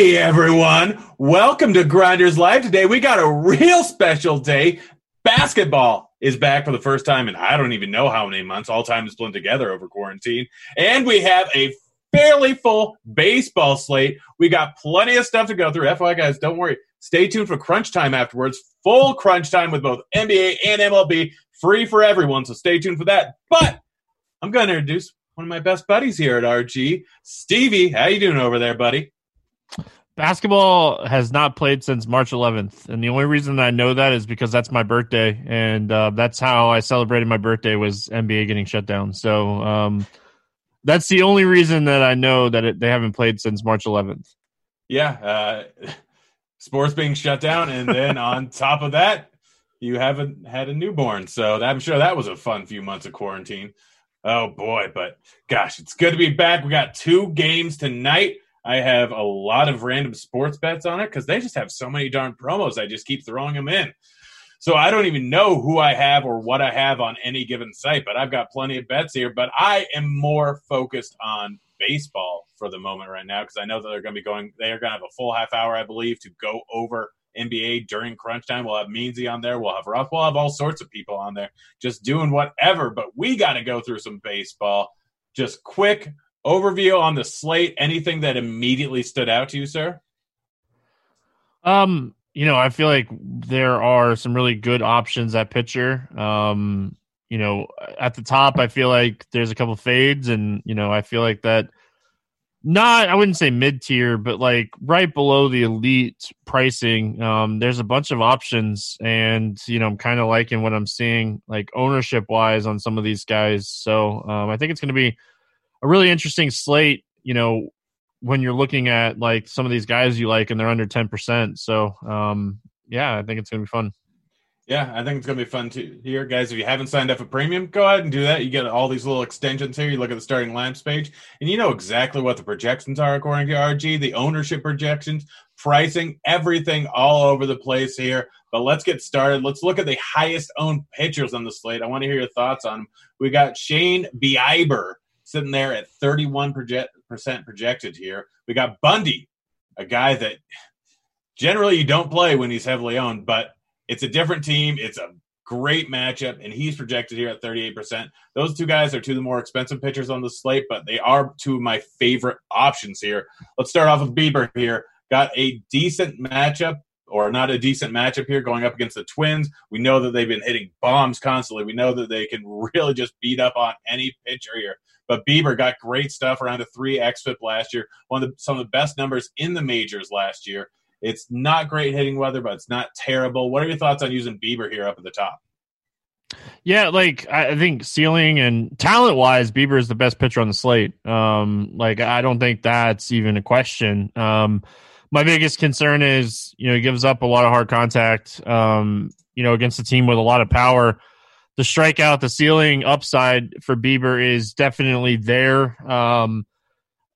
[0.00, 2.62] Hey everyone, welcome to Grinders Live.
[2.62, 4.80] Today we got a real special day.
[5.24, 8.70] Basketball is back for the first time in I don't even know how many months.
[8.70, 10.46] All time is blend together over quarantine.
[10.78, 11.74] And we have a
[12.12, 14.16] fairly full baseball slate.
[14.38, 15.88] We got plenty of stuff to go through.
[15.88, 16.78] FYI, guys, don't worry.
[17.00, 18.58] Stay tuned for crunch time afterwards.
[18.82, 22.46] Full crunch time with both NBA and MLB, free for everyone.
[22.46, 23.34] So stay tuned for that.
[23.50, 23.82] But
[24.40, 27.90] I'm going to introduce one of my best buddies here at RG, Stevie.
[27.90, 29.12] How you doing over there, buddy?
[30.16, 34.26] Basketball has not played since March 11th, and the only reason I know that is
[34.26, 38.66] because that's my birthday, and uh, that's how I celebrated my birthday was NBA getting
[38.66, 39.14] shut down.
[39.14, 40.06] So um,
[40.84, 44.28] that's the only reason that I know that it, they haven't played since March 11th.
[44.88, 45.64] Yeah, uh,
[46.58, 49.30] sports being shut down, and then on top of that,
[49.78, 51.28] you haven't had a newborn.
[51.28, 53.72] So I'm sure that was a fun few months of quarantine.
[54.22, 56.62] Oh boy, but gosh, it's good to be back.
[56.62, 58.36] We got two games tonight.
[58.64, 61.88] I have a lot of random sports bets on it because they just have so
[61.88, 62.78] many darn promos.
[62.78, 63.92] I just keep throwing them in.
[64.58, 67.72] So I don't even know who I have or what I have on any given
[67.72, 69.32] site, but I've got plenty of bets here.
[69.34, 73.80] But I am more focused on baseball for the moment right now because I know
[73.80, 74.52] that they're going to be going.
[74.58, 77.86] They are going to have a full half hour, I believe, to go over NBA
[77.88, 78.66] during crunch time.
[78.66, 79.58] We'll have Meansy on there.
[79.58, 80.08] We'll have Ruff.
[80.12, 81.50] We'll have all sorts of people on there
[81.80, 82.90] just doing whatever.
[82.90, 84.90] But we got to go through some baseball.
[85.34, 86.12] Just quick
[86.44, 87.74] overview on the slate.
[87.78, 90.00] Anything that immediately stood out to you, sir?
[91.64, 96.08] Um, you know, I feel like there are some really good options at pitcher.
[96.16, 96.96] Um,
[97.28, 97.68] you know,
[97.98, 101.22] at the top, I feel like there's a couple fades, and you know, I feel
[101.22, 101.70] like that.
[102.62, 107.22] Not, I wouldn't say mid tier, but like right below the elite pricing.
[107.22, 110.86] Um, there's a bunch of options, and you know, I'm kind of liking what I'm
[110.86, 113.66] seeing, like ownership wise, on some of these guys.
[113.66, 115.16] So um, I think it's going to be
[115.82, 117.04] a really interesting slate.
[117.22, 117.68] You know,
[118.20, 121.58] when you're looking at like some of these guys you like and they're under 10%.
[121.58, 123.92] So, um, yeah, I think it's going to be fun.
[124.66, 125.98] Yeah, I think it's going to be fun too.
[126.04, 128.44] Here, guys, if you haven't signed up for premium, go ahead and do that.
[128.44, 129.90] You get all these little extensions here.
[129.90, 131.10] You look at the starting lamps page,
[131.40, 135.26] and you know exactly what the projections are according to RG, the ownership projections,
[135.58, 138.28] pricing, everything all over the place here.
[138.52, 139.42] But let's get started.
[139.42, 141.82] Let's look at the highest owned pitchers on the slate.
[141.82, 142.86] I want to hear your thoughts on them.
[143.18, 144.94] We got Shane Bieber
[145.30, 146.96] sitting there at 31% project,
[147.44, 148.26] projected here.
[148.48, 149.28] We got Bundy,
[149.76, 150.36] a guy that
[151.36, 153.50] generally you don't play when he's heavily owned, but
[153.88, 154.76] it's a different team.
[154.78, 155.10] It's a
[155.44, 158.08] great matchup, and he's projected here at 38%.
[158.34, 160.98] Those two guys are two of the more expensive pitchers on the slate, but they
[160.98, 163.26] are two of my favorite options here.
[163.58, 164.84] Let's start off with Bieber here.
[165.10, 166.76] Got a decent matchup
[167.10, 169.50] or not a decent matchup here going up against the Twins.
[169.70, 171.64] We know that they've been hitting bombs constantly.
[171.64, 172.42] We know that they can
[172.74, 174.76] really just beat up on any pitcher here.
[175.10, 178.56] But Bieber got great stuff around a three xFIP last year, one of the, some
[178.56, 180.70] of the best numbers in the majors last year.
[181.02, 183.50] It's not great hitting weather, but it's not terrible.
[183.50, 185.40] What are your thoughts on using Bieber here up at the top?
[186.62, 190.54] Yeah, like I think ceiling and talent wise, Bieber is the best pitcher on the
[190.54, 190.92] slate.
[191.04, 194.12] Um, like I don't think that's even a question.
[194.14, 194.62] Um,
[195.10, 198.46] my biggest concern is you know he gives up a lot of hard contact.
[198.46, 201.00] Um, you know against a team with a lot of power.
[201.60, 205.76] The strikeout, the ceiling upside for Bieber is definitely there.
[205.86, 206.46] Um,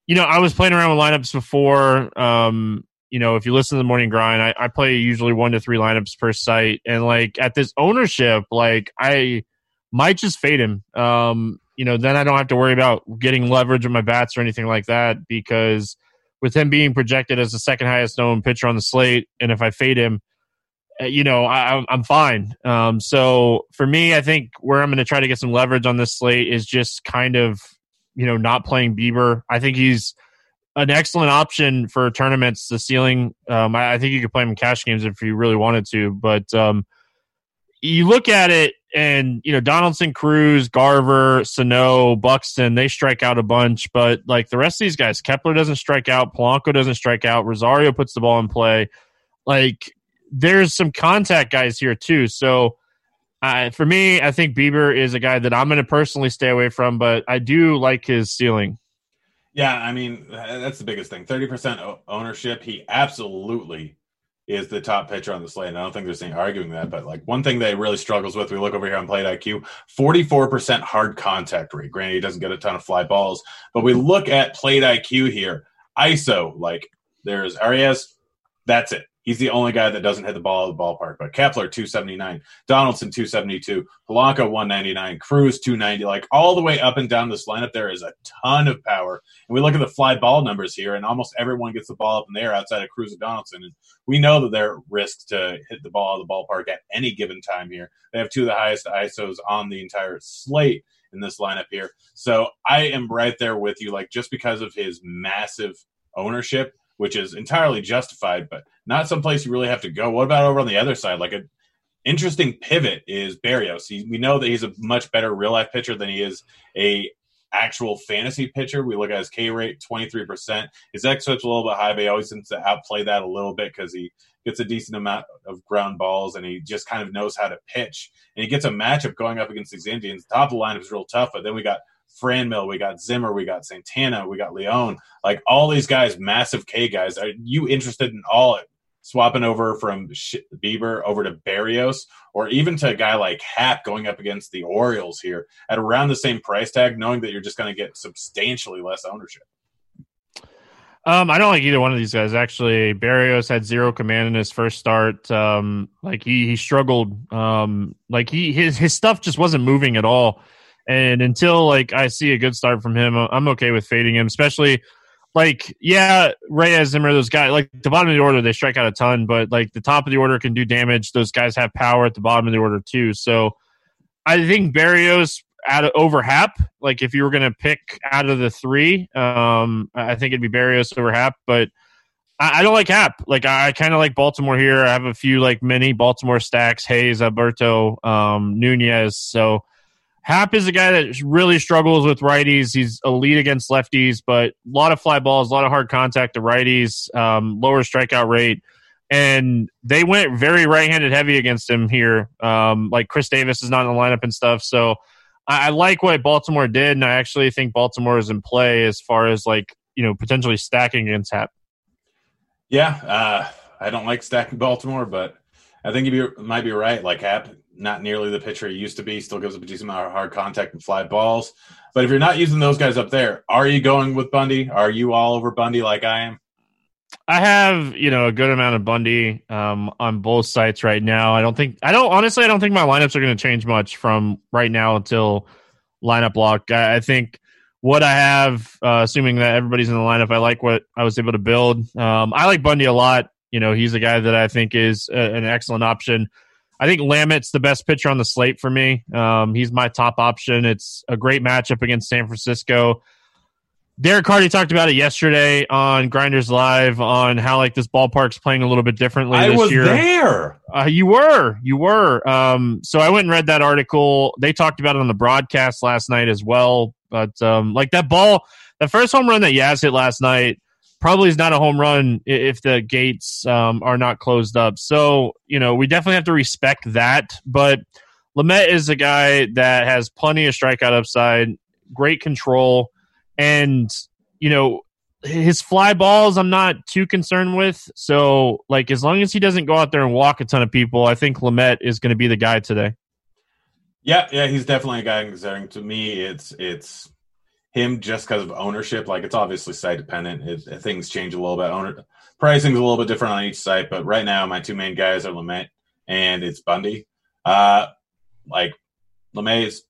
[0.06, 2.20] you know, I was playing around with lineups before.
[2.20, 5.52] Um, you know, if you listen to the morning grind, I, I play usually one
[5.52, 6.82] to three lineups per site.
[6.86, 9.44] And like at this ownership, like I
[9.90, 10.84] might just fade him.
[10.94, 14.36] Um, you know, then I don't have to worry about getting leverage with my bats
[14.36, 15.96] or anything like that because
[16.42, 19.62] with him being projected as the second highest known pitcher on the slate, and if
[19.62, 20.20] I fade him,
[21.00, 22.54] you know, I, am fine.
[22.64, 25.86] Um, so for me, I think where I'm going to try to get some leverage
[25.86, 27.60] on this slate is just kind of,
[28.14, 29.42] you know, not playing Bieber.
[29.50, 30.14] I think he's
[30.76, 32.68] an excellent option for tournaments.
[32.68, 35.34] The ceiling, um, I, I, think you could play him in cash games if you
[35.34, 36.86] really wanted to, but um,
[37.80, 43.38] you look at it and you know Donaldson, Cruz, Garver, Sano, Buxton, they strike out
[43.38, 46.94] a bunch, but like the rest of these guys, Kepler doesn't strike out, Polanco doesn't
[46.94, 48.88] strike out, Rosario puts the ball in play.
[49.46, 49.92] Like
[50.34, 52.76] there's some contact guys here too, so.
[53.42, 56.48] Uh, for me, I think Bieber is a guy that I'm going to personally stay
[56.48, 58.78] away from, but I do like his ceiling.
[59.54, 61.24] Yeah, I mean that's the biggest thing.
[61.26, 62.62] Thirty percent ownership.
[62.62, 63.96] He absolutely
[64.46, 65.68] is the top pitcher on the slate.
[65.68, 66.90] And I don't think there's any arguing that.
[66.90, 69.26] But like one thing that he really struggles with, we look over here on Plate
[69.26, 71.92] IQ, forty-four percent hard contact rate.
[71.92, 73.42] Granted, he doesn't get a ton of fly balls,
[73.72, 75.64] but we look at Plate IQ here.
[75.96, 76.88] ISO, like
[77.22, 78.14] there's Arraez,
[78.66, 79.04] that's it.
[79.24, 81.16] He's the only guy that doesn't hit the ball out of the ballpark.
[81.18, 82.42] But Kepler, 279.
[82.68, 83.84] Donaldson, 272.
[84.08, 85.18] Polanco, 199.
[85.18, 86.04] Cruz, 290.
[86.04, 88.12] Like all the way up and down this lineup, there is a
[88.42, 89.22] ton of power.
[89.48, 92.18] And we look at the fly ball numbers here, and almost everyone gets the ball
[92.18, 93.64] up in the air outside of Cruz and Donaldson.
[93.64, 93.72] And
[94.06, 97.12] we know that they're risks to hit the ball out of the ballpark at any
[97.12, 97.90] given time here.
[98.12, 100.84] They have two of the highest ISOs on the entire slate
[101.14, 101.90] in this lineup here.
[102.12, 103.90] So I am right there with you.
[103.90, 105.76] Like just because of his massive
[106.14, 110.10] ownership, which is entirely justified, but not someplace you really have to go.
[110.10, 111.18] What about over on the other side?
[111.18, 111.48] Like an
[112.04, 113.86] interesting pivot is Berrios.
[113.88, 116.42] He, we know that he's a much better real life pitcher than he is
[116.76, 117.10] a
[117.52, 118.84] actual fantasy pitcher.
[118.84, 120.68] We look at his K rate, 23%.
[120.92, 123.26] His X switch a little bit high, but he always seems to outplay that a
[123.26, 124.10] little bit because he
[124.44, 127.58] gets a decent amount of ground balls and he just kind of knows how to
[127.66, 128.10] pitch.
[128.36, 130.26] And he gets a matchup going up against these Indians.
[130.26, 131.78] The top of the line is real tough, but then we got
[132.20, 134.98] Franmil, we got Zimmer, we got Santana, we got Leone.
[135.22, 137.18] Like all these guys, massive K guys.
[137.18, 138.58] Are you interested in all
[139.04, 140.08] swapping over from
[140.64, 144.62] Bieber over to Berrios, or even to a guy like Happ going up against the
[144.62, 147.98] Orioles here at around the same price tag, knowing that you're just going to get
[147.98, 149.42] substantially less ownership?
[151.06, 152.32] Um, I don't like either one of these guys.
[152.32, 155.30] Actually, Berrios had zero command in his first start.
[155.30, 157.30] Um, like he he struggled.
[157.30, 160.40] Um, like he his his stuff just wasn't moving at all.
[160.88, 164.26] And until like I see a good start from him, I'm okay with fading him.
[164.26, 164.82] Especially
[165.34, 167.50] like yeah, Reyes, Zimmer, those guys.
[167.50, 170.06] Like the bottom of the order, they strike out a ton, but like the top
[170.06, 171.12] of the order can do damage.
[171.12, 173.12] Those guys have power at the bottom of the order too.
[173.14, 173.52] So
[174.26, 176.52] I think Berrios out of over Happ.
[176.80, 180.40] Like if you were going to pick out of the three, um, I think it'd
[180.40, 181.70] be Berrios over Happ, But
[182.38, 183.24] I, I don't like Happ.
[183.26, 184.84] Like I, I kind of like Baltimore here.
[184.84, 189.16] I have a few like mini Baltimore stacks: Hays, Alberto, um, Nunez.
[189.16, 189.64] So
[190.24, 192.74] Happ is a guy that really struggles with righties.
[192.74, 196.32] He's elite against lefties, but a lot of fly balls, a lot of hard contact
[196.34, 198.62] to righties, um, lower strikeout rate.
[199.10, 202.30] And they went very right handed heavy against him here.
[202.40, 204.62] Um, like Chris Davis is not in the lineup and stuff.
[204.62, 204.94] So
[205.46, 206.92] I, I like what Baltimore did.
[206.92, 210.56] And I actually think Baltimore is in play as far as like, you know, potentially
[210.56, 211.50] stacking against Happ.
[212.70, 212.98] Yeah.
[213.06, 215.36] Uh, I don't like stacking Baltimore, but
[215.84, 217.04] I think you might be right.
[217.04, 219.20] Like Happ not nearly the pitcher he used to be.
[219.20, 221.52] Still gives up a decent amount of hard contact and fly balls.
[221.94, 224.68] But if you're not using those guys up there, are you going with Bundy?
[224.68, 226.40] Are you all over Bundy like I am?
[227.28, 231.34] I have, you know, a good amount of Bundy um, on both sites right now.
[231.34, 233.64] I don't think, I don't, honestly, I don't think my lineups are going to change
[233.64, 235.46] much from right now until
[236.02, 236.70] lineup lock.
[236.70, 237.38] I, I think
[237.80, 241.18] what I have, uh, assuming that everybody's in the lineup, I like what I was
[241.18, 241.78] able to build.
[241.96, 243.30] Um, I like Bundy a lot.
[243.52, 246.28] You know, he's a guy that I think is a, an excellent option
[246.80, 249.04] I think Lamet's the best pitcher on the slate for me.
[249.12, 250.64] Um, he's my top option.
[250.64, 253.02] It's a great matchup against San Francisco.
[254.00, 258.62] Derek Carty talked about it yesterday on Grinders Live on how like this ballpark's playing
[258.62, 259.84] a little bit differently I this was year.
[259.84, 260.60] there.
[260.74, 262.28] Uh, you were, you were.
[262.28, 264.34] Um, so I went and read that article.
[264.40, 266.92] They talked about it on the broadcast last night as well.
[267.08, 268.44] But um, like that ball,
[268.80, 270.60] the first home run that Yaz hit last night
[271.04, 274.78] probably is not a home run if the gates um, are not closed up.
[274.78, 277.34] So you know we definitely have to respect that.
[277.44, 277.80] But
[278.34, 281.58] Lamet is a guy that has plenty of strikeout upside,
[281.92, 282.90] great control,
[283.36, 283.90] and
[284.38, 284.80] you know
[285.22, 287.86] his fly balls I'm not too concerned with.
[287.94, 290.72] So like as long as he doesn't go out there and walk a ton of
[290.72, 292.94] people, I think Lamet is going to be the guy today.
[294.02, 295.68] Yeah, yeah, he's definitely a guy considering.
[295.68, 297.10] To me, it's it's
[297.74, 299.08] him just because of ownership.
[299.08, 300.62] Like it's obviously site dependent.
[300.80, 301.70] Things change a little bit.
[301.70, 302.04] Owner
[302.38, 305.26] pricing's a little bit different on each site, but right now my two main guys
[305.26, 305.68] are Lamet
[306.06, 307.06] and it's Bundy.
[307.44, 307.88] Uh,
[308.46, 308.72] like
[309.36, 309.82] Lamet is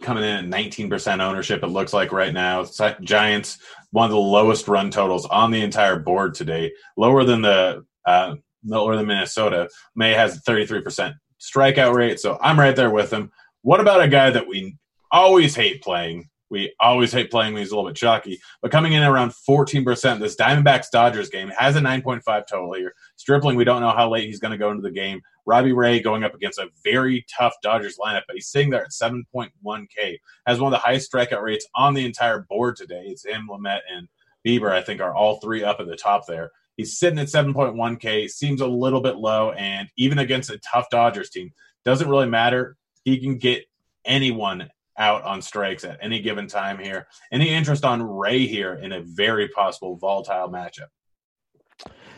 [0.00, 1.62] coming in at 19% ownership.
[1.62, 2.64] It looks like right now.
[3.02, 3.58] Giants
[3.90, 8.34] one of the lowest run totals on the entire board today, lower than the uh,
[8.64, 9.68] lower than Minnesota.
[9.94, 13.30] May has a 33% strikeout rate, so I'm right there with him.
[13.62, 14.76] What about a guy that we
[15.10, 16.28] always hate playing?
[16.48, 20.20] We always hate playing when he's a little bit chalky, but coming in around 14%.
[20.20, 22.94] This Diamondbacks Dodgers game has a 9.5 total here.
[23.16, 25.20] Stripling, we don't know how late he's going to go into the game.
[25.44, 28.90] Robbie Ray going up against a very tough Dodgers lineup, but he's sitting there at
[28.90, 30.18] 7.1K.
[30.46, 33.04] Has one of the highest strikeout rates on the entire board today.
[33.06, 34.08] It's him, Lamet, and
[34.46, 36.50] Bieber, I think, are all three up at the top there.
[36.76, 41.30] He's sitting at 7.1K, seems a little bit low, and even against a tough Dodgers
[41.30, 41.52] team,
[41.84, 42.76] doesn't really matter.
[43.04, 43.64] He can get
[44.04, 47.06] anyone out on strikes at any given time here.
[47.30, 50.88] Any interest on Ray here in a very possible volatile matchup?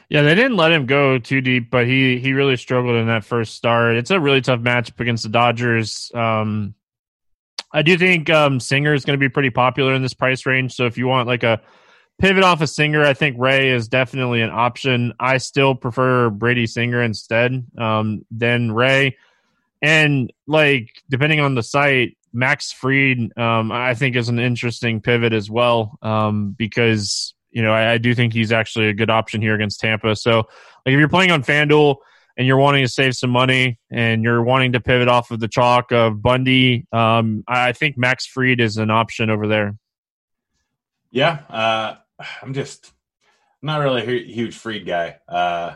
[0.09, 3.25] Yeah, they didn't let him go too deep, but he he really struggled in that
[3.25, 3.97] first start.
[3.97, 6.11] It's a really tough matchup against the Dodgers.
[6.15, 6.75] Um,
[7.73, 10.75] I do think um, Singer is going to be pretty popular in this price range.
[10.75, 11.61] So if you want like a
[12.19, 15.13] pivot off a Singer, I think Ray is definitely an option.
[15.21, 19.19] I still prefer Brady Singer instead um, than Ray.
[19.83, 25.33] And like depending on the site, Max Fried, um, I think is an interesting pivot
[25.33, 29.43] as well um, because you know I, I do think he's actually a good option
[29.43, 30.15] here against Tampa.
[30.15, 30.47] So like
[30.95, 31.97] if you're playing on FanDuel
[32.37, 35.49] and you're wanting to save some money and you're wanting to pivot off of the
[35.49, 39.77] chalk of Bundy, um, I think Max Fried is an option over there.
[41.11, 41.97] Yeah, uh,
[42.41, 42.93] I'm just
[43.61, 45.17] I'm not really a huge Fried guy.
[45.27, 45.75] Uh,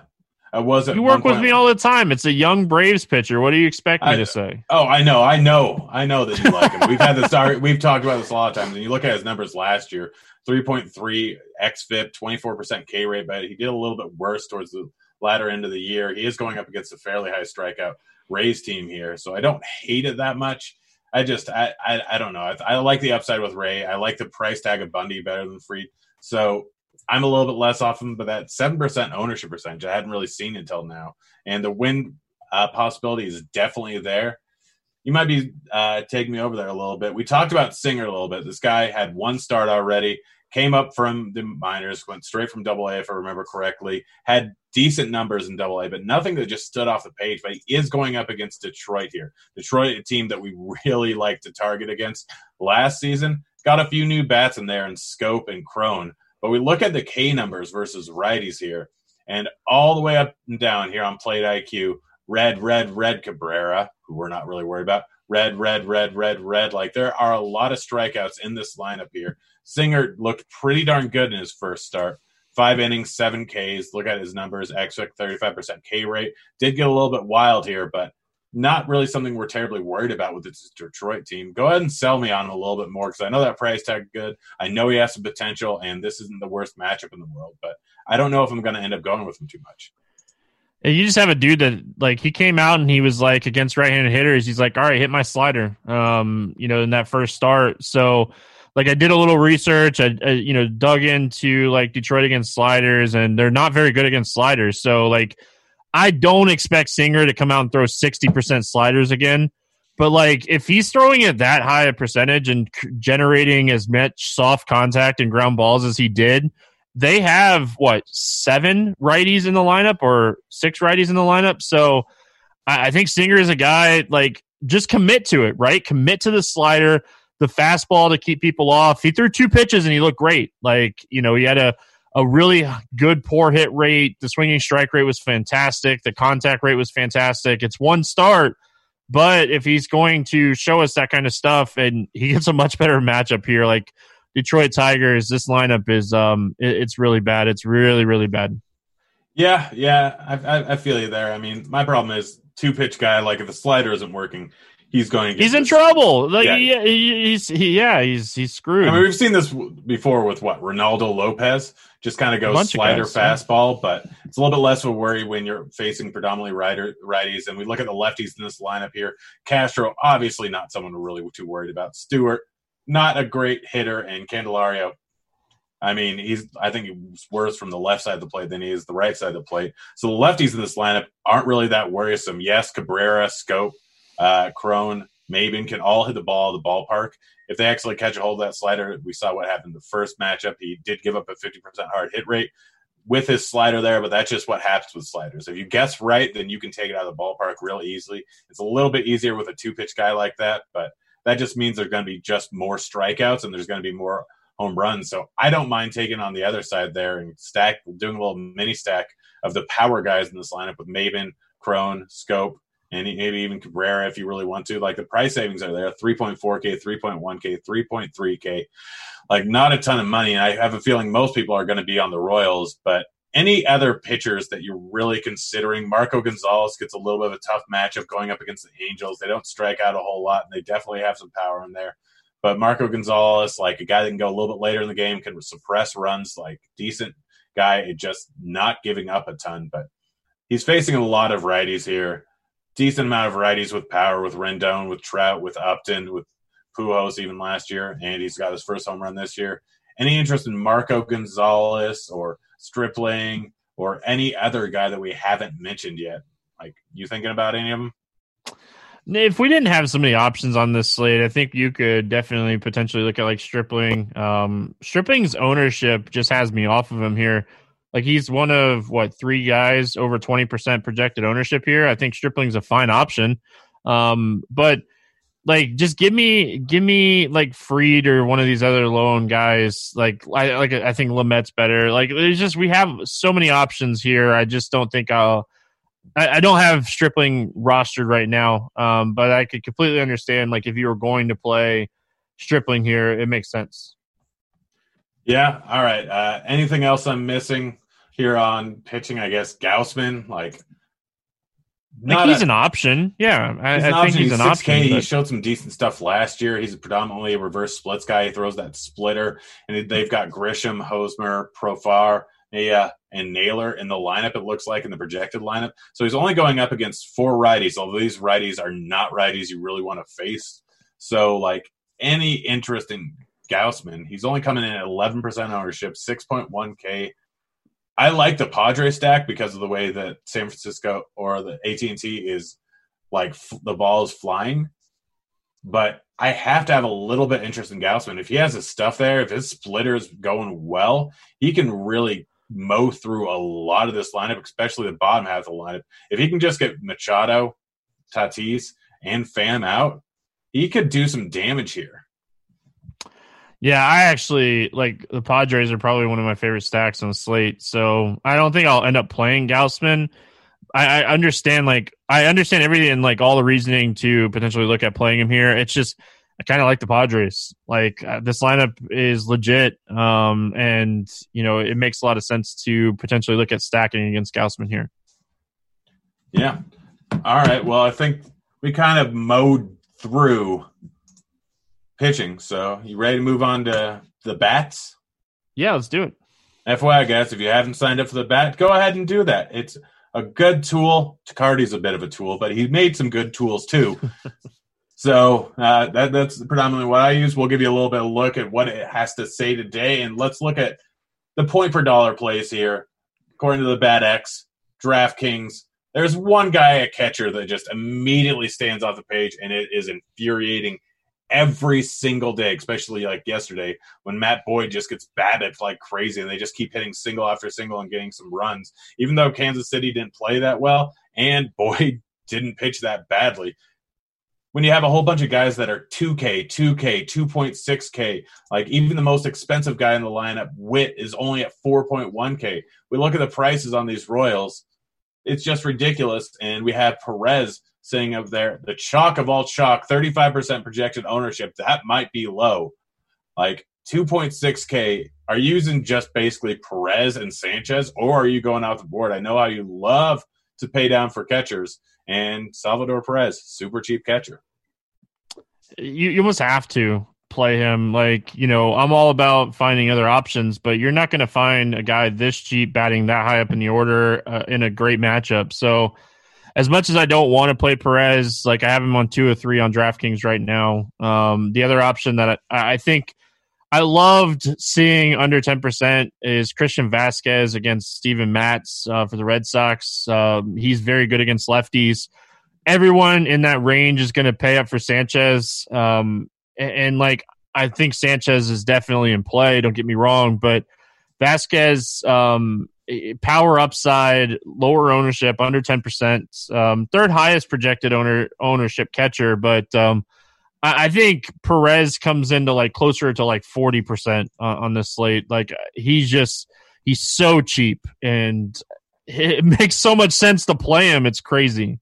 [0.53, 2.13] I was at You work with me all the time.
[2.13, 3.41] It's a young Braves pitcher.
[3.41, 4.63] What do you expect me I- to say?
[4.69, 6.89] Oh, I know, I know, I know that you like him.
[6.89, 7.61] We've had this.
[7.61, 8.75] We've talked about this a lot of times.
[8.75, 10.13] And you look at his numbers last year:
[10.45, 14.15] three point three xFIP, twenty four percent K rate, but he did a little bit
[14.17, 14.91] worse towards the
[15.21, 16.15] latter end of the year.
[16.15, 17.95] He is going up against a fairly high strikeout
[18.29, 20.77] Rays team here, so I don't hate it that much.
[21.15, 22.41] I just, I, I, I don't know.
[22.41, 23.85] I, I like the upside with Ray.
[23.85, 25.89] I like the price tag of Bundy better than Fried.
[26.21, 26.69] So
[27.09, 30.11] I'm a little bit less off him, but that seven percent ownership percentage I hadn't
[30.11, 31.15] really seen until now,
[31.47, 32.17] and the win
[32.53, 34.39] uh, possibility is definitely there.
[35.05, 37.15] You might be uh, taking me over there a little bit.
[37.15, 38.45] We talked about Singer a little bit.
[38.45, 40.21] This guy had one start already,
[40.53, 44.05] came up from the minors, went straight from Double A if I remember correctly.
[44.25, 47.41] Had decent numbers in Double A, but nothing that just stood off the page.
[47.43, 49.33] But he is going up against Detroit here.
[49.57, 50.55] Detroit, a team that we
[50.87, 52.31] really like to target against
[52.61, 53.43] last season.
[53.65, 56.13] Got a few new bats in there in Schoop and Cron.
[56.43, 58.91] But we look at the K numbers versus righties here,
[59.29, 61.95] and all the way up and down here on plate IQ,
[62.27, 65.05] red, red, red Cabrera, who we're not really worried about.
[65.29, 66.73] Red, red, red, red, red.
[66.75, 69.39] Like there are a lot of strikeouts in this lineup here.
[69.65, 72.19] Singer looked pretty darn good in his first start.
[72.55, 73.95] Five innings, seven Ks.
[73.95, 74.73] Look at his numbers.
[74.73, 76.35] Xwick, 35% K rate.
[76.59, 78.13] Did get a little bit wild here, but
[78.53, 81.53] not really something we're terribly worried about with this Detroit team.
[81.53, 83.57] Go ahead and sell me on him a little bit more because I know that
[83.57, 84.37] price tag good.
[84.61, 87.57] I know he has some potential, and this isn't the worst matchup in the world,
[87.63, 89.93] but I don't know if I'm going to end up going with him too much.
[90.85, 93.77] You just have a dude that like he came out and he was like against
[93.77, 94.45] right-handed hitters.
[94.45, 95.77] He's like, all right, hit my slider.
[95.87, 97.85] Um, you know, in that first start.
[97.85, 98.33] So,
[98.75, 100.01] like, I did a little research.
[100.01, 104.07] I, I you know dug into like Detroit against sliders, and they're not very good
[104.07, 104.83] against sliders.
[104.83, 105.39] So, like,
[105.95, 109.51] I don't expect Singer to come out and throw sixty percent sliders again.
[109.99, 114.35] But like, if he's throwing at that high a percentage and c- generating as much
[114.35, 116.51] soft contact and ground balls as he did,
[116.95, 121.61] they have what seven righties in the lineup or six righties in the lineup.
[121.61, 122.05] So
[122.67, 125.85] I, I think Singer is a guy like just commit to it, right?
[125.85, 127.03] Commit to the slider,
[127.39, 129.03] the fastball to keep people off.
[129.03, 130.53] He threw two pitches and he looked great.
[130.63, 131.75] Like you know, he had a
[132.15, 134.17] a really good poor hit rate.
[134.21, 136.03] The swinging strike rate was fantastic.
[136.03, 137.63] The contact rate was fantastic.
[137.63, 138.57] It's one start,
[139.09, 142.53] but if he's going to show us that kind of stuff, and he gets a
[142.53, 143.93] much better matchup here, like
[144.35, 147.49] Detroit Tigers, this lineup is um, it, it's really bad.
[147.49, 148.61] It's really really bad.
[149.35, 151.33] Yeah, yeah, I, I, I feel you there.
[151.33, 153.21] I mean, my problem is two pitch guy.
[153.21, 154.53] Like if the slider isn't working,
[154.91, 155.39] he's going.
[155.39, 156.29] he's in trouble.
[156.29, 156.83] Like yeah.
[156.85, 158.89] He, he's he, yeah he's he's screwed.
[158.89, 159.53] I mean, we've seen this
[159.87, 163.81] before with what Reynaldo Lopez just kind of goes slider guys, fastball, yeah.
[163.83, 167.47] but it's a little bit less of a worry when you're facing predominantly righter, righties.
[167.47, 169.15] And we look at the lefties in this lineup here.
[169.47, 171.95] Castro, obviously not someone we're really too worried about.
[171.95, 172.41] Stewart,
[172.87, 174.93] not a great hitter, and Candelario.
[175.81, 176.47] I mean, he's.
[176.61, 178.93] I think he's worse from the left side of the plate than he is the
[178.93, 179.73] right side of the plate.
[179.97, 182.41] So the lefties in this lineup aren't really that worrisome.
[182.41, 183.73] Yes, Cabrera, Schoop,
[184.19, 187.11] uh, Cron, Maybin can all hit the ball at the ballpark.
[187.53, 190.19] If they actually catch a hold of that slider, we saw what happened the first
[190.19, 190.55] matchup.
[190.59, 191.61] He did give up a 50%
[191.93, 192.51] hard hit rate
[193.07, 195.49] with his slider there, but that's just what happens with sliders.
[195.49, 198.25] If you guess right, then you can take it out of the ballpark real easily.
[198.49, 200.93] It's a little bit easier with a two pitch guy like that, but
[201.27, 203.95] that just means there's going to be just more strikeouts and there's going to be
[203.95, 204.25] more
[204.59, 205.11] home runs.
[205.11, 208.39] So I don't mind taking on the other side there and stack, doing a little
[208.39, 209.07] mini stack
[209.45, 212.55] of the power guys in this lineup with Maybin, Cron, Schoop,
[212.93, 214.79] and maybe even Cabrera if you really want to.
[214.79, 218.65] Like the price savings are there 3.4K, 3.1K, 3.3K.
[219.31, 220.35] Like not a ton of money.
[220.35, 223.07] And I have a feeling most people are going to be on the Royals, but
[223.35, 227.39] any other pitchers that you're really considering, Marco Gonzalez gets a little bit of a
[227.39, 229.19] tough matchup going up against the Angels.
[229.19, 231.97] They don't strike out a whole lot, and they definitely have some power in there.
[232.43, 234.95] But Marco Gonzalez, like a guy that can go a little bit later in the
[234.95, 237.15] game, can suppress runs, like decent
[237.57, 239.71] guy, just not giving up a ton.
[239.73, 239.87] But
[240.51, 242.27] he's facing a lot of righties here
[242.75, 246.25] decent amount of varieties with power with Rendon, with Trout, with Upton, with
[246.77, 249.63] Pujols even last year, and he's got his first home run this year.
[249.99, 255.99] Any interest in Marco Gonzalez or Stripling or any other guy that we haven't mentioned
[255.99, 256.23] yet?
[256.61, 257.93] Like, you thinking about any of them?
[259.05, 262.59] If we didn't have so many options on this slate, I think you could definitely
[262.59, 264.17] potentially look at like Stripling.
[264.17, 267.47] Um, Stripling's ownership just has me off of him here.
[267.93, 271.87] Like he's one of what three guys over twenty percent projected ownership here.
[271.87, 273.41] I think Stripling's a fine option,
[273.85, 274.81] um, but
[275.45, 279.93] like just give me give me like Fried or one of these other loan guys.
[279.95, 281.91] Like I like I think Lamet's better.
[281.91, 284.33] Like there's just we have so many options here.
[284.33, 285.49] I just don't think I'll.
[286.17, 290.67] I, I don't have Stripling rostered right now, um, but I could completely understand like
[290.67, 291.91] if you were going to play
[292.39, 293.97] Stripling here, it makes sense.
[295.25, 295.61] Yeah.
[295.69, 296.09] All right.
[296.09, 297.79] Uh, anything else I'm missing?
[298.13, 300.61] Here on pitching, I guess Gausman, like
[302.01, 303.15] like he's a, an option.
[303.19, 304.83] Yeah, I, I think he's, he's an 6K, option.
[304.83, 306.59] He showed some decent stuff last year.
[306.59, 308.27] He's predominantly a reverse splits guy.
[308.27, 313.95] He throws that splitter, and they've got Grisham, Hosmer, Profar, yeah, and Naylor in the
[313.95, 314.35] lineup.
[314.35, 315.73] It looks like in the projected lineup.
[315.93, 317.77] So he's only going up against four righties.
[317.77, 320.63] Although these righties are not righties you really want to face.
[320.99, 321.71] So like
[322.01, 323.15] any interest in
[323.51, 327.11] Gausman, he's only coming in at 11% ownership, 6.1K
[327.97, 331.83] I like the Padre stack because of the way that San Francisco or the AT
[331.83, 332.57] and T is
[333.11, 334.71] like f- the ball is flying.
[335.63, 338.19] But I have to have a little bit interest in Gausman.
[338.19, 342.27] If he has his stuff there, if his splitter is going well, he can really
[342.51, 345.83] mow through a lot of this lineup, especially the bottom half of the lineup.
[346.11, 347.57] If he can just get Machado,
[348.15, 350.03] Tatis, and Pham out,
[350.53, 352.02] he could do some damage here.
[353.63, 357.15] Yeah, I actually like the Padres are probably one of my favorite stacks on the
[357.15, 357.63] slate.
[357.63, 360.09] So I don't think I'll end up playing Gausman.
[360.75, 364.83] I, I understand like I understand everything and like all the reasoning to potentially look
[364.83, 365.57] at playing him here.
[365.57, 365.97] It's just
[366.41, 367.55] I kind of like the Padres.
[367.69, 372.25] Like uh, this lineup is legit, um, and you know it makes a lot of
[372.25, 374.91] sense to potentially look at stacking against Gausman here.
[376.33, 376.59] Yeah.
[377.25, 377.65] All right.
[377.65, 378.23] Well, I think
[378.61, 380.65] we kind of mowed through
[382.03, 382.41] pitching.
[382.41, 384.97] So you ready to move on to the bats?
[385.55, 386.15] Yeah, let's do it.
[386.67, 389.51] FYI, guys, if you haven't signed up for the bat, go ahead and do that.
[389.53, 389.79] It's
[390.13, 391.21] a good tool.
[391.29, 394.01] Tacardi's a bit of a tool, but he made some good tools too.
[394.97, 397.37] so uh, that, that's predominantly what I use.
[397.37, 400.03] We'll give you a little bit of look at what it has to say today,
[400.03, 400.81] and let's look at
[401.37, 402.89] the point per dollar plays here.
[403.35, 404.47] According to the Bat X,
[404.85, 405.63] DraftKings,
[405.95, 409.89] there's one guy a catcher that just immediately stands off the page, and it is
[409.89, 410.81] infuriating
[411.33, 416.31] every single day, especially like yesterday when Matt Boyd just gets batted like crazy and
[416.31, 418.73] they just keep hitting single after single and getting some runs.
[418.99, 423.57] Even though Kansas City didn't play that well and Boyd didn't pitch that badly.
[424.53, 428.97] when you have a whole bunch of guys that are 2K, 2K, 2.6K, like even
[428.97, 432.63] the most expensive guy in the lineup, Whit, is only at 4.1K.
[432.91, 434.65] We look at the prices on these Royals,
[435.25, 436.31] it's just ridiculous.
[436.41, 441.55] And we have Perez saying of there, the chalk of all chalk, 35% projected ownership.
[441.59, 442.73] That might be low.
[443.37, 448.79] Like 2.6K, are you using just basically Perez and Sanchez, or are you going out
[448.79, 449.13] the board?
[449.13, 450.23] I know how you love
[450.59, 454.43] to pay down for catchers and Salvador Perez, super cheap catcher.
[455.79, 457.93] You, you almost have to play him.
[457.93, 461.75] Like, you know, I'm all about finding other options, but you're not going to find
[461.75, 465.01] a guy this cheap batting that high up in the order uh, in a great
[465.01, 465.53] matchup.
[465.53, 465.97] So,
[466.55, 469.29] as much as I don't want to play Perez, like I have him on two
[469.29, 470.91] or three on DraftKings right now.
[471.01, 473.15] Um, the other option that I, I think
[473.73, 479.47] I loved seeing under 10% is Christian Vazquez against Steven Matz uh, for the Red
[479.47, 480.07] Sox.
[480.07, 482.09] Uh, he's very good against lefties.
[482.67, 485.67] Everyone in that range is going to pay up for Sanchez.
[485.73, 489.63] Um, and, and, like, I think Sanchez is definitely in play.
[489.63, 490.65] Don't get me wrong, but
[491.19, 492.69] Vazquez, um,
[493.21, 500.05] power upside, lower ownership, under 10%, um, third highest projected owner ownership catcher, but um,
[500.63, 505.29] I, think Perez comes into like closer to like forty percent on this slate.
[505.29, 506.49] Like he's just
[506.85, 508.57] he's so cheap, and
[509.07, 511.05] it makes so much sense to play him.
[511.07, 511.81] It's crazy.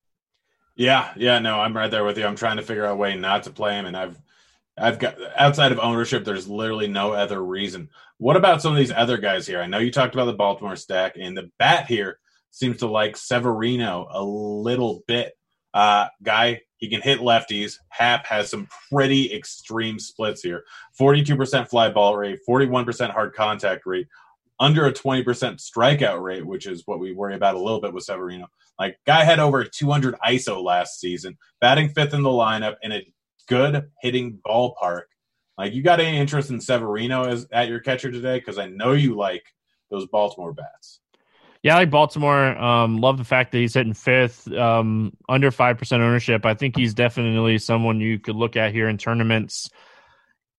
[0.76, 2.24] Yeah, yeah, no, I'm right there with you.
[2.24, 4.18] I'm trying to figure out a way not to play him, and I've
[4.80, 7.90] I've got outside of ownership, there's literally no other reason.
[8.18, 9.60] What about some of these other guys here?
[9.60, 12.18] I know you talked about the Baltimore stack, and the bat here
[12.50, 15.34] seems to like Severino a little bit.
[15.72, 17.74] Uh, guy he can hit lefties.
[17.90, 20.64] Happ has some pretty extreme splits here
[20.98, 24.08] 42% fly ball rate, 41% hard contact rate,
[24.58, 28.04] under a 20% strikeout rate, which is what we worry about a little bit with
[28.04, 28.46] Severino.
[28.78, 33.06] Like, guy had over 200 ISO last season, batting fifth in the lineup and a
[33.50, 35.02] good hitting ballpark.
[35.58, 38.38] Like, you got any interest in Severino as at your catcher today?
[38.38, 39.44] Because I know you like
[39.90, 41.00] those Baltimore bats.
[41.62, 42.56] Yeah, I like Baltimore.
[42.56, 46.46] Um, love the fact that he's hitting fifth, um, under five percent ownership.
[46.46, 49.68] I think he's definitely someone you could look at here in tournaments.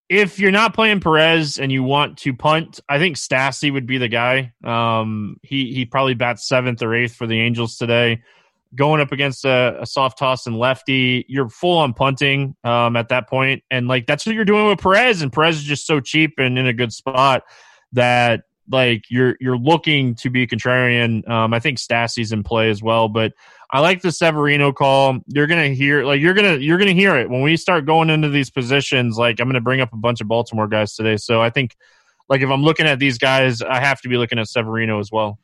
[0.10, 3.98] If you're not playing Perez and you want to punt, I think Stassi would be
[3.98, 4.54] the guy.
[4.64, 8.22] Um, he he probably bats seventh or eighth for the Angels today.
[8.74, 13.10] Going up against a, a soft toss and lefty, you're full on punting um, at
[13.10, 15.22] that point, and like that's what you're doing with Perez.
[15.22, 17.44] And Perez is just so cheap and in a good spot
[17.92, 21.28] that like you're you're looking to be contrarian.
[21.30, 23.34] Um, I think Stassi's in play as well, but
[23.70, 25.20] I like the Severino call.
[25.28, 28.30] You're gonna hear like you're gonna you're gonna hear it when we start going into
[28.30, 29.18] these positions.
[29.18, 31.76] Like I'm gonna bring up a bunch of Baltimore guys today, so I think
[32.30, 35.12] like if I'm looking at these guys, I have to be looking at Severino as
[35.12, 35.40] well.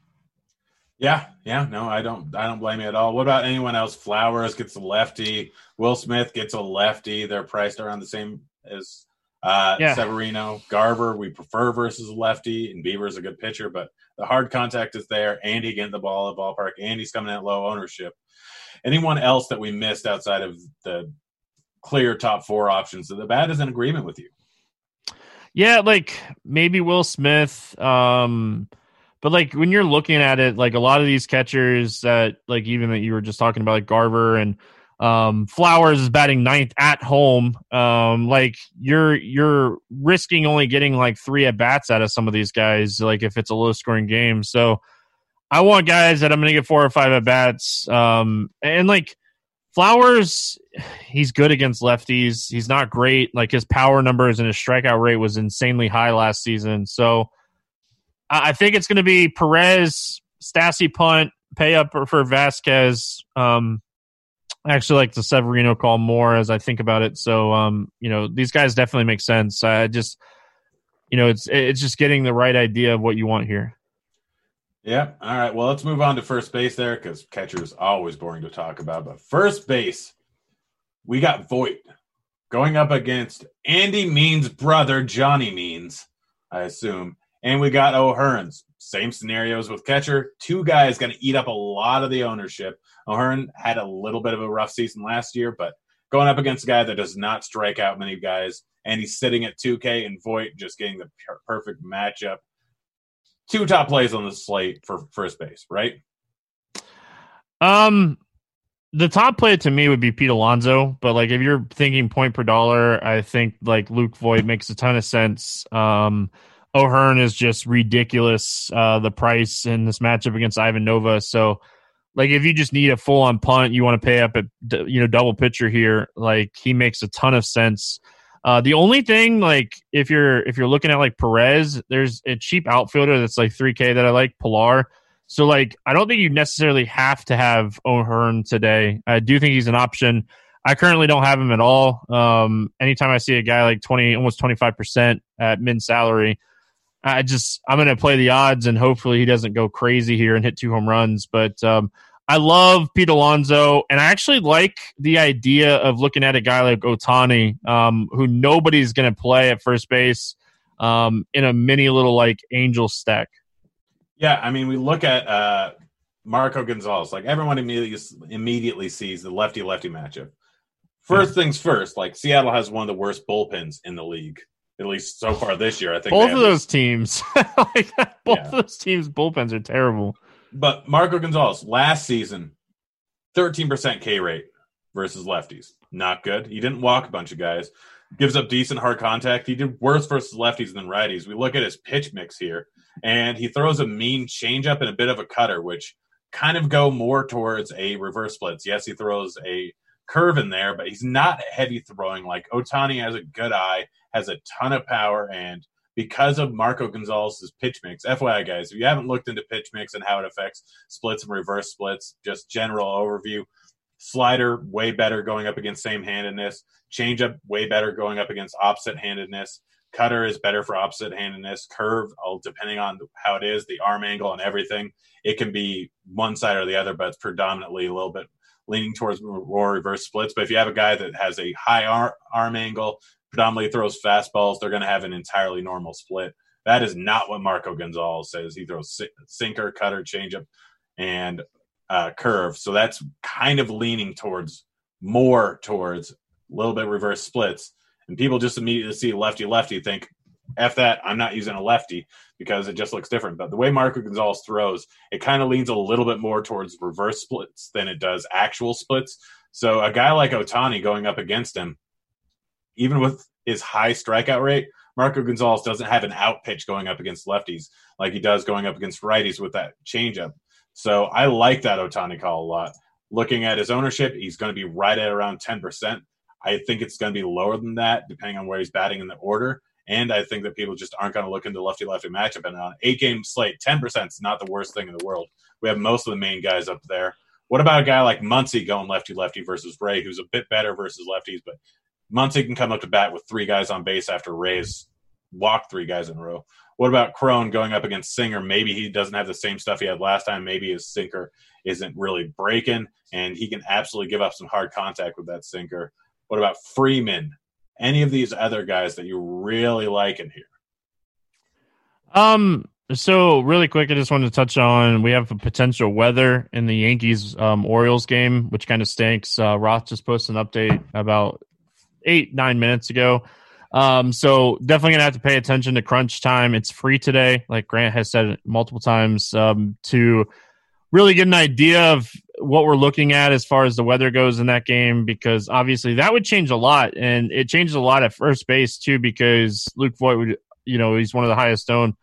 [1.00, 3.14] Yeah, yeah, no, I don't, I don't blame you at all.
[3.14, 3.96] What about anyone else?
[3.96, 5.54] Flowers gets a lefty.
[5.78, 7.28] Will Smith gets a lefty.
[7.28, 9.06] They're priced around the same as
[9.44, 9.94] uh, yeah.
[9.94, 14.96] Severino, Garver, we prefer versus lefty, and Bieber's a good pitcher, but the hard contact
[14.96, 15.40] is there.
[15.44, 16.72] Andy getting the ball at ballpark.
[16.82, 18.14] Andy's coming at low ownership.
[18.84, 21.12] Anyone else that we missed outside of the
[21.82, 23.08] clear top four options?
[23.08, 24.30] The bat is in agreement with you.
[25.54, 27.80] Yeah, like maybe Will Smith.
[27.80, 28.68] Um,
[29.22, 32.66] but like when you're looking at it, like a lot of these catchers that like
[32.66, 34.58] even that you were just talking about, like Garver and
[35.00, 37.58] um, Flowers is batting ninth at home.
[37.72, 42.34] Um, like you're you're risking only getting like three at bats out of some of
[42.34, 43.00] these guys.
[43.00, 44.82] Like if it's a low scoring game, so
[45.50, 47.88] I want guys that I'm going to get four or five at bats.
[47.88, 49.16] Um, and like
[49.74, 50.58] Flowers,
[51.06, 52.50] he's good against lefties.
[52.50, 53.34] He's not great.
[53.34, 56.86] Like his power numbers and his strikeout rate was insanely high last season.
[56.86, 57.30] So
[58.30, 63.24] I think it's going to be Perez, Stassi punt, pay up for, Vazquez.
[63.36, 63.82] Um,
[64.66, 67.18] I actually like the Severino call more as I think about it.
[67.18, 69.63] So, um, you know, these guys definitely make sense.
[69.63, 70.18] I just,
[71.10, 73.78] you know, it's it's just getting the right idea of what you want here.
[74.84, 75.12] Yeah.
[75.22, 75.54] All right.
[75.54, 78.80] Well, let's move on to first base there because catcher is always boring to talk
[78.80, 79.06] about.
[79.06, 80.13] But first base,
[81.06, 81.80] we got Voit
[82.50, 86.08] going up against Andy Means' brother, Johnny Means,
[86.52, 87.18] I assume.
[87.48, 88.66] And we got O'Hearns.
[88.78, 90.34] Same scenarios with catcher.
[90.38, 92.78] Two guys going to eat up a lot of the ownership.
[93.08, 95.74] O'Hearn had a little bit of a rough season last year, but
[96.12, 99.46] going up against a guy that does not strike out many guys, and he's sitting
[99.46, 101.10] at 2K and Voit just getting the
[101.48, 102.40] perfect matchup.
[103.50, 106.02] Two top plays on the slate for first base, right?
[107.62, 108.18] Um,
[108.92, 112.34] the top play to me would be Pete Alonso, but like if you're thinking point
[112.34, 115.66] per dollar, I think like Luke Voit makes a ton of sense.
[115.72, 116.30] Um,
[116.78, 118.72] O'Hearn is just ridiculous.
[118.74, 121.62] Uh, the price in this matchup against Ivan Nova, so
[122.18, 124.46] like if you just need a full on punt, you want to pay up at
[124.90, 126.10] you know double pitcher here.
[126.16, 128.00] Like he makes a ton of sense.
[128.44, 132.36] Uh, the only thing, like if you're if you're looking at like Perez, there's a
[132.36, 134.90] cheap outfielder that's like 3K that I like, Pillar.
[135.28, 139.02] So like I don't think you necessarily have to have O'Hearn today.
[139.06, 140.28] I do think he's an option.
[140.66, 142.04] I currently don't have him at all.
[142.10, 146.40] Um, anytime I see a guy like twenty, almost twenty five percent at min salary,
[147.04, 150.36] I just I'm going to play the odds and hopefully he doesn't go crazy here
[150.36, 151.26] and hit two home runs.
[151.26, 151.92] But um,
[152.28, 156.62] I love Pete Alonso, and I actually like the idea of looking at a guy
[156.62, 160.36] like Ohtani, um, who nobody's going to play at first base
[160.78, 163.30] um, in a mini little like angel stack.
[164.18, 165.72] Yeah, I mean, we look at uh,
[166.26, 167.14] Marco Gonzalez.
[167.14, 167.98] Like everyone immediately
[168.30, 170.32] immediately sees the lefty lefty matchup.
[171.04, 174.42] First things first, like Seattle has one of the worst bullpens in the league,
[174.80, 175.94] at least so far this year.
[175.94, 177.92] I think both of those teams, like
[178.24, 178.46] both yeah.
[178.46, 180.16] of those teams' bullpens are terrible.
[180.54, 182.52] But Marco Gonzalez last season,
[183.36, 184.46] thirteen percent K rate
[184.94, 186.48] versus lefties, not good.
[186.48, 187.70] He didn't walk a bunch of guys,
[188.18, 189.48] gives up decent hard contact.
[189.48, 191.28] He did worse versus lefties than righties.
[191.28, 192.68] We look at his pitch mix here,
[193.04, 195.96] and he throws a mean changeup and a bit of a cutter, which
[196.32, 198.66] kind of go more towards a reverse splits.
[198.66, 199.74] Yes, he throws a
[200.08, 202.26] curve in there, but he's not heavy throwing.
[202.26, 203.88] Like Ohtani has a good eye,
[204.18, 208.78] has a ton of power, and because of Marco Gonzalez's pitch mix, FYI guys, if
[208.78, 212.50] you haven't looked into pitch mix and how it affects splits and reverse splits, just
[212.50, 213.44] general overview.
[213.98, 216.64] Slider way better going up against same handedness.
[216.92, 219.62] Changeup way better going up against opposite handedness.
[219.92, 221.68] Cutter is better for opposite handedness.
[221.72, 222.12] Curve,
[222.44, 224.92] depending on how it is, the arm angle and everything,
[225.24, 228.28] it can be one side or the other, but it's predominantly a little bit
[228.68, 230.34] leaning towards more reverse splits.
[230.36, 233.00] But if you have a guy that has a high arm, arm angle,
[233.32, 236.34] predominantly throws fastballs, they're going to have an entirely normal split.
[236.66, 238.56] That is not what Marco Gonzalez says.
[238.56, 240.46] He throws sinker, cutter, changeup,
[240.98, 241.42] and
[241.90, 242.58] uh, curve.
[242.58, 244.66] So that's kind of leaning towards
[245.02, 246.16] more towards a
[246.50, 247.74] little bit reverse splits.
[248.08, 250.10] And people just immediately see lefty lefty think,
[250.56, 252.08] F that, I'm not using a lefty
[252.40, 253.38] because it just looks different.
[253.38, 256.78] But the way Marco Gonzalez throws, it kind of leans a little bit more towards
[256.80, 259.18] reverse splits than it does actual splits.
[259.52, 261.78] So a guy like Ohtani going up against him,
[262.78, 267.00] even with his high strikeout rate, Marco Gonzalez doesn't have an out pitch going up
[267.00, 270.32] against lefties like he does going up against righties with that changeup.
[270.74, 272.74] So I like that Ohtani call a lot.
[273.12, 276.02] Looking at his ownership, he's going to be right at around 10%.
[276.44, 279.08] I think it's going to be lower than that, depending on where he's batting in
[279.08, 279.62] the order.
[279.88, 282.46] And I think that people just aren't going to look into lefty lefty matchup.
[282.46, 285.28] And on eight game slate, 10% is not the worst thing in the world.
[285.62, 287.16] We have most of the main guys up there.
[287.48, 290.76] What about a guy like Muncy going lefty lefty versus Ray, who's a bit better
[290.76, 291.56] versus lefties, but
[292.13, 294.88] Muncy can come up to bat with three guys on base after Ray's
[295.32, 296.46] walked three guys in a row.
[296.78, 298.39] What about Cron going up against Singer?
[298.39, 300.43] Maybe he doesn't have the same stuff he had last time.
[300.43, 301.32] Maybe his sinker
[301.65, 305.91] isn't really breaking, and he can absolutely give up some hard contact with that sinker.
[306.28, 307.32] What about Freeman
[307.80, 310.43] any of these other guys that you really like in here?
[312.13, 312.70] Um.
[312.93, 316.67] So really quick, I just wanted to touch on we have a potential weather in
[316.67, 319.38] the Yankees um, Orioles game, which kind of stinks.
[319.38, 321.41] Uh, Roth just posted an update about
[322.06, 323.24] eight nine minutes ago.
[323.72, 326.56] Um, so definitely gonna have to pay attention to crunch time.
[326.56, 330.26] It's free today, like Grant has said multiple times, um, to
[330.92, 334.40] really get an idea of what we're looking at as far as the weather goes
[334.40, 338.04] in that game because obviously that would change a lot and it changes a lot
[338.04, 341.70] at first base too because Luke Voit would you know he's one of the highest
[341.70, 341.94] owned.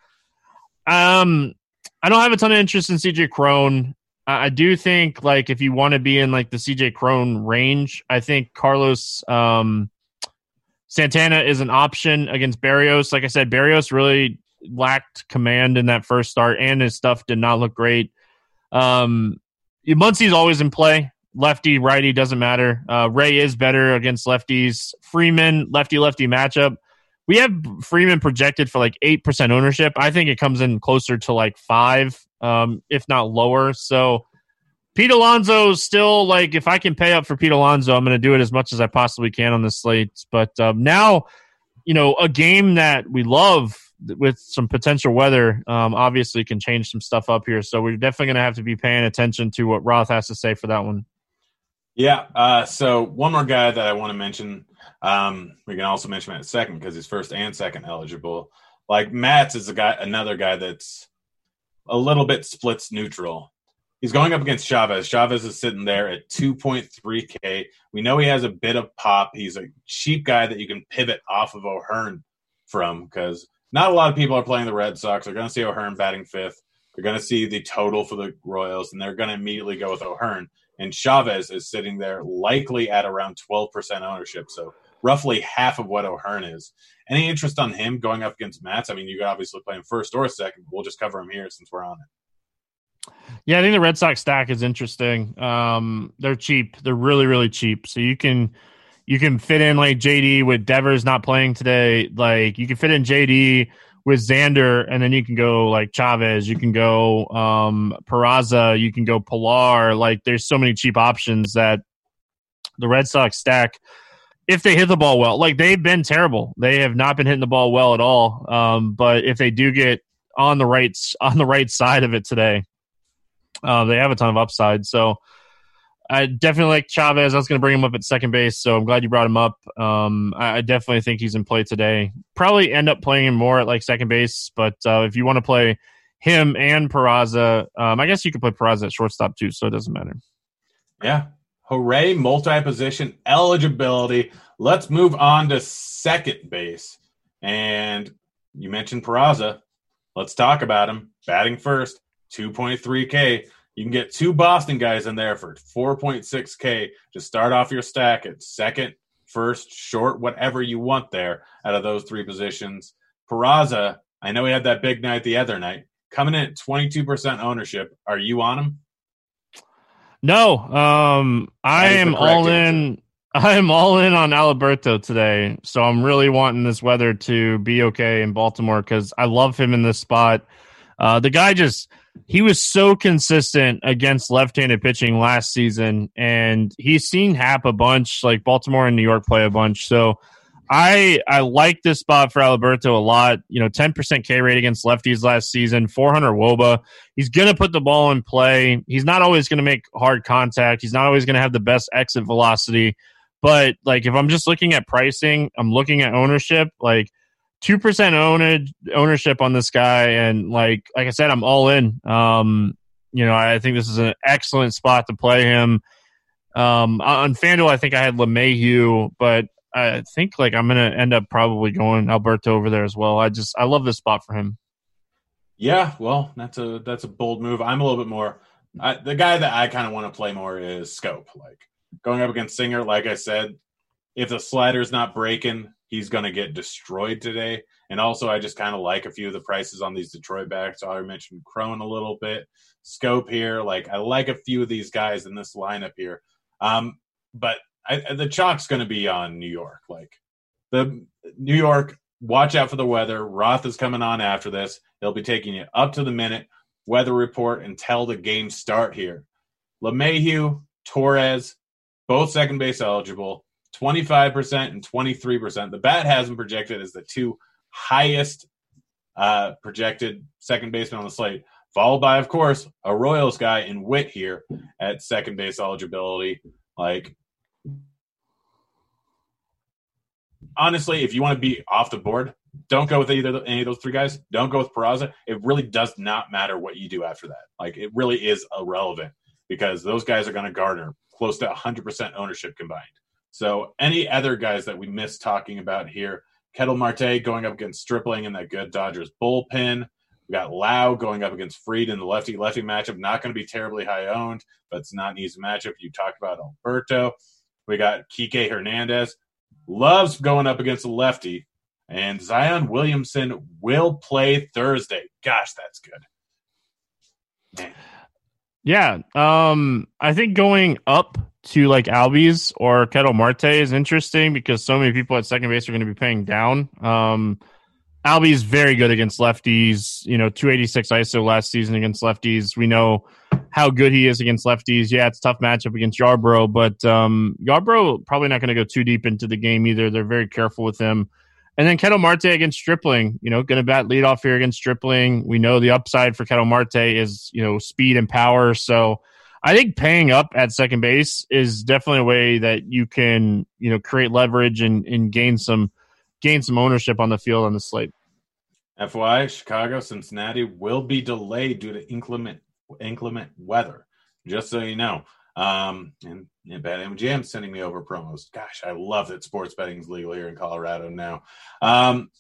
[0.87, 1.55] Um,
[2.03, 3.95] I don't have a ton of interest in CJ Cron.
[4.27, 8.03] I, do think like if you want to be in like the CJ Cron range,
[8.09, 9.91] I think Carlos um,
[10.89, 13.13] Santana is an option against Berrios.
[13.13, 17.39] Like I said, Berrios really lacked command in that first start and his stuff did
[17.39, 18.13] not look great.
[18.73, 19.41] Um,
[19.87, 21.11] Muncy's always in play.
[21.35, 22.83] Lefty, righty doesn't matter.
[22.89, 24.95] Uh, Ray is better against lefties.
[25.03, 26.77] Freeman, lefty lefty matchup.
[27.27, 29.95] We have Freeman projected for like eight percent ownership.
[29.97, 33.73] I think it comes in closer to like five, um, if not lower.
[33.73, 34.27] So
[34.95, 38.19] Pete Alonso still like if I can pay up for Pete Alonso, I'm going to
[38.19, 40.13] do it as much as I possibly can on this slate.
[40.31, 41.25] But um, now,
[41.85, 43.77] you know, a game that we love
[44.07, 47.63] with some potential weather, um, obviously can change some stuff up here.
[47.63, 50.35] So we're definitely going to have to be paying attention to what Roth has to
[50.35, 51.07] say for that one.
[51.95, 52.27] Yeah.
[52.35, 54.67] Uh, so one more guy that I want to mention.
[55.01, 58.51] Um, we can also mention in second because he's first and second eligible.
[58.89, 61.09] Like Matz is a guy, another guy that's
[61.89, 63.53] a little bit splits neutral.
[64.01, 65.09] He's going up against Chavis.
[65.09, 67.65] Chavis is sitting there at 2.3K.
[67.93, 69.31] We know he has a bit of pop.
[69.35, 72.23] He's a cheap guy that you can pivot off of O'Hearn
[72.67, 75.25] from because not a lot of people are playing the Red Sox.
[75.25, 76.61] They're going to see O'Hearn batting fifth.
[76.95, 79.91] they're going to see the total for the Royals, and they're going to immediately go
[79.91, 80.49] with O'Hearn.
[80.79, 84.47] And Chavis is sitting there likely at around 12% ownership.
[84.49, 86.73] So roughly half of what O'Hearn is.
[87.09, 88.89] Any interest on him going up against Matz?
[88.89, 90.65] I mean, you could obviously play him first or second.
[90.73, 93.13] We'll just cover him here since we're on it.
[93.45, 95.39] Yeah, I think the Red Sox stack is interesting.
[95.41, 96.81] Um, they're cheap.
[96.83, 97.87] They're really, really cheap.
[97.87, 98.55] So you can
[99.05, 102.09] you can fit in like JD with Devers not playing today.
[102.15, 103.69] Like you can fit in JD
[104.07, 108.91] with Xander, and then you can go like Chavis, you can go um Peraza, you
[108.91, 109.95] can go Pillar.
[109.95, 111.81] Like there's so many cheap options that
[112.79, 113.79] the Red Sox stack
[114.47, 115.39] if they hit the ball well.
[115.39, 116.55] Like they've been terrible.
[116.57, 118.47] They have not been hitting the ball well at all.
[118.53, 120.01] Um, but if they do get
[120.37, 122.65] on the right on the right side of it today,
[123.63, 124.87] uh, they have a ton of upside.
[124.87, 125.17] So
[126.11, 127.33] I definitely like Chavis.
[127.33, 129.27] I was going to bring him up at second base, so I'm glad you brought
[129.27, 129.59] him up.
[129.79, 132.13] Um, I, I, definitely think he's in play today.
[132.35, 135.37] Probably end up playing him more at like second base, but uh, if you want
[135.37, 135.79] to play
[136.19, 139.71] him and Peraza, um, I guess you could play Peraza at shortstop too, so it
[139.71, 140.15] doesn't matter.
[141.03, 141.27] Yeah.
[141.65, 144.33] Hooray, multi position eligibility.
[144.59, 146.99] Let's move on to second base.
[147.43, 148.13] And
[148.55, 149.61] you mentioned Peraza.
[150.15, 151.11] Let's talk about him.
[151.27, 152.01] Batting first,
[152.33, 153.47] 2.3K.
[153.77, 158.27] You can get two Boston guys in there for 4.6K to start off your stack
[158.27, 158.95] at second,
[159.27, 162.95] first, short, whatever you want there out of those three positions.
[163.29, 167.43] Peraza, I know he had that big night the other night, coming in at 22%
[167.43, 167.97] ownership.
[168.07, 168.79] Are you on him?
[170.25, 172.99] No, um, I am all in.
[173.35, 177.83] I am all in on Alberto today, so I'm really wanting this weather to be
[177.83, 180.47] okay in Baltimore because I love him in this spot.
[180.99, 181.91] Uh, the guy just
[182.25, 188.25] he was so consistent against left-handed pitching last season, and he's seen Happ a bunch,
[188.25, 189.87] like Baltimore and New York play a bunch.
[189.87, 190.15] So
[190.71, 193.41] I I like this spot for Alberto a lot.
[193.49, 196.81] You know, 10% K rate against lefties last season, 400 WOBA.
[197.17, 198.83] He's going to put the ball in play.
[198.87, 200.83] He's not always going to make hard contact.
[200.83, 202.97] He's not always going to have the best exit velocity.
[203.43, 207.09] But like if I'm just looking at pricing, I'm looking at ownership, like–
[207.65, 211.99] two percent owned, ownership on this guy, and like like I said, I'm all in.
[212.05, 212.77] Um,
[213.13, 215.81] you know, I think this is an excellent spot to play him.
[216.55, 221.13] Um, on Fanduel, I think I had LeMahieu, but I think like I'm gonna end
[221.13, 223.19] up probably going Alberto over there as well.
[223.19, 224.57] I just I love this spot for him.
[225.57, 227.61] Yeah, well, that's a that's a bold move.
[227.61, 228.41] I'm a little bit more.
[228.79, 231.27] I, the guy that I kind of want to play more is Schoop.
[231.37, 231.59] Like
[232.03, 233.55] going up against Singer, like I said,
[234.17, 237.63] if the slider's not breaking, he's going to get destroyed today.
[237.89, 240.49] And also, I just kind of like a few of the prices on these Detroit
[240.49, 240.83] backs.
[240.83, 242.49] I mentioned Cron a little bit,
[242.85, 243.63] Schoop here.
[243.63, 246.23] Like I like a few of these guys in this lineup here.
[246.61, 246.99] Um,
[247.33, 249.81] but I, the chalk's going to be on New York.
[249.89, 250.13] Like
[250.73, 251.05] the
[251.39, 253.27] New York, watch out for the weather.
[253.27, 254.81] Roth is coming on after this.
[255.01, 256.49] He'll be taking you up to the minute
[256.87, 259.25] weather report until the game start here.
[259.83, 261.57] LeMahieu, Torres,
[262.09, 263.45] both second base eligible.
[263.81, 265.71] 25% and 23%.
[265.71, 267.39] The bat has them projected as the two
[267.71, 268.47] highest
[269.17, 271.45] uh, projected second baseman on the slate,
[271.75, 274.45] followed by, of course, a Royals guy in Whit here
[274.81, 276.41] at second base eligibility.
[276.79, 277.17] Like,
[280.57, 282.35] honestly, if you want to be off the board,
[282.69, 284.19] don't go with either any of those three guys.
[284.31, 285.13] Don't go with Peraza.
[285.27, 287.47] It really does not matter what you do after that.
[287.59, 289.13] Like, it really is irrelevant
[289.49, 292.83] because those guys are going to garner close to 100% ownership combined.
[293.31, 296.23] So any other guys that we missed talking about here?
[296.55, 299.89] Ketel Marte going up against Stripling in that good Dodgers bullpen.
[300.29, 302.97] We got Lowe going up against Fried in the lefty lefty matchup.
[302.97, 305.73] Not going to be terribly high owned, but it's not an easy matchup.
[305.81, 307.13] You talked about Alberto.
[307.67, 309.17] We got Kike Hernandez.
[309.67, 311.47] Loves going up against a lefty.
[311.89, 315.05] And Zion Williamson will play Thursday.
[315.23, 316.01] Gosh, that's good.
[317.59, 317.73] Man.
[318.65, 318.99] Yeah.
[319.15, 324.79] Um, I think going up to like Albies or Ketel Marte is interesting because so
[324.79, 326.71] many people at second base are going to be paying down.
[326.81, 327.39] Um,
[328.05, 330.05] Albies very good against lefties.
[330.07, 332.57] You know, 286 ISO last season against lefties.
[332.57, 333.07] We know
[333.55, 334.91] how good he is against lefties.
[334.91, 338.83] Yeah, it's tough matchup against Yarbrough, but um, Yarbrough probably not going to go too
[338.83, 339.91] deep into the game either.
[339.91, 341.09] They're very careful with him.
[341.57, 344.59] And then Ketel Marte against Stripling, you know, going to bat lead off here against
[344.59, 345.25] Stripling.
[345.25, 348.55] We know the upside for Ketel Marte is, you know, speed and power.
[348.55, 349.03] So
[349.41, 353.71] I think paying up at second base is definitely a way that you can, you
[353.71, 355.71] know, create leverage and, and gain some
[356.21, 357.93] gain some ownership on the field on the slate.
[358.85, 362.41] FY Chicago Cincinnati will be delayed due to inclement
[362.81, 363.87] inclement weather.
[364.27, 365.05] Just so you know.
[365.37, 368.31] Um, and, and BetMGM sending me over promos.
[368.33, 371.25] Gosh, I love that sports betting is legal here in Colorado now.
[371.61, 372.11] Um,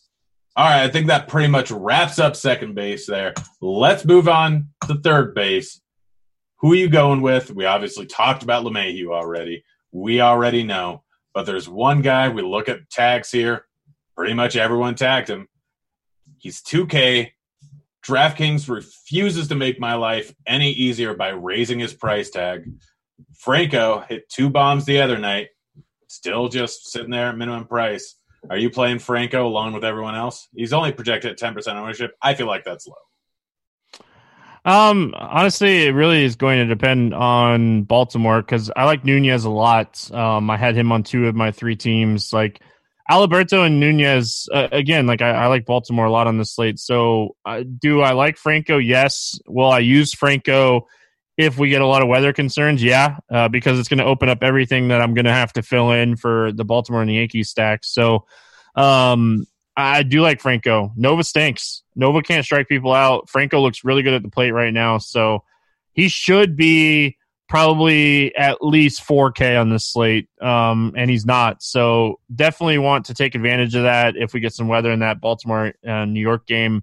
[0.57, 3.34] All right, I think that pretty much wraps up second base there.
[3.61, 5.80] Let's move on to third base.
[6.59, 7.55] Who are you going with?
[7.55, 9.64] We obviously talked about LeMahieu already.
[9.92, 11.03] We already know.
[11.34, 13.66] But there's one guy, we look at tags here.
[14.16, 15.49] Pretty much everyone tagged him.
[16.38, 17.32] He's 2K.
[18.07, 22.70] DraftKings refuses to make my life any easier by raising his price tag.
[23.38, 25.48] Franco hit two bombs the other night,
[26.09, 28.16] still just sitting there at minimum price.
[28.50, 30.48] Are you playing Franco along with everyone else?
[30.55, 32.12] He's only projected at 10% ownership.
[32.20, 32.94] I feel like that's low.
[34.66, 39.50] Um, honestly, it really is going to depend on Baltimore because I like Nunez a
[39.50, 40.11] lot.
[40.12, 42.32] Um, I had him on two of my three teams.
[42.32, 42.61] Like
[43.09, 46.78] Alberto and Nunez, uh, again, like I, I, like Baltimore a lot on the slate.
[46.78, 48.78] So, uh, do I like Franco?
[48.78, 49.38] Yes.
[49.46, 50.88] Will I use Franco
[51.36, 52.82] if we get a lot of weather concerns?
[52.82, 55.62] Yeah, uh, because it's going to open up everything that I'm going to have to
[55.62, 57.92] fill in for the Baltimore and the Yankees stacks.
[57.92, 58.24] So,
[58.74, 59.46] um,
[59.76, 60.92] I do like Franco.
[60.96, 61.82] Nova stinks.
[61.94, 63.28] Nova can't strike people out.
[63.28, 65.44] Franco looks really good at the plate right now, so
[65.92, 67.18] he should be
[67.55, 71.62] probably at least 4K on this slate, um, and he's not.
[71.62, 75.20] So definitely want to take advantage of that if we get some weather in that
[75.20, 76.82] Baltimore uh, New York game.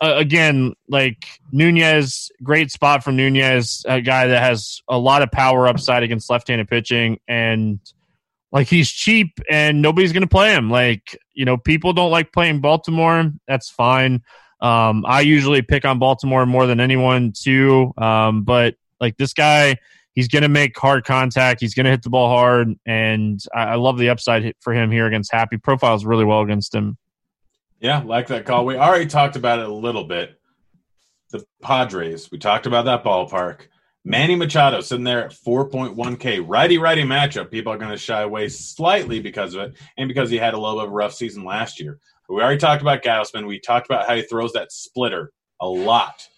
[0.00, 5.30] Uh, again, like Nunez, great spot for Nunez, a guy that has a lot of
[5.30, 7.78] power upside against left-handed pitching, and
[8.52, 10.70] like he's cheap and nobody's going to play him.
[10.70, 13.30] Like, you know, people don't like playing Baltimore.
[13.46, 14.22] That's fine.
[14.62, 17.92] Um, I usually pick on Baltimore more than anyone too.
[17.98, 19.76] Um, but like this guy,
[20.14, 21.60] he's going to make hard contact.
[21.60, 22.74] He's going to hit the ball hard.
[22.86, 25.56] And I, I love the upside for him here against Happy.
[25.56, 26.96] Profiles really well against him.
[27.80, 28.66] Yeah, like that call.
[28.66, 30.38] We already talked about it a little bit.
[31.30, 33.68] The Padres, we talked about that ballpark.
[34.04, 36.44] Manny Machado sitting there at 4.1K.
[36.46, 37.50] Righty righty matchup.
[37.50, 40.58] People are going to shy away slightly because of it and because he had a
[40.58, 41.98] little bit of a rough season last year.
[42.28, 43.46] We already talked about Gausman.
[43.46, 46.28] We talked about how he throws that splitter a lot.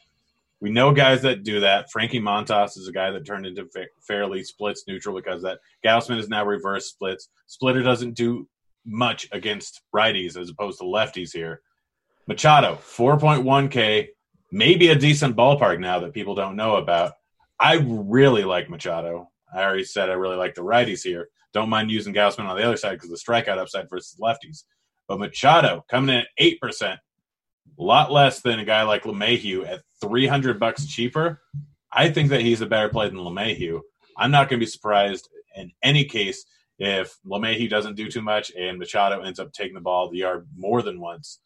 [0.63, 1.91] We know guys that do that.
[1.91, 5.59] Frankie Montas is a guy that turned into fa- fairly splits neutral because that.
[5.85, 7.31] Gausman is now reverse splits.
[7.49, 8.49] Splitter doesn't do
[8.87, 11.63] much against righties as opposed to lefties here.
[12.29, 14.07] Machado, 4.1K,
[14.53, 17.15] maybe a decent ballpark now that people don't know about.
[17.59, 19.31] I really like Machado.
[19.53, 21.29] I already said I really like the righties here.
[21.53, 24.63] Don't mind using Gausman on the other side because the strikeout upside versus lefties.
[25.09, 27.01] But Machado coming in at eight percent,
[27.83, 31.41] a lot less than a guy like LeMahieu at three hundred bucks cheaper.
[31.93, 33.81] I think that he's a better play than LeMahieu.
[34.17, 36.45] I'm not going to be surprised in any case
[36.79, 40.47] if LeMahieu doesn't do too much and Machado ends up taking the ball the yard
[40.57, 41.41] more than once.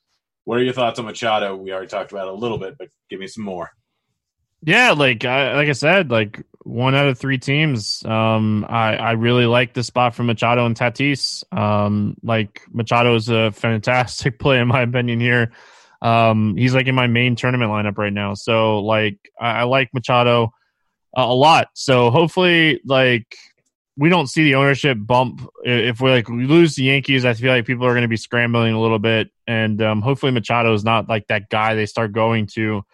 [0.45, 1.57] What are your thoughts on Machado?
[1.57, 3.71] We already talked about it a little bit, but give me some more.
[4.63, 8.05] Yeah, like I, like I said, like one out of three teams.
[8.05, 11.45] Um, I I really like the spot for Machado and Tatis.
[11.57, 15.53] Um, like Machado is a fantastic play in my opinion here.
[16.03, 18.35] Um, he's like in my main tournament lineup right now.
[18.35, 20.53] So like I, I like Machado
[21.17, 21.69] a lot.
[21.75, 23.37] So hopefully like
[23.97, 27.25] we don't see the ownership bump if we like we lose the Yankees.
[27.25, 30.33] I feel like people are going to be scrambling a little bit, and um, hopefully
[30.33, 32.85] Machado is not like that guy they start going to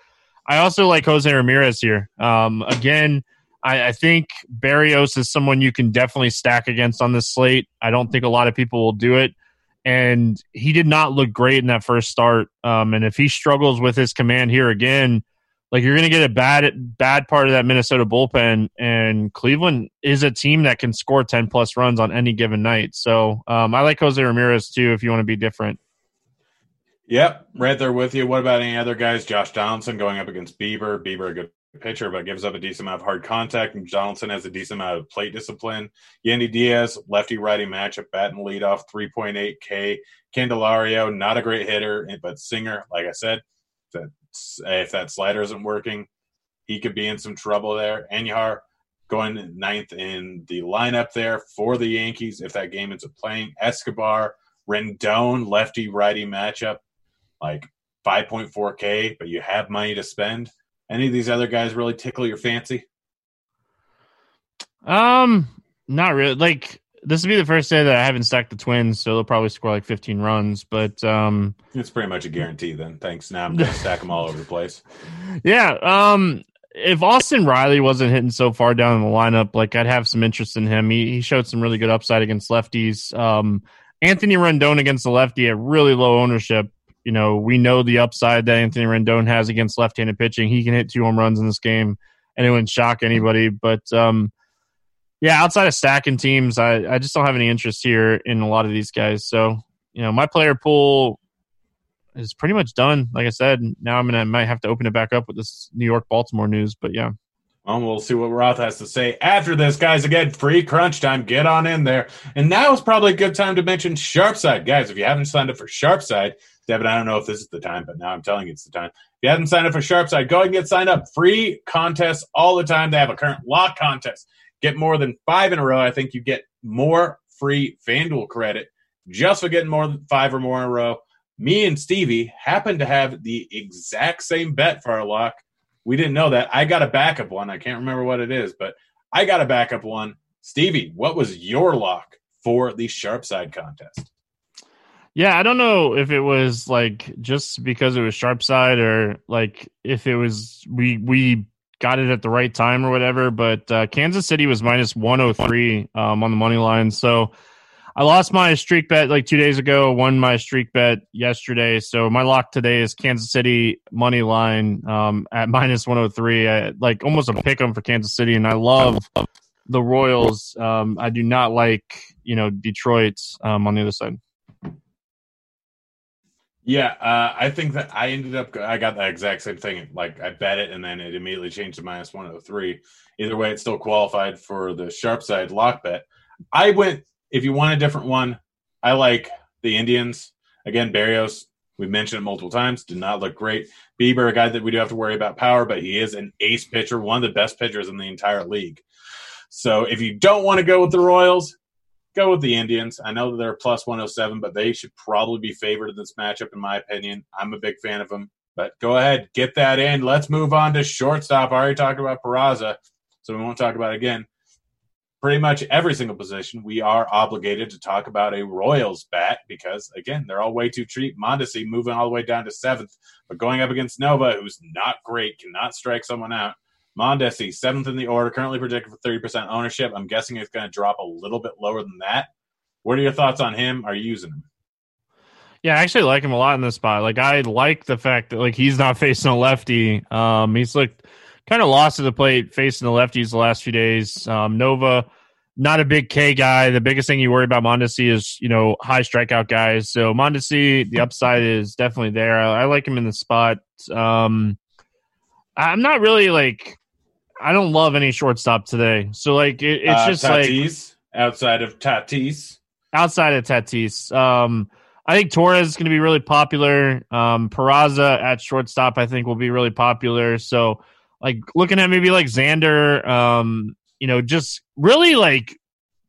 [0.47, 2.11] I also like Jose Ramirez here.
[2.19, 3.23] Um, again,
[3.63, 7.69] I, I, think Berrios is someone you can definitely stack against on this slate.
[7.81, 9.35] I don't think a lot of people will do it.
[9.85, 12.49] And he did not look great in that first start.
[12.63, 15.25] Um, and if he struggles with his command here again,
[15.73, 18.69] like you're going to get a bad bad part of that Minnesota bullpen.
[18.79, 22.95] And Cleveland is a team that can score 10 plus runs on any given night.
[22.95, 25.81] So um, I like Jose Ramirez too if you want to be different.
[27.09, 28.27] Yep, right there with you.
[28.27, 29.25] What about any other guys?
[29.25, 31.05] Josh Donaldson going up against Bieber.
[31.05, 31.51] Bieber, a good
[31.81, 33.75] pitcher, but gives up a decent amount of hard contact.
[33.75, 35.91] And Donaldson has a decent amount of plate discipline.
[36.27, 39.99] Yandy Diaz, lefty righty matchup, bat and leadoff, 3.8K.
[40.37, 43.41] Candelario, not a great hitter, but Singer, like I said,
[43.95, 46.07] if that slider isn't working,
[46.67, 48.07] he could be in some trouble there.
[48.13, 48.59] Andujar
[49.09, 53.53] going ninth in the lineup there for the Yankees if that game ends up playing.
[53.61, 54.35] Escobar,
[54.71, 56.79] Rendon, lefty righty matchup
[57.43, 57.67] like
[58.07, 60.51] 5.4K, but you have money to spend.
[60.93, 62.85] Any of these other guys really tickle your fancy?
[64.85, 65.49] Um,
[65.89, 66.35] not really.
[66.35, 69.25] Like this will be the first day that I haven't stacked the Twins, so they'll
[69.25, 70.65] probably score like 15 runs.
[70.65, 72.75] But um, it's pretty much a guarantee.
[72.75, 73.31] Then thanks.
[73.31, 74.83] Now I'm gonna stack them all over the place.
[75.43, 75.71] Yeah.
[75.81, 80.07] Um, if Austin Riley wasn't hitting so far down in the lineup, like I'd have
[80.07, 80.91] some interest in him.
[80.91, 83.17] He he showed some really good upside against lefties.
[83.19, 83.63] Um,
[84.03, 86.71] Anthony Rendon against the lefty at really low ownership
[87.05, 90.49] you know, we know the upside that Anthony Rendon has against left-handed pitching.
[90.49, 91.99] He can hit two home runs in this game,
[92.37, 93.49] and it wouldn't shock anybody.
[93.49, 94.33] But um,
[95.21, 98.49] yeah, outside of stacking teams, I, I just don't have any interest here in a
[98.49, 99.27] lot of these guys.
[99.27, 99.59] So
[99.93, 101.19] you know, my player pool,
[102.15, 103.09] is pretty much done.
[103.13, 105.37] Like I said, now I'm gonna I might have to open it back up with
[105.37, 106.75] this New York Baltimore news.
[106.75, 107.11] But yeah.
[107.65, 110.05] Well, we'll see what Roth has to say after this, guys.
[110.05, 111.23] Again, free crunch time.
[111.23, 112.09] Get on in there.
[112.35, 114.67] And now is probably a good time to mention Sharpside.
[114.67, 116.33] Guys, if you haven't signed up for Sharpside,
[116.69, 118.65] Devin, I don't know if this is the time, but now I'm telling you it's
[118.65, 118.91] the time.
[118.95, 121.05] If you haven't signed up for Sharpside, go and get signed up.
[121.15, 122.91] Free contests all the time.
[122.91, 124.29] They have a current lock contest.
[124.61, 125.81] Get more than five in a row.
[125.81, 128.69] I think you get more free FanDuel credit
[129.09, 130.99] just for getting more than five or more in a row.
[131.39, 135.35] Me and Stevie happen to have the exact same bet for our lock.
[135.85, 136.49] We didn't know that.
[136.55, 137.51] I got a backup one.
[137.51, 138.75] I can't remember what it is, but
[139.13, 140.15] I got a backup one.
[140.43, 144.12] Stevie, what was your lock for the sharp side contest?
[145.15, 149.19] Yeah, I don't know if it was like just because it was sharp side or
[149.29, 151.47] like if it was we we
[151.81, 153.31] got it at the right time or whatever.
[153.31, 157.33] But uh, Kansas City was minus one hundred three um, on the money line, so
[157.95, 159.93] I lost my streak bet like two days ago.
[159.93, 161.79] Won my streak bet yesterday.
[161.81, 166.11] So my lock today is Kansas City money line um, at minus one hundred oh
[166.11, 166.73] three.
[166.81, 169.11] Like almost a pick 'em for Kansas City, and I love
[169.67, 170.57] the Royals.
[170.59, 174.19] Um, I do not like you know Detroit um, on the other side.
[176.65, 178.57] Yeah, uh, I think that I ended up.
[178.57, 179.89] I got the exact same thing.
[179.93, 182.81] Like I bet it, and then it immediately changed to minus one hundred three.
[183.19, 186.05] Either way, it still qualified for the sharp side lock bet.
[186.53, 188.39] I went if you want a different one,
[188.83, 189.29] I like
[189.63, 190.33] the Indians.
[190.65, 191.47] Again, Berrios,
[191.79, 193.69] we mentioned it multiple times, did not look great.
[194.01, 196.33] Bieber, a guy that we do have to worry about power, but he is an
[196.41, 198.81] ace pitcher, one of the best pitchers in the entire league.
[199.49, 201.57] So if you don't want to go with the Royals,
[202.15, 203.01] go with the Indians.
[203.05, 206.53] I know that they're plus 107, but they should probably be favored in this matchup,
[206.53, 207.25] in my opinion.
[207.39, 208.31] I'm a big fan of them.
[208.55, 210.03] But go ahead, get that in.
[210.03, 211.53] Let's move on to shortstop.
[211.53, 212.77] I already talked about Peraza,
[213.23, 214.27] so we won't talk about it again
[215.23, 219.89] pretty much every single position, we are obligated to talk about a Royals bat because,
[219.97, 221.17] again, they're all way too cheap.
[221.17, 222.97] Mondesi moving all the way down to seventh,
[223.29, 226.55] but going up against Nova, who's not great, cannot strike someone out.
[226.99, 229.93] Mondesi, seventh in the order, currently projected for 30% ownership.
[229.95, 232.27] I'm guessing it's going to drop a little bit lower than that.
[232.83, 233.85] What are your thoughts on him?
[233.85, 234.45] Are you using him?
[235.63, 237.03] Yeah, I actually like him a lot in this spot.
[237.03, 240.05] Like I like the fact that like he's not facing a lefty.
[240.11, 241.07] Um, he's looked
[241.49, 244.27] kind of lost to the plate facing the lefties the last few days.
[244.27, 245.07] Um, Nova,
[245.57, 246.71] not a big K guy.
[246.71, 249.91] The biggest thing you worry about Mondesi is, you know, high strikeout guys.
[249.91, 252.39] So Mondesi, the upside is definitely there.
[252.39, 253.59] I, I like him in the spot.
[253.91, 254.59] Um,
[255.57, 256.79] I'm not really like,
[257.43, 259.11] I don't love any shortstop today.
[259.13, 262.59] So like, it, it's uh, just Tatis, like outside of Tatis,
[262.93, 264.13] outside of Tatis.
[264.13, 264.71] Um,
[265.05, 267.03] I think Torres is going to be really popular.
[267.11, 270.39] Um, Peraza at shortstop, I think, will be really popular.
[270.39, 270.83] So
[271.21, 275.59] like looking at maybe like Xander, um, you know, just really like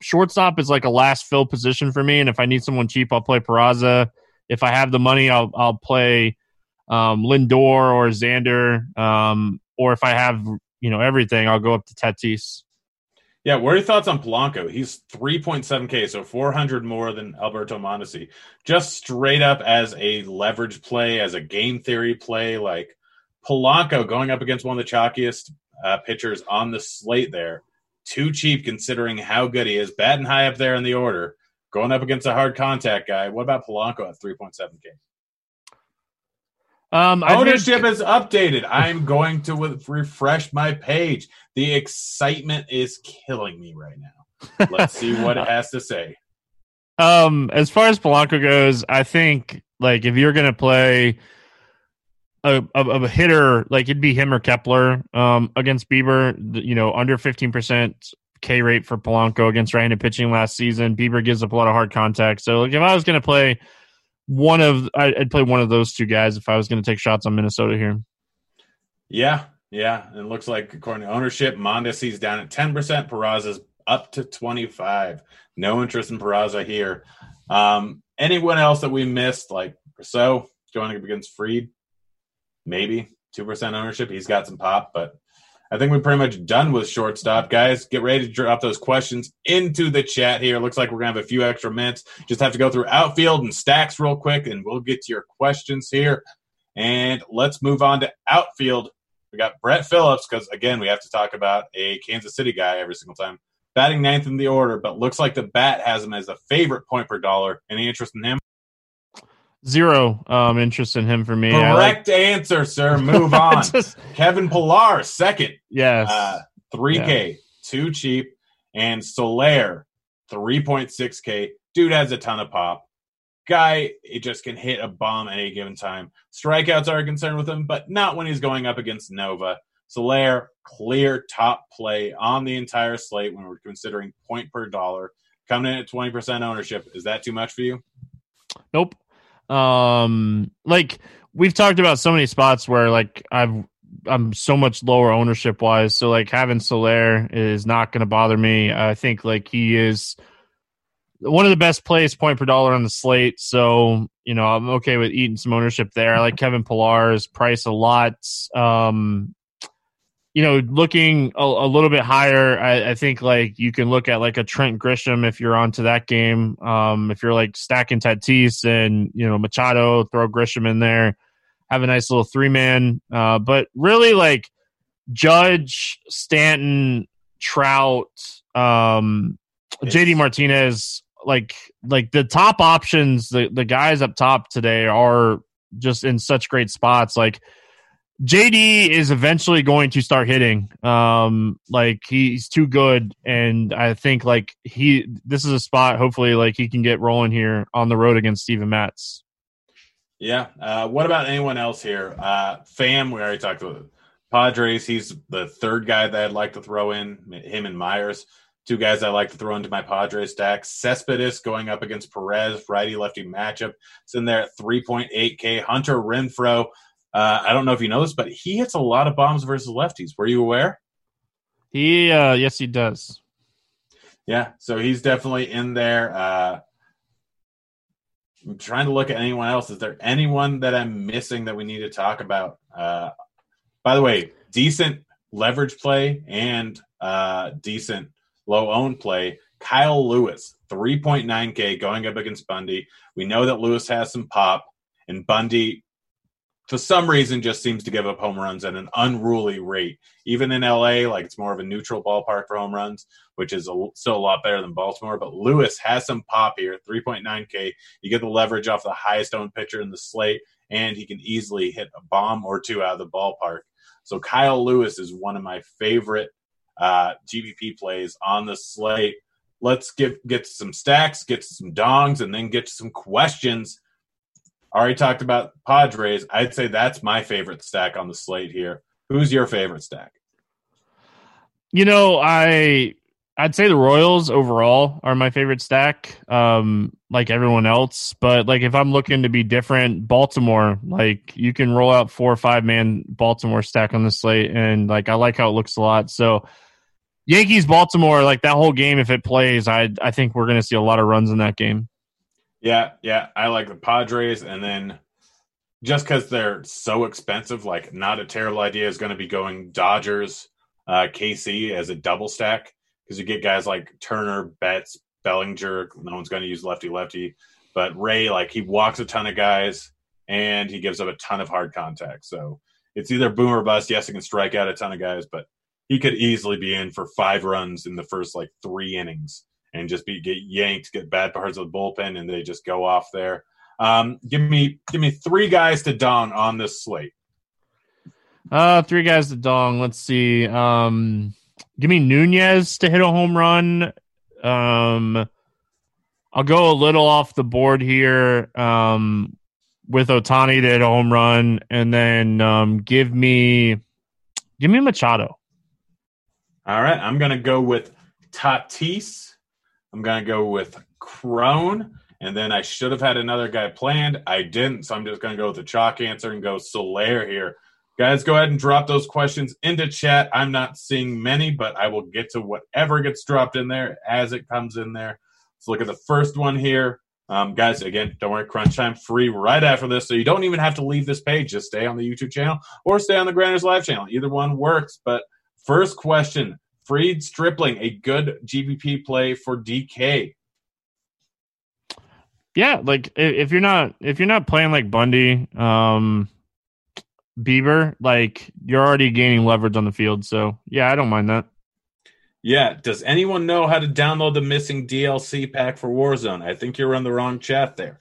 [0.02, 2.20] shortstop is like a last fill position for me.
[2.20, 4.10] And if I need someone cheap, I'll play Peraza.
[4.50, 6.38] If I have the money, I'll I'll play
[6.88, 8.98] um, Lindor or Xander.
[8.98, 10.46] Um, or if I have
[10.84, 12.64] you know everything, I'll go up to Tatis.
[13.46, 14.70] Yeah, what are your thoughts on Polanco?
[14.70, 18.28] He's 3.7K, so 400 more than Alberto Mondesi.
[18.66, 22.98] Just straight up as a leverage play, as a game theory play, like
[23.46, 25.52] Polanco going up against one of the chalkiest
[25.86, 27.64] uh, pitchers on the slate there.
[28.06, 29.92] Too cheap considering how good he is.
[29.92, 31.38] Batting high up there in the order.
[31.72, 33.30] Going up against a hard contact guy.
[33.30, 34.98] What about Polanco at 3.7K?
[36.94, 37.94] Um, Ownership think...
[37.94, 38.66] is updated.
[38.70, 39.56] I'm going to
[39.88, 41.28] refresh my page.
[41.56, 44.68] The excitement is killing me right now.
[44.70, 46.16] Let's see what it has to say.
[47.00, 51.18] Um, as far as Polanco goes, I think like if you're gonna play
[52.44, 56.36] a, a, a, hitter like it'd be him or Kepler um, against Bieber.
[56.64, 57.96] You know, under fifteen percent
[58.42, 60.96] K rate for Polanco against right-handed pitching last season.
[60.96, 62.42] Bieber gives up a lot of hard contact.
[62.42, 63.60] So like, if I was going to play
[64.28, 67.00] one of, I'd play one of those two guys if I was going to take
[67.00, 68.00] shots on Minnesota here.
[69.10, 70.08] Yeah, yeah.
[70.16, 73.10] It looks like according to ownership, Mondesi's down at ten percent.
[73.10, 75.22] Peraza's up to twenty five.
[75.56, 77.04] No interest in Peraza here.
[77.50, 81.70] Um, anyone else that we missed, like so going up against Fried,
[82.66, 84.10] maybe two percent ownership.
[84.10, 85.16] He's got some pop, but
[85.74, 87.88] I think we're pretty much done with shortstop, guys.
[87.88, 90.60] Get ready to drop those questions into the chat here.
[90.60, 92.04] Looks like we're gonna have a few extra minutes.
[92.28, 95.26] Just have to go through outfield and stacks real quick, and we'll get to your
[95.40, 96.22] questions here.
[96.76, 98.92] And let's move on to outfield.
[99.32, 102.78] We got Brett Phillips because again, we have to talk about a Kansas City guy
[102.78, 103.40] every single time.
[103.74, 106.88] Batting ninth in the order, but looks like the bat has him as a favorite
[106.88, 107.64] point per dollar.
[107.68, 108.38] Any interest in him?
[109.66, 111.52] Zero um, interest in him for me.
[111.52, 112.18] Correct like...
[112.18, 112.98] answer, sir.
[112.98, 113.64] Move on.
[113.64, 113.98] Just...
[114.14, 115.54] Kevin Pillar, second.
[115.70, 116.10] Yes.
[116.10, 116.42] Uh,
[116.74, 117.36] 3K, yeah.
[117.64, 118.34] too cheap.
[118.76, 119.86] And Soler,
[120.32, 121.50] 3.6K.
[121.74, 122.86] Dude has a ton of pop.
[123.48, 126.12] guy it just can hit a bomb at any given time.
[126.34, 129.58] Strikeouts are a concern with him, but not when he's going up against Nova.
[129.88, 135.12] Soler, clear top play on the entire slate when we're considering point per dollar.
[135.48, 137.80] Coming in at 20% ownership, is that too much for you?
[138.74, 138.96] Nope.
[139.54, 141.00] Um, like
[141.34, 143.64] we've talked about so many spots where like I've
[144.08, 145.96] I'm so much lower ownership wise.
[145.96, 148.72] So like having Soler is not going to bother me.
[148.72, 150.16] I think like he is
[151.20, 153.40] one of the best plays point per dollar on the slate.
[153.40, 156.16] So, you know, I'm okay with eating some ownership there.
[156.16, 158.16] I like Kevin Pillar's price a lot.
[158.56, 159.36] Um,
[160.34, 164.10] you know, looking a, a little bit higher, I, I, think like you can look
[164.10, 166.58] at like a Trent Grisham if you're onto that game.
[166.60, 171.18] Um, if you're like stacking Tatis and, you know, Machado, throw Grisham in there,
[171.70, 173.00] have a nice little three man.
[173.12, 174.50] Uh, but really like
[175.12, 177.08] Judge, Stanton,
[177.40, 178.10] Trout,
[178.56, 179.38] um,
[179.84, 185.40] JD Martinez, like like the top options, the the guys up top today are
[185.78, 187.18] just in such great spots.
[187.18, 187.42] Like
[188.24, 190.70] JD is eventually going to start hitting.
[190.82, 195.98] Um, like he's too good, and I think like he this is a spot.
[195.98, 199.24] Hopefully, like he can get rolling here on the road against Steven Matz.
[200.20, 200.48] Yeah.
[200.58, 202.16] Uh, what about anyone else here?
[202.18, 203.88] Uh, Pham, we already talked about
[204.32, 204.86] Padres.
[204.86, 207.18] He's the third guy that I'd like to throw in.
[207.44, 208.26] Him and Myers.
[208.66, 210.64] Two guys I like to throw into my Padres stack.
[210.64, 213.74] Cespedes going up against Perez, righty lefty matchup.
[214.06, 215.62] It's in there at 3.8K.
[215.62, 216.68] Hunter Renfroe.
[217.14, 219.44] Uh, I don't know if you know this, but he hits a lot of bombs
[219.44, 220.12] versus lefties.
[220.18, 220.80] Were you aware?
[221.72, 223.22] He, uh, yes, he does.
[224.26, 226.16] Yeah, so he's definitely in there.
[226.16, 226.60] Uh,
[228.48, 229.70] I'm trying to look at anyone else.
[229.70, 232.60] Is there anyone that I'm missing that we need to talk about?
[232.76, 233.12] Uh,
[233.84, 238.10] by the way, decent leverage play and uh, decent
[238.48, 239.40] low owned play.
[239.60, 242.88] Kyle Lewis, 3.9K going up against Bundy.
[243.16, 244.66] We know that Lewis has some pop,
[245.08, 245.84] and Bundy,
[246.74, 250.00] for some reason, just seems to give up home runs at an unruly rate.
[250.26, 253.06] Even in LA, like it's more of a neutral ballpark for home runs,
[253.36, 255.20] which is a, still a lot better than Baltimore.
[255.20, 257.74] But Lewis has some pop here, 3.9K.
[258.02, 261.20] You get the leverage off the highest owned pitcher in the slate, and he can
[261.20, 263.60] easily hit a bomb or two out of the ballpark.
[264.04, 266.32] So Kyle Lewis is one of my favorite
[266.82, 267.14] uh,
[267.80, 269.18] plays on the slate.
[269.62, 273.80] Let's get get some stacks, get some dongs, and then get some questions.
[274.74, 276.26] Already talked about Padres.
[276.30, 278.82] I'd say that's my favorite stack on the slate here.
[279.10, 280.14] Who's your favorite stack?
[281.72, 282.96] You know, I
[283.38, 288.14] I'd say the Royals overall are my favorite stack, um, like everyone else.
[288.20, 292.32] But like if I'm looking to be different, Baltimore, like you can roll out four
[292.32, 295.78] or five man Baltimore stack on the slate, and like I like how it looks
[295.78, 296.12] a lot.
[296.12, 296.48] So
[297.26, 300.66] Yankees Baltimore, like that whole game, if it plays, I I think we're going to
[300.66, 301.90] see a lot of runs in that game.
[302.64, 304.98] Yeah, yeah, I like the Padres, and then
[305.84, 309.72] just because they're so expensive, like not a terrible idea is going to be going
[309.72, 310.48] Dodgers,
[310.88, 315.90] uh, KC as a double stack because you get guys like Turner, Betts, Bellinger.
[316.02, 317.36] No one's going to use lefty lefty,
[317.76, 319.92] but Ray, like he walks a ton of guys
[320.30, 322.24] and he gives up a ton of hard contact.
[322.24, 322.62] So
[322.96, 323.90] it's either boom or bust.
[323.90, 325.48] Yes, he can strike out a ton of guys, but
[325.90, 329.44] he could easily be in for five runs in the first like three innings
[329.74, 332.84] and just be get yanked, get bad parts of the bullpen, and they just go
[332.84, 333.44] off there.
[333.80, 337.14] Um, give me give me three guys to dong on this slate.
[338.52, 339.80] Uh, three guys to dong.
[339.80, 340.48] Let's see.
[340.48, 341.34] Um,
[341.80, 343.94] give me Nunez to hit a home run.
[344.44, 345.28] Um,
[346.32, 348.52] I'll go a little off the board here.
[348.56, 349.38] Um,
[349.88, 353.78] with Ohtani to hit a home run, and then um, give me
[354.60, 355.38] give me Machado.
[356.66, 357.92] All right, I'm to go with
[358.32, 359.33] Tatis.
[359.94, 361.94] I'm going to go with Cron.
[362.20, 364.24] And then I should have had another guy planned.
[364.26, 364.84] I didn't.
[364.84, 367.58] So I'm just going to go with the chalk answer and go Soler here.
[368.00, 370.30] Guys, go ahead and drop those questions into chat.
[370.34, 374.34] I'm not seeing many, but I will get to whatever gets dropped in there as
[374.34, 375.20] it comes in there.
[375.58, 377.02] Let's look at the first one here.
[377.30, 380.08] Um, guys, again, don't worry, crunch time free right after this.
[380.08, 381.52] So you don't even have to leave this page.
[381.52, 384.08] Just stay on the YouTube channel or stay on the Grinders Live channel.
[384.10, 385.00] Either one works.
[385.06, 385.24] But
[385.64, 390.36] First question Fried Stripling, a good GPP play for DK.
[392.56, 396.30] Yeah, like if you're not if you're not playing like Bundy, um
[397.40, 400.24] Bieber, like you're already gaining leverage on the field.
[400.24, 401.46] So yeah, I don't mind that.
[402.44, 402.76] Yeah.
[402.82, 406.44] Does anyone know how to download the missing DLC pack for Warzone?
[406.44, 408.00] I think you're on the wrong chat there.